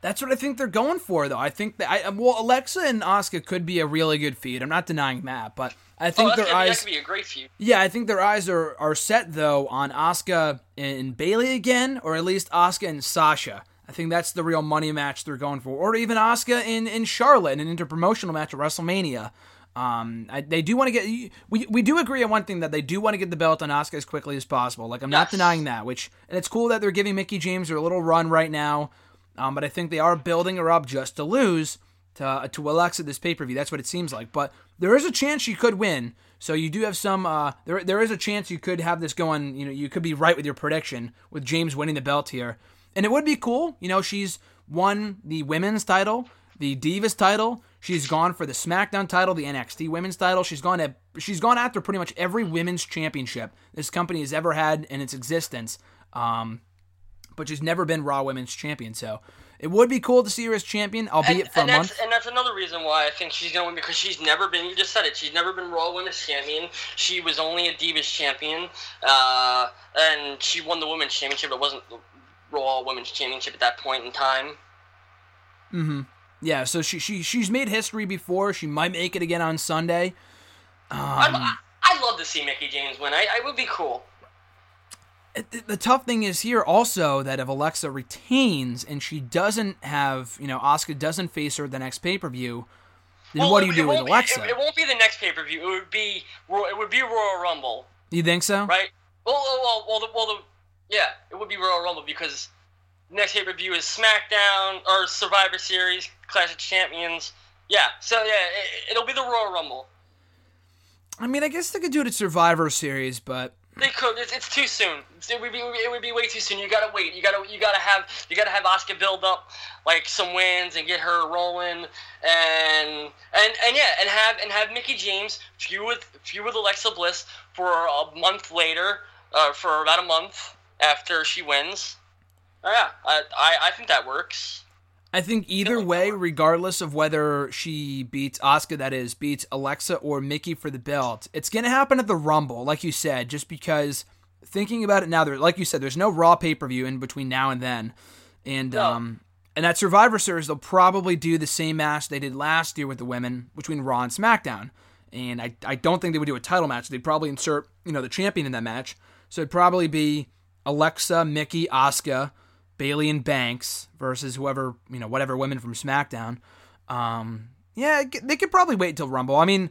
That's 0.00 0.22
what 0.22 0.30
I 0.30 0.36
think 0.36 0.58
they're 0.58 0.68
going 0.68 1.00
for, 1.00 1.28
though. 1.28 1.38
I 1.38 1.50
think 1.50 1.78
that 1.78 1.90
I 1.90 2.08
well, 2.10 2.36
Alexa 2.40 2.80
and 2.80 3.02
Asuka 3.02 3.44
could 3.44 3.66
be 3.66 3.80
a 3.80 3.86
really 3.86 4.16
good 4.18 4.38
feud. 4.38 4.62
I'm 4.62 4.68
not 4.68 4.86
denying 4.86 5.22
that, 5.22 5.56
but 5.56 5.74
I 5.98 6.08
Oh, 6.08 6.10
think 6.12 6.36
that 6.36 6.46
their 6.46 6.54
eyes. 6.54 6.84
be 6.84 6.96
a 6.96 7.02
great 7.02 7.26
feud. 7.26 7.50
Yeah, 7.58 7.80
I 7.80 7.88
think 7.88 8.06
their 8.06 8.20
eyes 8.20 8.48
are, 8.48 8.76
are 8.78 8.94
set 8.94 9.32
though 9.32 9.66
on 9.66 9.90
Asuka 9.90 10.60
and 10.76 11.16
Bayley 11.16 11.54
again, 11.54 12.00
or 12.04 12.14
at 12.14 12.24
least 12.24 12.48
Asuka 12.50 12.88
and 12.88 13.02
Sasha. 13.02 13.64
I 13.88 13.92
think 13.92 14.10
that's 14.10 14.30
the 14.32 14.44
real 14.44 14.62
money 14.62 14.92
match 14.92 15.24
they're 15.24 15.36
going 15.36 15.58
for, 15.60 15.70
or 15.76 15.96
even 15.96 16.16
Asuka 16.16 16.64
in 16.64 16.86
in 16.86 17.04
Charlotte 17.04 17.58
in 17.58 17.66
an 17.66 17.76
interpromotional 17.76 18.32
match 18.34 18.54
at 18.54 18.60
WrestleMania. 18.60 19.32
Um, 19.78 20.26
I, 20.28 20.40
they 20.40 20.60
do 20.60 20.76
want 20.76 20.88
to 20.88 20.92
get 20.92 21.30
we 21.48 21.64
we 21.70 21.82
do 21.82 21.98
agree 21.98 22.24
on 22.24 22.30
one 22.30 22.42
thing 22.42 22.60
that 22.60 22.72
they 22.72 22.82
do 22.82 23.00
want 23.00 23.14
to 23.14 23.18
get 23.18 23.30
the 23.30 23.36
belt 23.36 23.62
on 23.62 23.68
Asuka 23.68 23.94
as 23.94 24.04
quickly 24.04 24.36
as 24.36 24.44
possible. 24.44 24.88
Like 24.88 25.02
I'm 25.02 25.10
not 25.10 25.30
denying 25.30 25.64
that. 25.64 25.86
Which 25.86 26.10
and 26.28 26.36
it's 26.36 26.48
cool 26.48 26.66
that 26.68 26.80
they're 26.80 26.90
giving 26.90 27.14
Mickie 27.14 27.38
James 27.38 27.68
her 27.68 27.78
little 27.78 28.02
run 28.02 28.28
right 28.28 28.50
now. 28.50 28.90
Um, 29.36 29.54
but 29.54 29.62
I 29.62 29.68
think 29.68 29.92
they 29.92 30.00
are 30.00 30.16
building 30.16 30.56
her 30.56 30.68
up 30.68 30.86
just 30.86 31.14
to 31.14 31.22
lose 31.22 31.78
to 32.14 32.48
to 32.50 32.68
Alexa 32.68 33.04
this 33.04 33.20
pay 33.20 33.36
per 33.36 33.44
view. 33.44 33.54
That's 33.54 33.70
what 33.70 33.78
it 33.78 33.86
seems 33.86 34.12
like. 34.12 34.32
But 34.32 34.52
there 34.80 34.96
is 34.96 35.04
a 35.04 35.12
chance 35.12 35.42
she 35.42 35.54
could 35.54 35.74
win. 35.74 36.14
So 36.40 36.54
you 36.54 36.70
do 36.70 36.82
have 36.82 36.96
some. 36.96 37.24
Uh, 37.24 37.52
there 37.64 37.84
there 37.84 38.02
is 38.02 38.10
a 38.10 38.16
chance 38.16 38.50
you 38.50 38.58
could 38.58 38.80
have 38.80 39.00
this 39.00 39.12
going. 39.12 39.54
You 39.54 39.66
know, 39.66 39.70
you 39.70 39.88
could 39.88 40.02
be 40.02 40.12
right 40.12 40.36
with 40.36 40.44
your 40.44 40.54
prediction 40.54 41.12
with 41.30 41.44
James 41.44 41.76
winning 41.76 41.94
the 41.94 42.00
belt 42.00 42.30
here, 42.30 42.58
and 42.96 43.06
it 43.06 43.12
would 43.12 43.24
be 43.24 43.36
cool. 43.36 43.76
You 43.78 43.88
know, 43.88 44.02
she's 44.02 44.40
won 44.68 45.18
the 45.24 45.44
women's 45.44 45.84
title, 45.84 46.28
the 46.58 46.74
Divas 46.74 47.16
title. 47.16 47.62
She's 47.80 48.08
gone 48.08 48.34
for 48.34 48.44
the 48.44 48.52
SmackDown 48.52 49.08
title, 49.08 49.34
the 49.34 49.44
NXT 49.44 49.88
Women's 49.88 50.16
title. 50.16 50.42
She's 50.42 50.60
gone 50.60 50.80
at 50.80 50.98
she's 51.18 51.40
gone 51.40 51.58
after 51.58 51.80
pretty 51.80 51.98
much 51.98 52.12
every 52.16 52.44
women's 52.44 52.84
championship 52.84 53.52
this 53.74 53.88
company 53.90 54.20
has 54.20 54.32
ever 54.32 54.52
had 54.52 54.84
in 54.90 55.00
its 55.00 55.14
existence. 55.14 55.78
Um, 56.12 56.60
but 57.36 57.48
she's 57.48 57.62
never 57.62 57.84
been 57.84 58.02
Raw 58.02 58.22
Women's 58.24 58.52
Champion. 58.52 58.94
So 58.94 59.20
it 59.58 59.68
would 59.68 59.88
be 59.88 60.00
cool 60.00 60.22
to 60.22 60.30
see 60.30 60.44
her 60.46 60.54
as 60.54 60.62
champion, 60.62 61.08
albeit 61.08 61.46
and, 61.46 61.50
for 61.50 61.60
a 61.60 61.62
and 61.62 61.70
month. 61.72 61.88
that's, 61.88 62.00
and 62.00 62.12
that's 62.12 62.26
another 62.26 62.54
reason 62.54 62.84
why 62.84 63.06
I 63.06 63.10
think 63.10 63.32
she's 63.32 63.52
going 63.52 63.64
to 63.64 63.66
win 63.68 63.74
because 63.74 63.96
she's 63.96 64.20
never 64.20 64.48
been. 64.48 64.66
You 64.66 64.76
just 64.76 64.92
said 64.92 65.04
it. 65.04 65.16
She's 65.16 65.32
never 65.32 65.52
been 65.52 65.70
Raw 65.70 65.94
Women's 65.94 66.24
Champion. 66.24 66.68
She 66.96 67.20
was 67.20 67.38
only 67.38 67.68
a 67.68 67.74
Divas 67.74 68.12
Champion, 68.12 68.68
uh, 69.02 69.68
and 69.98 70.42
she 70.42 70.60
won 70.60 70.80
the 70.80 70.88
Women's 70.88 71.12
Championship. 71.12 71.50
But 71.50 71.56
it 71.56 71.60
wasn't 71.60 71.88
the 71.88 71.98
Raw 72.50 72.82
Women's 72.84 73.10
Championship 73.10 73.54
at 73.54 73.60
that 73.60 73.78
point 73.78 74.04
in 74.04 74.12
time. 74.12 74.56
Yeah, 76.40 76.64
so 76.64 76.82
she 76.82 76.98
she 76.98 77.22
she's 77.22 77.50
made 77.50 77.68
history 77.68 78.04
before. 78.04 78.52
She 78.52 78.66
might 78.66 78.92
make 78.92 79.16
it 79.16 79.22
again 79.22 79.42
on 79.42 79.58
Sunday. 79.58 80.14
I, 80.90 81.26
um, 81.28 81.34
I, 81.36 81.54
I 81.82 82.00
love 82.00 82.18
to 82.18 82.24
see 82.24 82.44
Mickie 82.44 82.68
James 82.68 82.98
win. 83.00 83.12
I, 83.12 83.26
I 83.32 83.44
would 83.44 83.56
be 83.56 83.66
cool. 83.68 84.04
The, 85.34 85.62
the 85.66 85.76
tough 85.76 86.04
thing 86.04 86.22
is 86.24 86.40
here 86.40 86.62
also 86.62 87.22
that 87.22 87.38
if 87.38 87.46
Alexa 87.46 87.90
retains 87.90 88.82
and 88.82 89.02
she 89.02 89.20
doesn't 89.20 89.76
have, 89.84 90.36
you 90.40 90.46
know, 90.48 90.58
Asuka 90.58 90.98
doesn't 90.98 91.28
face 91.28 91.56
her 91.58 91.64
at 91.66 91.70
the 91.70 91.78
next 91.78 91.98
pay 91.98 92.18
per 92.18 92.28
view, 92.28 92.66
then 93.34 93.42
Well, 93.42 93.52
what 93.52 93.60
do 93.60 93.66
you 93.66 93.72
it- 93.72 93.76
do 93.76 93.82
it 93.82 93.86
with 93.86 93.94
won't 93.96 94.06
be- 94.06 94.12
Alexa? 94.12 94.42
It, 94.44 94.50
it 94.50 94.56
won't 94.56 94.74
be 94.74 94.84
the 94.84 94.94
next 94.94 95.20
pay 95.20 95.32
per 95.32 95.44
view. 95.44 95.62
It 95.62 95.66
would 95.66 95.90
be 95.90 96.24
it 96.48 96.78
would 96.78 96.90
be 96.90 97.02
Royal 97.02 97.40
Rumble, 97.42 97.86
you 98.10 98.22
think 98.22 98.42
so? 98.42 98.64
right? 98.64 98.90
Well, 99.26 99.34
well, 99.44 99.60
well, 99.62 99.84
well, 99.88 100.00
the, 100.00 100.06
well 100.14 100.26
the, 100.26 100.96
yeah, 100.96 101.10
it 101.30 101.38
would 101.38 101.48
be 101.48 101.56
Royal 101.56 101.82
Rumble 101.84 102.02
because 102.06 102.48
next 103.10 103.34
pay 103.34 103.44
per 103.44 103.52
view 103.52 103.74
is 103.74 103.84
SmackDown 103.84 104.80
or 104.86 105.06
Survivor 105.06 105.58
Series, 105.58 106.08
Clash 106.28 106.52
of 106.52 106.58
Champions. 106.58 107.32
Yeah, 107.68 107.86
so 108.00 108.16
yeah, 108.22 108.32
it, 108.32 108.92
it'll 108.92 109.04
be 109.06 109.12
the 109.12 109.22
Royal 109.22 109.52
Rumble. 109.52 109.88
I 111.18 111.26
mean, 111.26 111.42
I 111.42 111.48
guess 111.48 111.70
they 111.70 111.80
could 111.80 111.92
do 111.92 112.00
it 112.00 112.06
at 112.06 112.14
Survivor 112.14 112.70
Series, 112.70 113.18
but 113.18 113.52
They 113.76 113.88
could. 113.88 114.16
It's, 114.18 114.32
it's 114.32 114.48
too 114.48 114.66
soon. 114.66 115.00
It 115.28 115.40
would 115.40 115.52
be. 115.52 115.58
It 115.58 115.90
would 115.90 116.00
be 116.02 116.12
way 116.12 116.28
too 116.28 116.40
soon. 116.40 116.58
You 116.58 116.68
gotta 116.68 116.90
wait. 116.94 117.14
You 117.14 117.22
gotta. 117.22 117.44
You 117.52 117.58
gotta 117.60 117.78
have. 117.78 118.08
You 118.30 118.36
gotta 118.36 118.50
have 118.50 118.62
Asuka 118.64 118.98
build 118.98 119.24
up 119.24 119.50
like 119.84 120.08
some 120.08 120.32
wins 120.32 120.76
and 120.76 120.86
get 120.86 121.00
her 121.00 121.28
rolling, 121.30 121.86
and 122.24 122.88
and 122.90 123.52
and 123.66 123.76
yeah, 123.76 124.00
and 124.00 124.08
have 124.08 124.36
and 124.42 124.50
have 124.52 124.72
Mickie 124.72 124.94
James 124.96 125.40
feud 125.58 125.84
with 125.86 126.04
feud 126.22 126.44
with 126.44 126.54
Alexa 126.54 126.90
Bliss 126.92 127.26
for 127.52 127.68
a 127.70 128.16
month 128.16 128.50
later, 128.52 129.00
uh, 129.34 129.52
for 129.52 129.82
about 129.82 129.98
a 129.98 130.06
month 130.06 130.56
after 130.80 131.24
she 131.24 131.42
wins. 131.42 131.96
Oh, 132.64 132.70
yeah, 132.70 132.90
I, 133.04 133.22
I 133.36 133.56
I 133.68 133.70
think 133.72 133.88
that 133.88 134.06
works. 134.06 134.64
I 135.12 135.22
think 135.22 135.46
either 135.48 135.80
way, 135.80 136.10
regardless 136.10 136.80
of 136.80 136.92
whether 136.94 137.50
she 137.50 138.02
beats 138.02 138.38
Asuka, 138.40 138.76
that 138.76 138.92
is, 138.92 139.14
beats 139.14 139.46
Alexa 139.50 139.96
or 139.96 140.20
Mickie 140.20 140.54
for 140.54 140.70
the 140.70 140.78
belt, 140.78 141.28
it's 141.32 141.48
going 141.48 141.64
to 141.64 141.70
happen 141.70 141.98
at 141.98 142.06
the 142.06 142.16
Rumble, 142.16 142.64
like 142.64 142.84
you 142.84 142.92
said, 142.92 143.30
just 143.30 143.48
because 143.48 144.04
thinking 144.44 144.84
about 144.84 145.02
it 145.02 145.08
now, 145.08 145.24
there, 145.24 145.38
like 145.38 145.56
you 145.58 145.64
said, 145.64 145.80
there's 145.80 145.96
no 145.96 146.10
Raw 146.10 146.36
pay 146.36 146.54
per 146.54 146.68
view 146.68 146.84
in 146.84 146.98
between 146.98 147.28
now 147.28 147.48
and 147.50 147.62
then. 147.62 147.94
And, 148.44 148.72
No. 148.74 148.84
um, 148.84 149.20
and 149.56 149.64
at 149.64 149.78
Survivor 149.78 150.18
Series, 150.18 150.46
they'll 150.46 150.56
probably 150.56 151.16
do 151.16 151.38
the 151.38 151.46
same 151.46 151.78
match 151.78 152.08
they 152.08 152.18
did 152.20 152.36
last 152.36 152.76
year 152.78 152.86
with 152.86 152.98
the 152.98 153.04
women 153.04 153.50
between 153.56 153.80
Raw 153.80 154.02
and 154.02 154.12
SmackDown. 154.12 154.70
And 155.12 155.40
I, 155.40 155.56
I 155.64 155.74
don't 155.74 156.00
think 156.00 156.12
they 156.12 156.18
would 156.18 156.26
do 156.26 156.36
a 156.36 156.40
title 156.40 156.68
match. 156.68 156.88
They'd 156.90 157.02
probably 157.02 157.30
insert, 157.30 157.66
you 157.84 157.92
know, 157.92 158.02
the 158.02 158.10
champion 158.10 158.44
in 158.46 158.52
that 158.52 158.62
match. 158.62 158.94
So 159.30 159.40
it'd 159.40 159.50
probably 159.50 159.88
be 159.88 160.28
Alexa, 160.66 161.24
Mickie, 161.24 161.66
Asuka, 161.72 162.30
Bayley 162.78 163.10
and 163.10 163.22
Banks 163.22 163.88
versus 163.98 164.36
whoever, 164.36 164.76
you 164.90 164.98
know, 164.98 165.08
whatever 165.08 165.36
women 165.36 165.58
from 165.58 165.74
SmackDown. 165.74 166.38
Um, 166.88 167.50
yeah, 167.74 168.04
they 168.22 168.36
could 168.36 168.50
probably 168.50 168.76
wait 168.76 168.90
until 168.90 169.08
Rumble. 169.08 169.36
I 169.36 169.44
mean, 169.44 169.70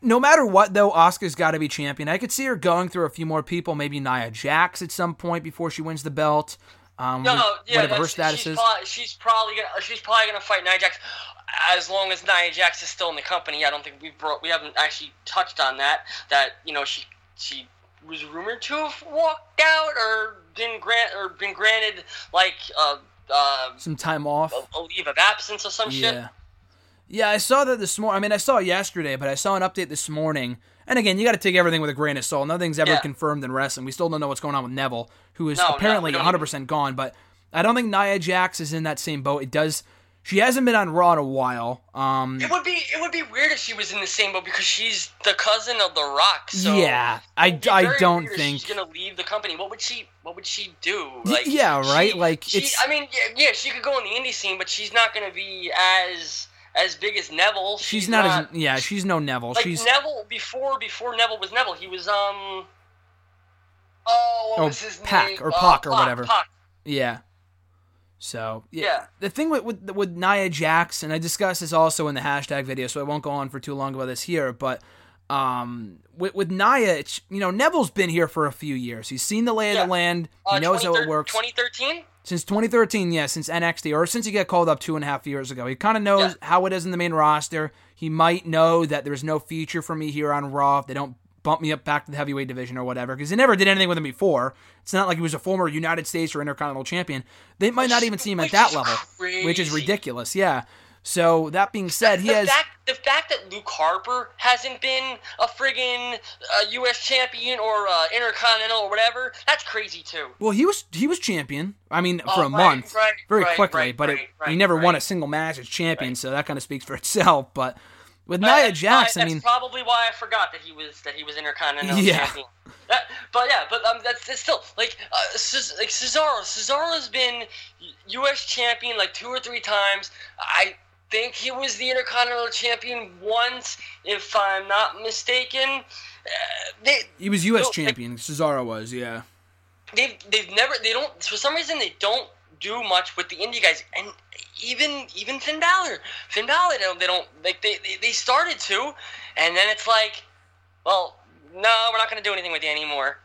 no 0.00 0.18
matter 0.18 0.46
what, 0.46 0.74
though, 0.74 0.90
Asuka's 0.90 1.34
got 1.34 1.52
to 1.52 1.58
be 1.58 1.68
champion. 1.68 2.08
I 2.08 2.18
could 2.18 2.32
see 2.32 2.44
her 2.46 2.56
going 2.56 2.88
through 2.88 3.04
a 3.06 3.10
few 3.10 3.26
more 3.26 3.42
people, 3.42 3.74
maybe 3.74 4.00
Nia 4.00 4.30
Jax 4.30 4.80
at 4.80 4.90
some 4.90 5.14
point 5.14 5.44
before 5.44 5.70
she 5.70 5.82
wins 5.82 6.02
the 6.02 6.10
belt. 6.10 6.56
Um, 6.98 7.22
No, 7.22 7.34
yeah, 7.66 7.82
whatever 7.82 7.96
her 8.02 8.08
status 8.08 8.40
she's 8.40 8.52
is. 8.52 8.58
Probably, 8.58 8.86
she's 8.86 9.12
probably 9.14 9.54
gonna 9.56 9.68
she's 9.80 10.00
probably 10.00 10.26
gonna 10.26 10.40
fight 10.40 10.64
Nia 10.64 10.78
Jax 10.78 10.98
as 11.70 11.88
long 11.88 12.10
as 12.10 12.24
Nia 12.24 12.50
Jax 12.52 12.82
is 12.82 12.88
still 12.88 13.08
in 13.10 13.16
the 13.16 13.22
company. 13.22 13.64
I 13.64 13.70
don't 13.70 13.84
think 13.84 13.96
we 14.02 14.10
brought 14.10 14.42
we 14.42 14.48
haven't 14.48 14.74
actually 14.76 15.12
touched 15.24 15.60
on 15.60 15.76
that. 15.78 16.06
That 16.30 16.54
you 16.64 16.72
know 16.72 16.84
she 16.84 17.04
she 17.36 17.68
was 18.06 18.24
rumored 18.24 18.62
to 18.62 18.74
have 18.74 19.04
walked 19.12 19.60
out 19.60 19.92
or 19.96 20.38
been 20.58 20.80
grant 20.80 21.10
or 21.16 21.30
been 21.30 21.54
granted 21.54 22.04
like 22.32 22.54
uh, 22.78 22.96
uh, 23.32 23.68
Some 23.78 23.96
time 23.96 24.26
off. 24.26 24.52
a, 24.52 24.78
a 24.78 24.80
leave 24.82 25.06
of 25.06 25.16
absence 25.16 25.64
or 25.64 25.70
some 25.70 25.90
shit. 25.90 26.14
Yeah. 26.14 26.28
Yeah, 27.10 27.30
I 27.30 27.38
saw 27.38 27.64
that 27.64 27.78
this 27.78 27.98
morning. 27.98 28.16
I 28.18 28.20
mean, 28.20 28.32
I 28.32 28.36
saw 28.36 28.58
it 28.58 28.66
yesterday, 28.66 29.16
but 29.16 29.28
I 29.28 29.34
saw 29.34 29.56
an 29.56 29.62
update 29.62 29.88
this 29.88 30.10
morning. 30.10 30.58
And 30.86 30.98
again, 30.98 31.18
you 31.18 31.24
got 31.24 31.32
to 31.32 31.38
take 31.38 31.54
everything 31.54 31.80
with 31.80 31.88
a 31.88 31.94
grain 31.94 32.18
of 32.18 32.24
salt. 32.24 32.46
Nothing's 32.48 32.78
ever 32.78 32.90
Yeah. 32.92 33.00
confirmed 33.00 33.44
in 33.44 33.52
wrestling. 33.52 33.86
We 33.86 33.92
still 33.92 34.10
don't 34.10 34.20
know 34.20 34.28
what's 34.28 34.40
going 34.40 34.54
on 34.54 34.62
with 34.64 34.72
Neville, 34.72 35.10
who 35.34 35.48
is 35.48 35.56
No, 35.58 35.68
no, 35.70 35.74
apparently 35.76 36.12
don't 36.12 36.22
100% 36.24 36.66
gone. 36.66 36.94
But 36.94 37.14
I 37.50 37.62
don't 37.62 37.74
think 37.74 37.88
Nia 37.88 38.18
Jax 38.18 38.60
is 38.60 38.74
in 38.74 38.82
that 38.82 38.98
same 38.98 39.22
boat. 39.22 39.42
It 39.42 39.50
does. 39.50 39.82
She 40.22 40.38
hasn't 40.38 40.66
been 40.66 40.74
on 40.74 40.90
Raw 40.90 41.12
in 41.14 41.18
a 41.18 41.22
while. 41.24 41.80
Um, 41.94 42.38
It 42.42 42.50
would 42.50 42.64
be 42.64 42.72
it 42.92 43.00
would 43.00 43.12
be 43.12 43.22
weird 43.22 43.52
if 43.52 43.58
she 43.58 43.72
was 43.72 43.92
in 43.92 44.00
the 44.02 44.06
same 44.06 44.34
boat 44.34 44.44
because 44.44 44.64
she's 44.64 45.10
the 45.24 45.32
cousin 45.32 45.76
of 45.82 45.94
The 45.94 46.02
Rock. 46.02 46.50
So 46.50 46.74
yeah, 46.76 47.20
I, 47.38 47.58
I 47.70 47.94
don't 47.98 48.26
think. 48.28 48.60
she's 48.60 48.66
gonna 48.68 48.90
leave 48.90 49.16
the 49.16 49.24
company. 49.24 49.56
What 49.56 49.70
would 49.70 49.80
she 49.80 50.06
What 50.28 50.36
would 50.36 50.44
she 50.46 50.74
do? 50.82 51.10
Like, 51.24 51.46
yeah, 51.46 51.78
right? 51.80 52.12
she- 52.12 52.18
Like, 52.18 52.44
she, 52.44 52.68
I 52.84 52.86
mean, 52.86 53.08
yeah, 53.10 53.32
yeah, 53.46 53.52
she 53.54 53.70
could 53.70 53.82
go 53.82 53.96
in 53.96 54.04
the 54.04 54.10
indie 54.10 54.34
scene, 54.34 54.58
but 54.58 54.68
she's 54.68 54.92
not 54.92 55.14
gonna 55.14 55.32
be 55.32 55.72
as 56.12 56.48
as 56.74 56.94
big 56.96 57.16
as 57.16 57.32
Neville. 57.32 57.78
She's 57.78 58.10
not, 58.10 58.26
as. 58.26 58.46
Yeah, 58.54 58.76
she's 58.76 59.06
no 59.06 59.18
Neville. 59.18 59.54
like 59.54 59.64
she's. 59.64 59.82
Neville 59.86 60.26
before 60.28 60.78
before 60.78 61.16
Neville 61.16 61.38
was 61.40 61.50
Neville. 61.50 61.72
He 61.72 61.86
was 61.86 62.06
um. 62.08 62.66
Oh, 64.06 64.54
what 64.56 64.62
Oh, 64.62 64.66
was 64.66 64.82
his 64.82 64.98
Pac 64.98 65.28
name? 65.28 65.38
or 65.40 65.48
Uh, 65.48 65.58
Pac 65.58 65.86
or 65.86 65.90
whatever. 65.92 66.24
Pac. 66.24 66.48
Yeah. 66.84 67.18
So 68.18 68.64
yeah. 68.70 68.84
Yeah. 68.84 69.06
the 69.20 69.30
thing 69.30 69.48
with, 69.48 69.64
with 69.64 69.90
with 69.92 70.10
Nia 70.14 70.50
Jax, 70.50 71.02
and 71.02 71.10
I 71.10 71.16
discussed 71.18 71.62
this 71.62 71.72
also 71.72 72.06
in 72.08 72.14
the 72.14 72.20
hashtag 72.20 72.64
video, 72.64 72.86
so 72.86 73.00
I 73.00 73.04
won't 73.04 73.22
go 73.22 73.30
on 73.30 73.48
for 73.48 73.60
too 73.60 73.74
long 73.74 73.94
about 73.94 74.06
this 74.06 74.22
here. 74.22 74.52
But 74.52 74.82
um, 75.30 76.00
with 76.18 76.34
with 76.34 76.50
Nia, 76.50 76.96
it's 76.98 77.20
you 77.30 77.40
know 77.40 77.50
Neville's 77.50 77.90
been 77.90 78.10
here 78.10 78.28
for 78.28 78.46
a 78.46 78.52
few 78.52 78.74
years. 78.74 79.08
He's 79.08 79.22
seen 79.22 79.44
the 79.44 79.52
lay 79.54 79.70
of 79.70 79.76
Yeah. 79.76 79.84
the 79.86 79.90
land. 79.90 80.28
He 80.50 80.56
Uh, 80.56 80.58
knows 80.58 80.82
how 80.82 80.94
it 80.94 81.08
works. 81.08 81.32
2013. 81.32 82.04
Since 82.24 82.44
2013, 82.44 83.10
yeah, 83.10 83.24
since 83.26 83.48
NXT, 83.48 83.94
or 83.94 84.04
since 84.06 84.26
he 84.26 84.32
got 84.32 84.48
called 84.48 84.68
up 84.68 84.80
two 84.80 84.96
and 84.96 85.04
a 85.04 85.08
half 85.08 85.26
years 85.26 85.50
ago. 85.50 85.66
He 85.66 85.74
kind 85.74 85.96
of 85.96 86.02
knows 86.02 86.32
Yeah. 86.40 86.46
how 86.48 86.66
it 86.66 86.74
is 86.74 86.84
in 86.84 86.90
the 86.90 86.98
main 86.98 87.14
roster. 87.14 87.72
He 87.94 88.10
might 88.10 88.46
know 88.46 88.84
that 88.84 89.04
there's 89.04 89.24
no 89.24 89.38
future 89.38 89.80
for 89.80 89.94
me 89.94 90.10
here 90.10 90.30
on 90.32 90.52
Raw 90.52 90.80
if 90.80 90.86
they 90.86 90.92
don't 90.94 91.14
bump 91.42 91.62
me 91.62 91.72
up 91.72 91.84
back 91.84 92.04
to 92.04 92.10
the 92.10 92.16
heavyweight 92.18 92.46
division 92.48 92.76
or 92.76 92.84
whatever, 92.84 93.16
because 93.16 93.30
they 93.30 93.36
never 93.36 93.56
did 93.56 93.66
anything 93.66 93.88
with 93.88 93.96
him 93.96 94.04
before. 94.04 94.54
It's 94.82 94.92
not 94.92 95.08
like 95.08 95.16
he 95.16 95.22
was 95.22 95.32
a 95.32 95.38
former 95.38 95.68
United 95.68 96.06
States 96.06 96.34
or 96.34 96.42
Intercontinental 96.42 96.84
Champion. 96.84 97.24
They 97.58 97.70
might 97.70 97.88
not 97.88 98.02
even 98.02 98.18
see 98.18 98.32
him 98.32 98.40
at 98.40 98.50
that 98.50 98.74
level, 98.74 98.92
which 99.44 99.58
is 99.58 99.70
ridiculous, 99.70 100.34
yeah. 100.36 100.64
So, 101.08 101.48
that 101.50 101.72
being 101.72 101.88
said, 101.88 102.20
he 102.20 102.28
the 102.28 102.34
has. 102.34 102.48
fact 102.50 102.68
the 102.86 102.92
fact 102.94 103.30
that 103.30 103.50
Luke 103.50 103.66
Harper 103.66 104.30
hasn't 104.36 104.82
been 104.82 105.16
a 105.38 105.46
friggin' 105.46 106.14
uh, 106.16 106.64
U.S. 106.70 107.02
champion 107.02 107.58
or 107.58 107.88
uh, 107.88 108.06
Intercontinental 108.14 108.78
or 108.80 108.90
whatever, 108.90 109.32
that's 109.46 109.64
crazy 109.64 110.02
too. 110.02 110.28
Well, 110.38 110.50
he 110.50 110.66
was 110.66 110.84
he 110.92 111.06
was 111.06 111.18
champion. 111.18 111.76
I 111.90 112.02
mean, 112.02 112.20
Oh, 112.26 112.34
for 112.34 112.40
a 112.40 112.42
right, 112.44 112.50
month, 112.50 112.94
right, 112.94 113.12
very 113.26 113.44
right, 113.44 113.56
quickly, 113.56 113.92
but 113.92 114.10
it, 114.10 114.18
he 114.46 114.54
never 114.54 114.76
won 114.76 114.96
a 114.96 115.00
single 115.00 115.28
match 115.28 115.58
as 115.58 115.66
champion. 115.66 116.14
So 116.14 116.30
that 116.30 116.44
kind 116.44 116.58
of 116.58 116.62
speaks 116.62 116.84
for 116.84 116.94
itself. 116.94 117.54
But 117.54 117.78
with 118.26 118.42
Nia 118.42 118.50
that's 118.50 118.78
Jax, 118.78 119.16
why- 119.16 119.22
I 119.22 119.24
mean, 119.24 119.36
that's 119.36 119.44
probably 119.44 119.82
why 119.82 120.08
I 120.10 120.12
forgot 120.12 120.52
that 120.52 120.60
he 120.60 120.72
was 120.72 121.00
that 121.02 121.14
he 121.14 121.24
was 121.24 121.36
Intercontinental 121.38 121.96
Yeah. 122.04 122.18
champion. 122.26 122.46
That, 122.88 123.10
but 123.32 123.44
yeah, 123.48 123.64
but 123.70 123.82
um, 123.86 123.98
that's, 124.04 124.26
that's 124.26 124.40
still 124.40 124.62
like 124.76 124.96
uh, 125.10 125.16
like 125.78 125.88
Cesaro. 125.88 126.40
Cesaro's 126.42 127.08
been 127.08 127.44
U.S. 128.08 128.44
champion 128.44 128.98
like 128.98 129.14
two 129.14 129.28
or 129.28 129.38
three 129.40 129.60
times. 129.60 130.10
I 130.38 130.74
think 131.10 131.34
he 131.34 131.50
was 131.50 131.76
the 131.76 131.90
Intercontinental 131.90 132.48
champion 132.48 133.10
once, 133.22 133.78
if 134.04 134.34
I'm 134.36 134.68
not 134.68 135.00
mistaken. 135.02 135.80
Uh, 135.80 136.72
they, 136.84 137.00
he 137.18 137.30
was 137.30 137.44
U.S. 137.46 137.62
no, 137.62 137.66
like, 137.66 137.74
champion. 137.74 138.16
Cesaro 138.16 138.64
was, 138.64 138.92
yeah. 138.92 139.22
they've 139.94 140.16
they've 140.30 140.50
never 140.54 140.74
they 140.82 140.92
don't 140.92 141.22
for 141.22 141.36
some 141.36 141.54
reason 141.54 141.78
they 141.78 141.94
don't 141.98 142.28
do 142.60 142.82
much 142.82 143.16
with 143.16 143.28
the 143.28 143.36
indie 143.36 143.62
guys 143.62 143.84
and 143.96 144.08
even 144.62 145.06
even 145.14 145.38
Finn 145.40 145.60
Balor 145.60 145.98
Finn 146.28 146.46
Balor 146.46 146.74
they 146.76 146.84
don't, 146.84 147.00
they 147.00 147.06
don't 147.06 147.26
like 147.44 147.62
they, 147.62 147.76
they 147.82 147.96
they 148.02 148.10
started 148.10 148.58
to 148.58 148.92
and 149.36 149.56
then 149.56 149.68
it's 149.68 149.86
like 149.86 150.22
well 150.84 151.16
no 151.54 151.74
we're 151.92 151.98
not 151.98 152.10
going 152.10 152.22
to 152.22 152.28
do 152.28 152.32
anything 152.32 152.52
with 152.52 152.62
you 152.62 152.70
anymore 152.70 153.18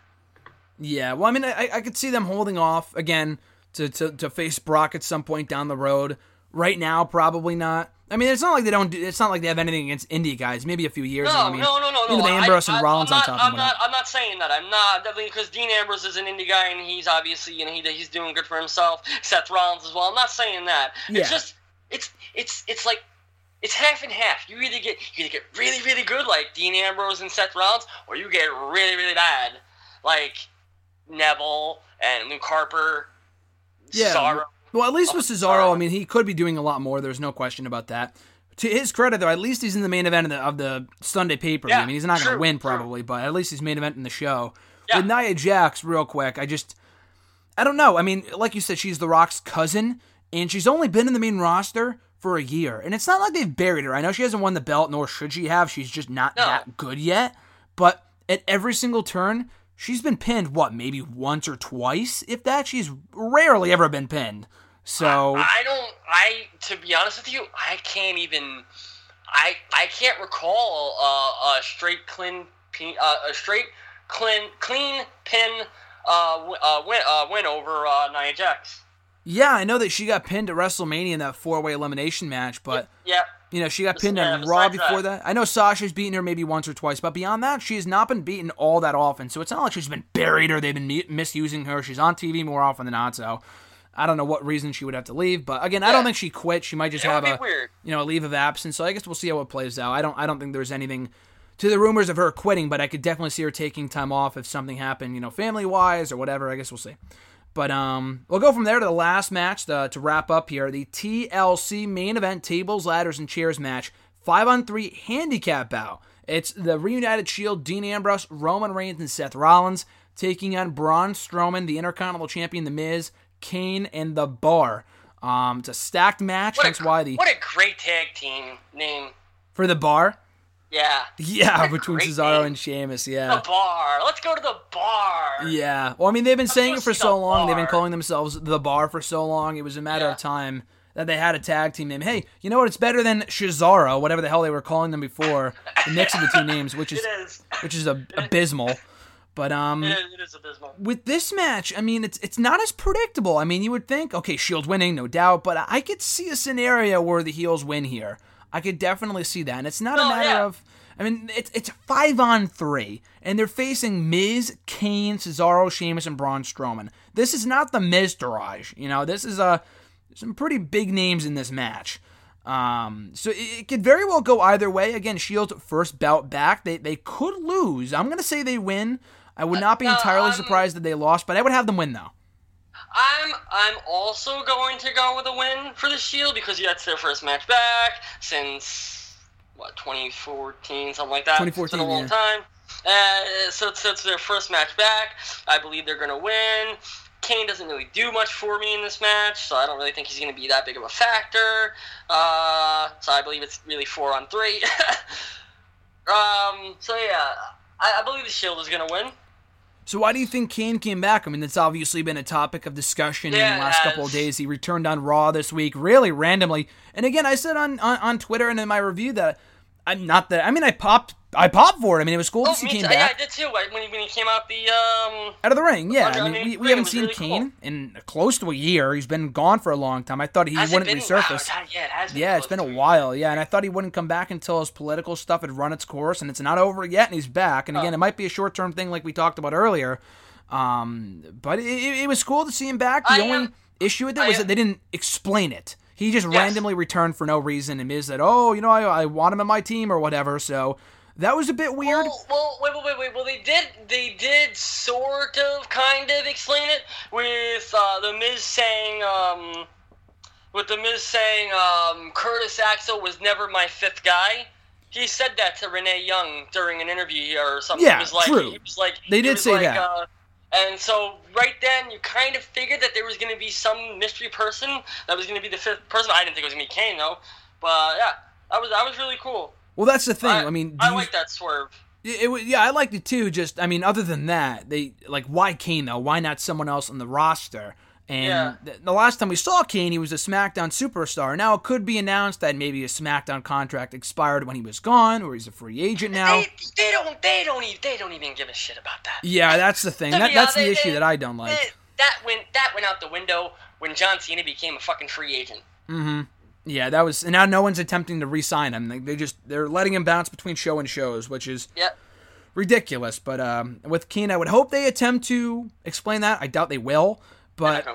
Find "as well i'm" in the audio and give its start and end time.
19.85-20.13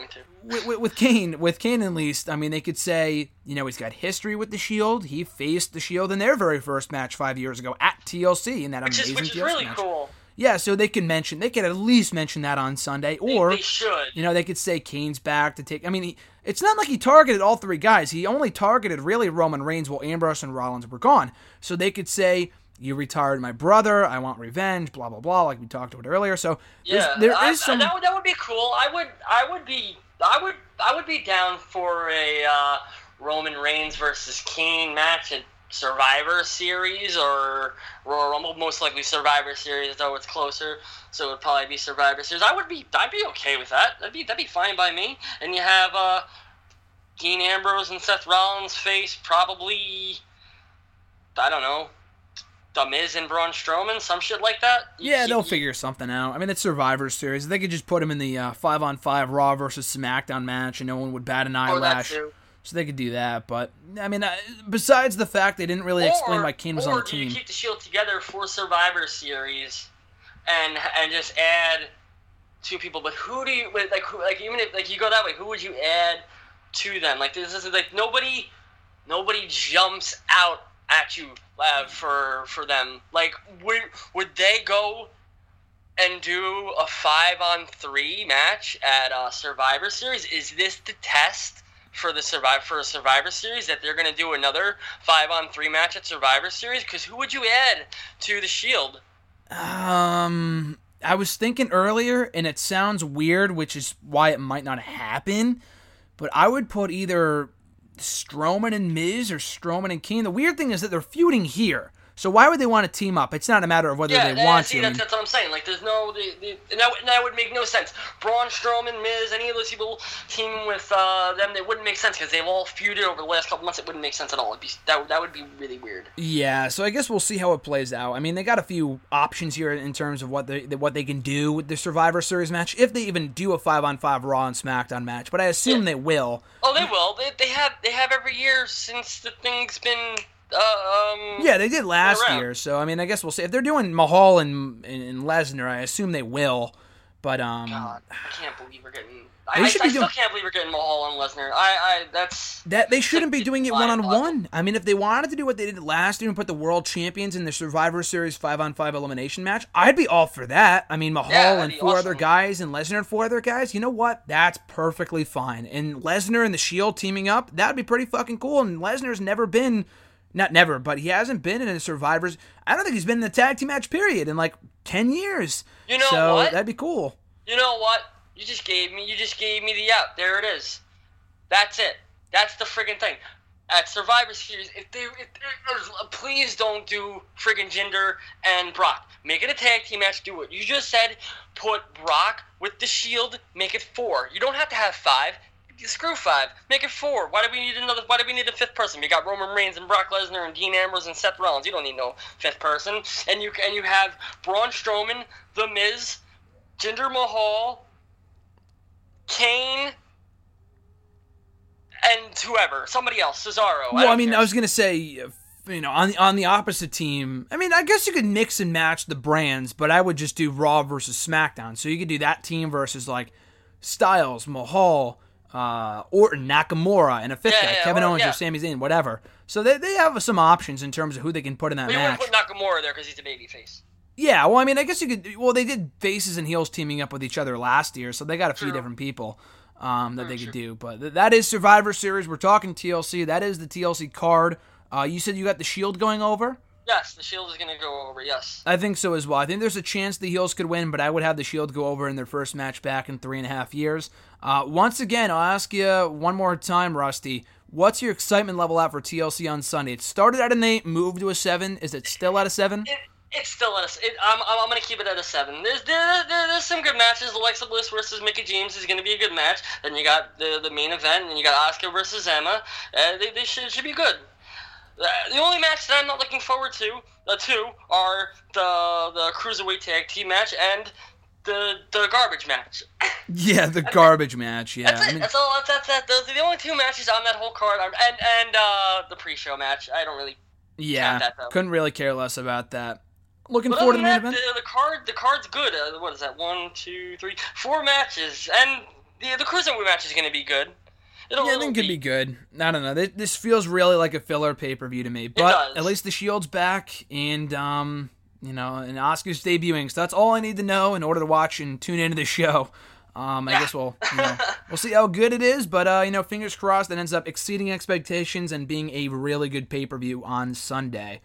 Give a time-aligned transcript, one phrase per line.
[0.45, 3.67] with, with, with, Kane, with Kane at least, I mean, they could say, you know,
[3.67, 5.07] he's got history with the Shield.
[5.07, 8.71] He faced the Shield in their very first match five years ago at TLC in
[8.71, 9.77] that which amazing is, which TLC really match.
[9.77, 10.11] cool.
[10.39, 13.57] Yeah, so they can mention, they could at least mention that on Sunday, or they,
[13.57, 14.07] they should.
[14.15, 15.85] You know, they could say Kane's back to take.
[15.85, 18.13] I mean, he, it's not like he targeted all three guys.
[18.13, 21.33] He only targeted really Roman Reigns while Ambrose and Rollins were gone.
[21.61, 24.07] So they could say, "You retired my brother.
[24.07, 26.37] I want revenge." Blah blah blah, like we talked about earlier.
[26.37, 27.81] So yeah, there I, is some.
[27.81, 28.71] That would, that would be cool.
[28.77, 32.77] I would I would be I would I would be down for a uh,
[33.19, 38.55] Roman Reigns versus Kane match at Survivor Series or Royal Rumble.
[38.55, 40.79] Most likely Survivor Series, though it's closer,
[41.11, 42.43] so it would probably be Survivor Series.
[42.43, 43.95] I would be, I'd be okay with that.
[44.01, 45.19] That'd be, that'd be fine by me.
[45.41, 46.23] And you have uh,
[47.19, 50.17] Dean Ambrose and Seth Rollins face probably,
[51.37, 51.89] I don't know,
[52.75, 54.81] The Miz and Braun Strowman, some shit like that.
[54.99, 56.33] Yeah, they'll figure something out.
[56.35, 57.47] I mean, it's Survivor Series.
[57.49, 60.81] They could just put him in the uh, five on five Raw versus SmackDown match,
[60.81, 62.11] and no one would bat an that eyelash.
[62.11, 62.33] too.
[62.69, 63.47] So they could do that.
[63.47, 64.23] But I mean,
[64.69, 67.31] besides the fact they didn't really explain why Kane was or on the do you
[67.31, 69.89] keep the Shield together for Survivor Series,
[70.47, 71.89] and and just add
[72.63, 73.01] two people.
[73.01, 74.03] But who do you like?
[74.03, 76.19] Who, like even if like you go that way, who would you add
[76.73, 77.19] to them?
[77.19, 78.51] Like this is like nobody,
[79.09, 83.01] nobody jumps out at you uh, for for them.
[83.15, 83.33] Like
[83.65, 83.81] would
[84.15, 85.09] would they go?
[86.01, 90.27] And do a five on three match at uh, Survivor Series.
[90.27, 91.65] Is this the test
[91.99, 95.49] for the survive for a Survivor Series that they're going to do another five on
[95.51, 96.83] three match at Survivor Series?
[96.83, 97.87] Because who would you add
[98.21, 99.01] to the Shield?
[99.51, 104.79] Um, I was thinking earlier, and it sounds weird, which is why it might not
[104.79, 105.61] happen.
[106.17, 107.51] But I would put either
[107.97, 110.25] Strowman and Miz or Strowman and Kane.
[110.25, 111.93] The weird thing is that they're feuding here.
[112.19, 113.33] So why would they want to team up?
[113.33, 114.87] It's not a matter of whether Yeah, they want see, to.
[114.87, 115.53] I that's, that's what I'm saying.
[115.53, 117.95] Like, there's no, the, the, and that, would- that would make no sense.
[118.21, 122.19] Braun Strowman, Miz, any of those people teaming with uh, them, it wouldn't make sense
[122.19, 123.79] because they've all feuded over the last couple months.
[123.79, 124.51] It wouldn't make sense at all.
[124.51, 126.07] It'd be, that, that would be really weird.
[126.17, 128.15] Yeah, so I guess we'll see how it plays out.
[128.15, 131.05] I mean, they got a few options here in terms of what they what they
[131.05, 134.25] can do with the Survivor Series match, if they even do a five on five
[134.25, 135.31] Raw and SmackDown match.
[135.31, 135.85] But I assume Yeah.
[135.87, 136.43] they will.
[136.65, 137.15] Oh, they will.
[137.15, 140.17] They, they have they have every year since the thing's been.
[140.53, 142.55] Uh, um, Yeah, they did last year.
[142.55, 145.69] So I mean, I guess we'll see if they're doing Mahal and and, and Lesnar.
[145.69, 146.75] I assume they will.
[147.21, 149.09] But um, God, I can't believe we're getting.
[149.51, 151.51] I, They I, should I be still doing- can't believe we're getting Mahal and Lesnar.
[151.53, 154.49] I, I that's that they shouldn't be doing it one on one.
[154.53, 156.55] I mean, if they wanted to do what they did last year and put the
[156.55, 160.47] world champions in the Survivor Series five on five elimination match, I'd be all for
[160.47, 160.85] that.
[160.91, 163.73] I mean, Mahal Yeah, and four other guys and Lesnar and four other guys.
[163.75, 164.23] You know what?
[164.27, 165.65] That's perfectly fine.
[165.67, 168.61] And Lesnar and the Shield teaming up, that'd be pretty fucking cool.
[168.61, 169.87] And Lesnar's never been.
[170.35, 172.37] Not never, but he hasn't been in a Survivors.
[172.67, 174.55] I don't think he's been in a tag team match period in like
[174.85, 175.65] ten years.
[175.89, 176.53] You know so what?
[176.53, 177.17] that'd be cool.
[177.47, 178.01] You know what?
[178.37, 179.05] You just gave me.
[179.05, 180.17] You just gave me the out.
[180.17, 180.81] There it is.
[181.49, 181.97] That's it.
[182.33, 183.17] That's the friggin' thing.
[183.71, 188.15] At Survivor Series, if they, if please don't do friggin' Jinder
[188.47, 189.11] and Brock.
[189.25, 190.23] Make it a tag team match.
[190.23, 191.17] Do what you just said.
[191.55, 193.41] Put Brock with the Shield.
[193.55, 194.31] Make it four.
[194.33, 195.35] You don't have to have five.
[195.87, 196.49] Screw five.
[196.69, 197.29] Make it four.
[197.29, 198.03] Why do we need another?
[198.07, 199.03] Why do we need a fifth person?
[199.03, 201.67] You got Roman Reigns and Brock Lesnar and Dean Ambrose and Seth Rollins.
[201.67, 203.03] You don't need no fifth person.
[203.29, 205.25] And you and you have Braun Strowman,
[205.55, 206.19] The Miz,
[206.79, 207.85] Jinder Mahal,
[209.29, 209.93] Kane,
[212.03, 213.93] and whoever, somebody else, Cesaro.
[213.93, 214.39] Well, I, don't mean, care.
[214.39, 215.29] I was gonna say, uh,
[215.73, 217.47] you know, on the on the opposite team.
[217.51, 220.37] I mean, I guess you could mix and match the brands, but I would just
[220.37, 221.77] do Raw versus SmackDown.
[221.77, 223.33] So you could do that team versus like
[223.81, 225.21] Styles, Mahal,
[225.55, 228.31] uh, Orton, Nakamura, and a fifth Yeah, guy, yeah, Kevin Owens yeah.
[228.31, 229.23] or Sami Zayn, whatever.
[229.47, 231.91] So they they have some options in terms of who they can put in that
[231.91, 232.21] you match.
[232.21, 233.83] put Nakamura there because he's a babyface.
[234.17, 235.37] Yeah, well, I mean, I guess you could.
[235.37, 238.37] Well, they did faces and heels teaming up with each other last year, so they
[238.37, 238.77] got a few True.
[238.77, 239.39] different people
[239.81, 240.75] um, that they could do.
[240.75, 242.27] But th- that is Survivor Series.
[242.27, 243.25] We're talking TLC.
[243.27, 244.57] That is the TLC card.
[244.93, 246.59] Uh, you said you got the Shield going over.
[246.89, 248.23] Yes, the Shield is going to go over.
[248.23, 248.63] Yes.
[248.65, 249.39] I think so as well.
[249.39, 251.75] I think there's a chance the heels could win, but I would have the Shield
[251.75, 254.09] go over in their first match back in three and a half years.
[254.43, 257.45] Uh, once again, I'll ask you one more time, Rusty.
[257.71, 259.93] What's your excitement level at for TLC on Sunday?
[259.93, 261.77] It started at an eight, moved to a seven.
[261.79, 262.85] Is it still at a seven?
[262.87, 262.99] It,
[263.33, 264.07] it's still at a.
[264.07, 265.63] It, I'm, I'm, to keep it at a seven.
[265.63, 267.33] There's there, there, there's some good matches.
[267.33, 269.61] Alexa Bliss versus Mickie James is going to be a good match.
[269.83, 272.63] Then you got the the main event, and you got Asuka versus Emma.
[272.95, 274.15] Uh, they they should, should be good.
[275.01, 279.33] Uh, the only match that I'm not looking forward to, the two, are the the
[279.35, 280.91] cruiserweight tag team match and
[281.45, 282.83] the the garbage match.
[283.31, 284.75] Yeah, the garbage match.
[284.79, 285.13] Yeah, That's I it.
[285.13, 285.53] mean- That's all.
[285.55, 286.09] That's, that's that.
[286.09, 287.79] Those are the only two matches on that whole card.
[287.83, 287.95] And
[288.41, 289.91] and uh, the pre-show match.
[289.95, 290.37] I don't really.
[290.79, 291.49] Yeah, that, though.
[291.49, 293.03] couldn't really care less about that.
[293.51, 294.37] Looking But forward to the main that, event.
[294.37, 295.75] the, the card, the card's good.
[295.75, 296.39] Uh, what is that?
[296.39, 298.81] One, two, three, four matches, and
[299.21, 300.69] the the cruiserweight match is going to be good.
[301.31, 302.37] It'll, Yeah, I think it could be good.
[302.59, 302.95] I don't know.
[302.95, 305.29] This, this feels really like a filler pay per view to me.
[305.29, 305.77] But does.
[305.77, 308.11] at least the Shield's back, and um,
[308.43, 309.91] you know, and Asuka's debuting.
[309.91, 312.25] So that's all I need to know in order to watch and tune into the
[312.25, 312.71] show.
[313.17, 314.37] Um, I guess we'll you know,
[314.71, 317.27] we'll see how good it is, but uh, you know, fingers crossed that ends up
[317.27, 321.21] exceeding expectations and being a really good pay per view on Sunday.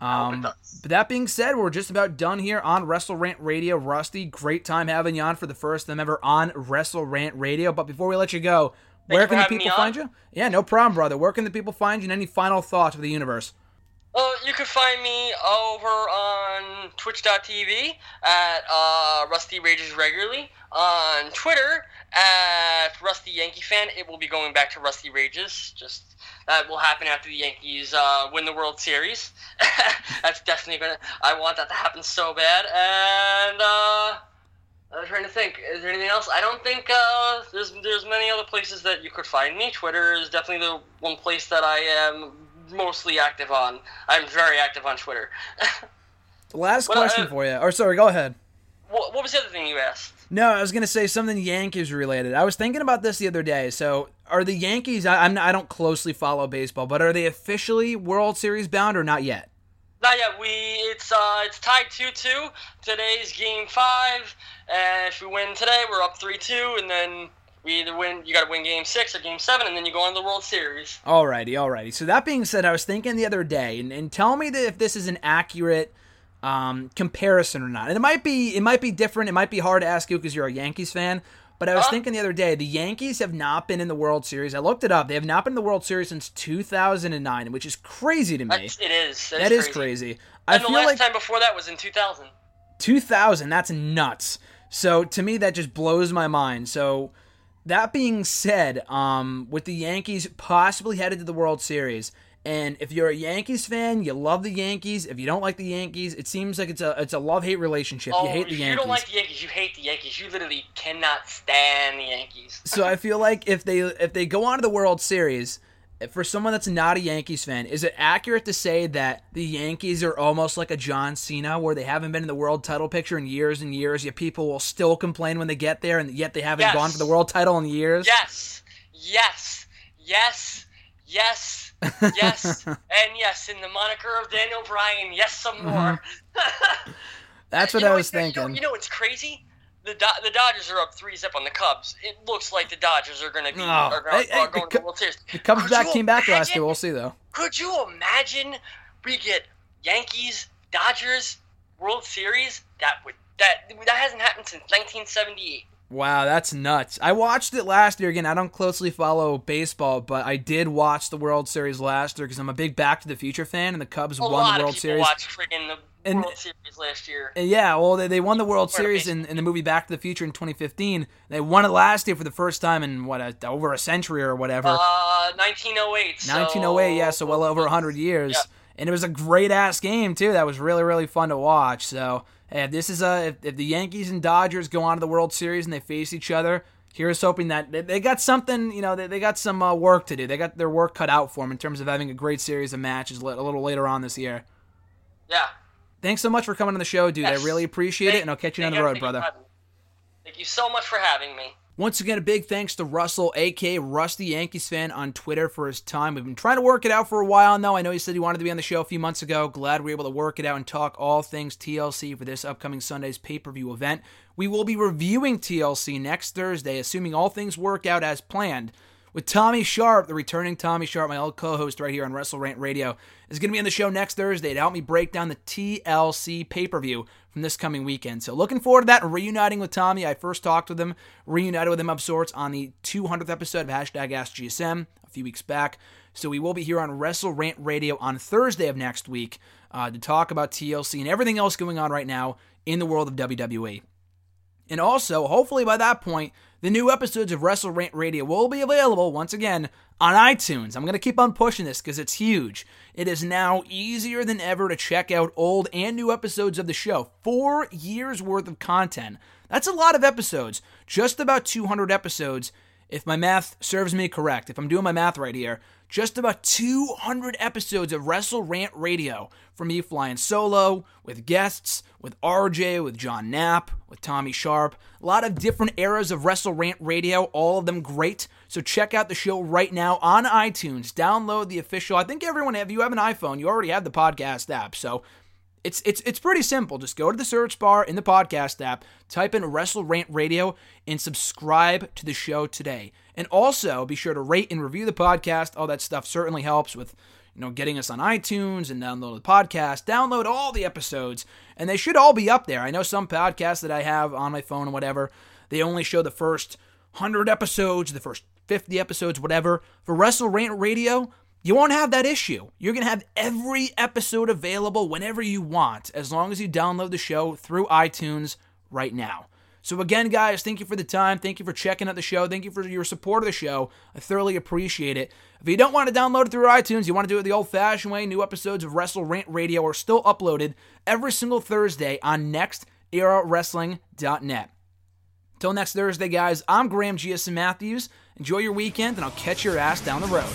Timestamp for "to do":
190.06-190.26, 327.08-327.18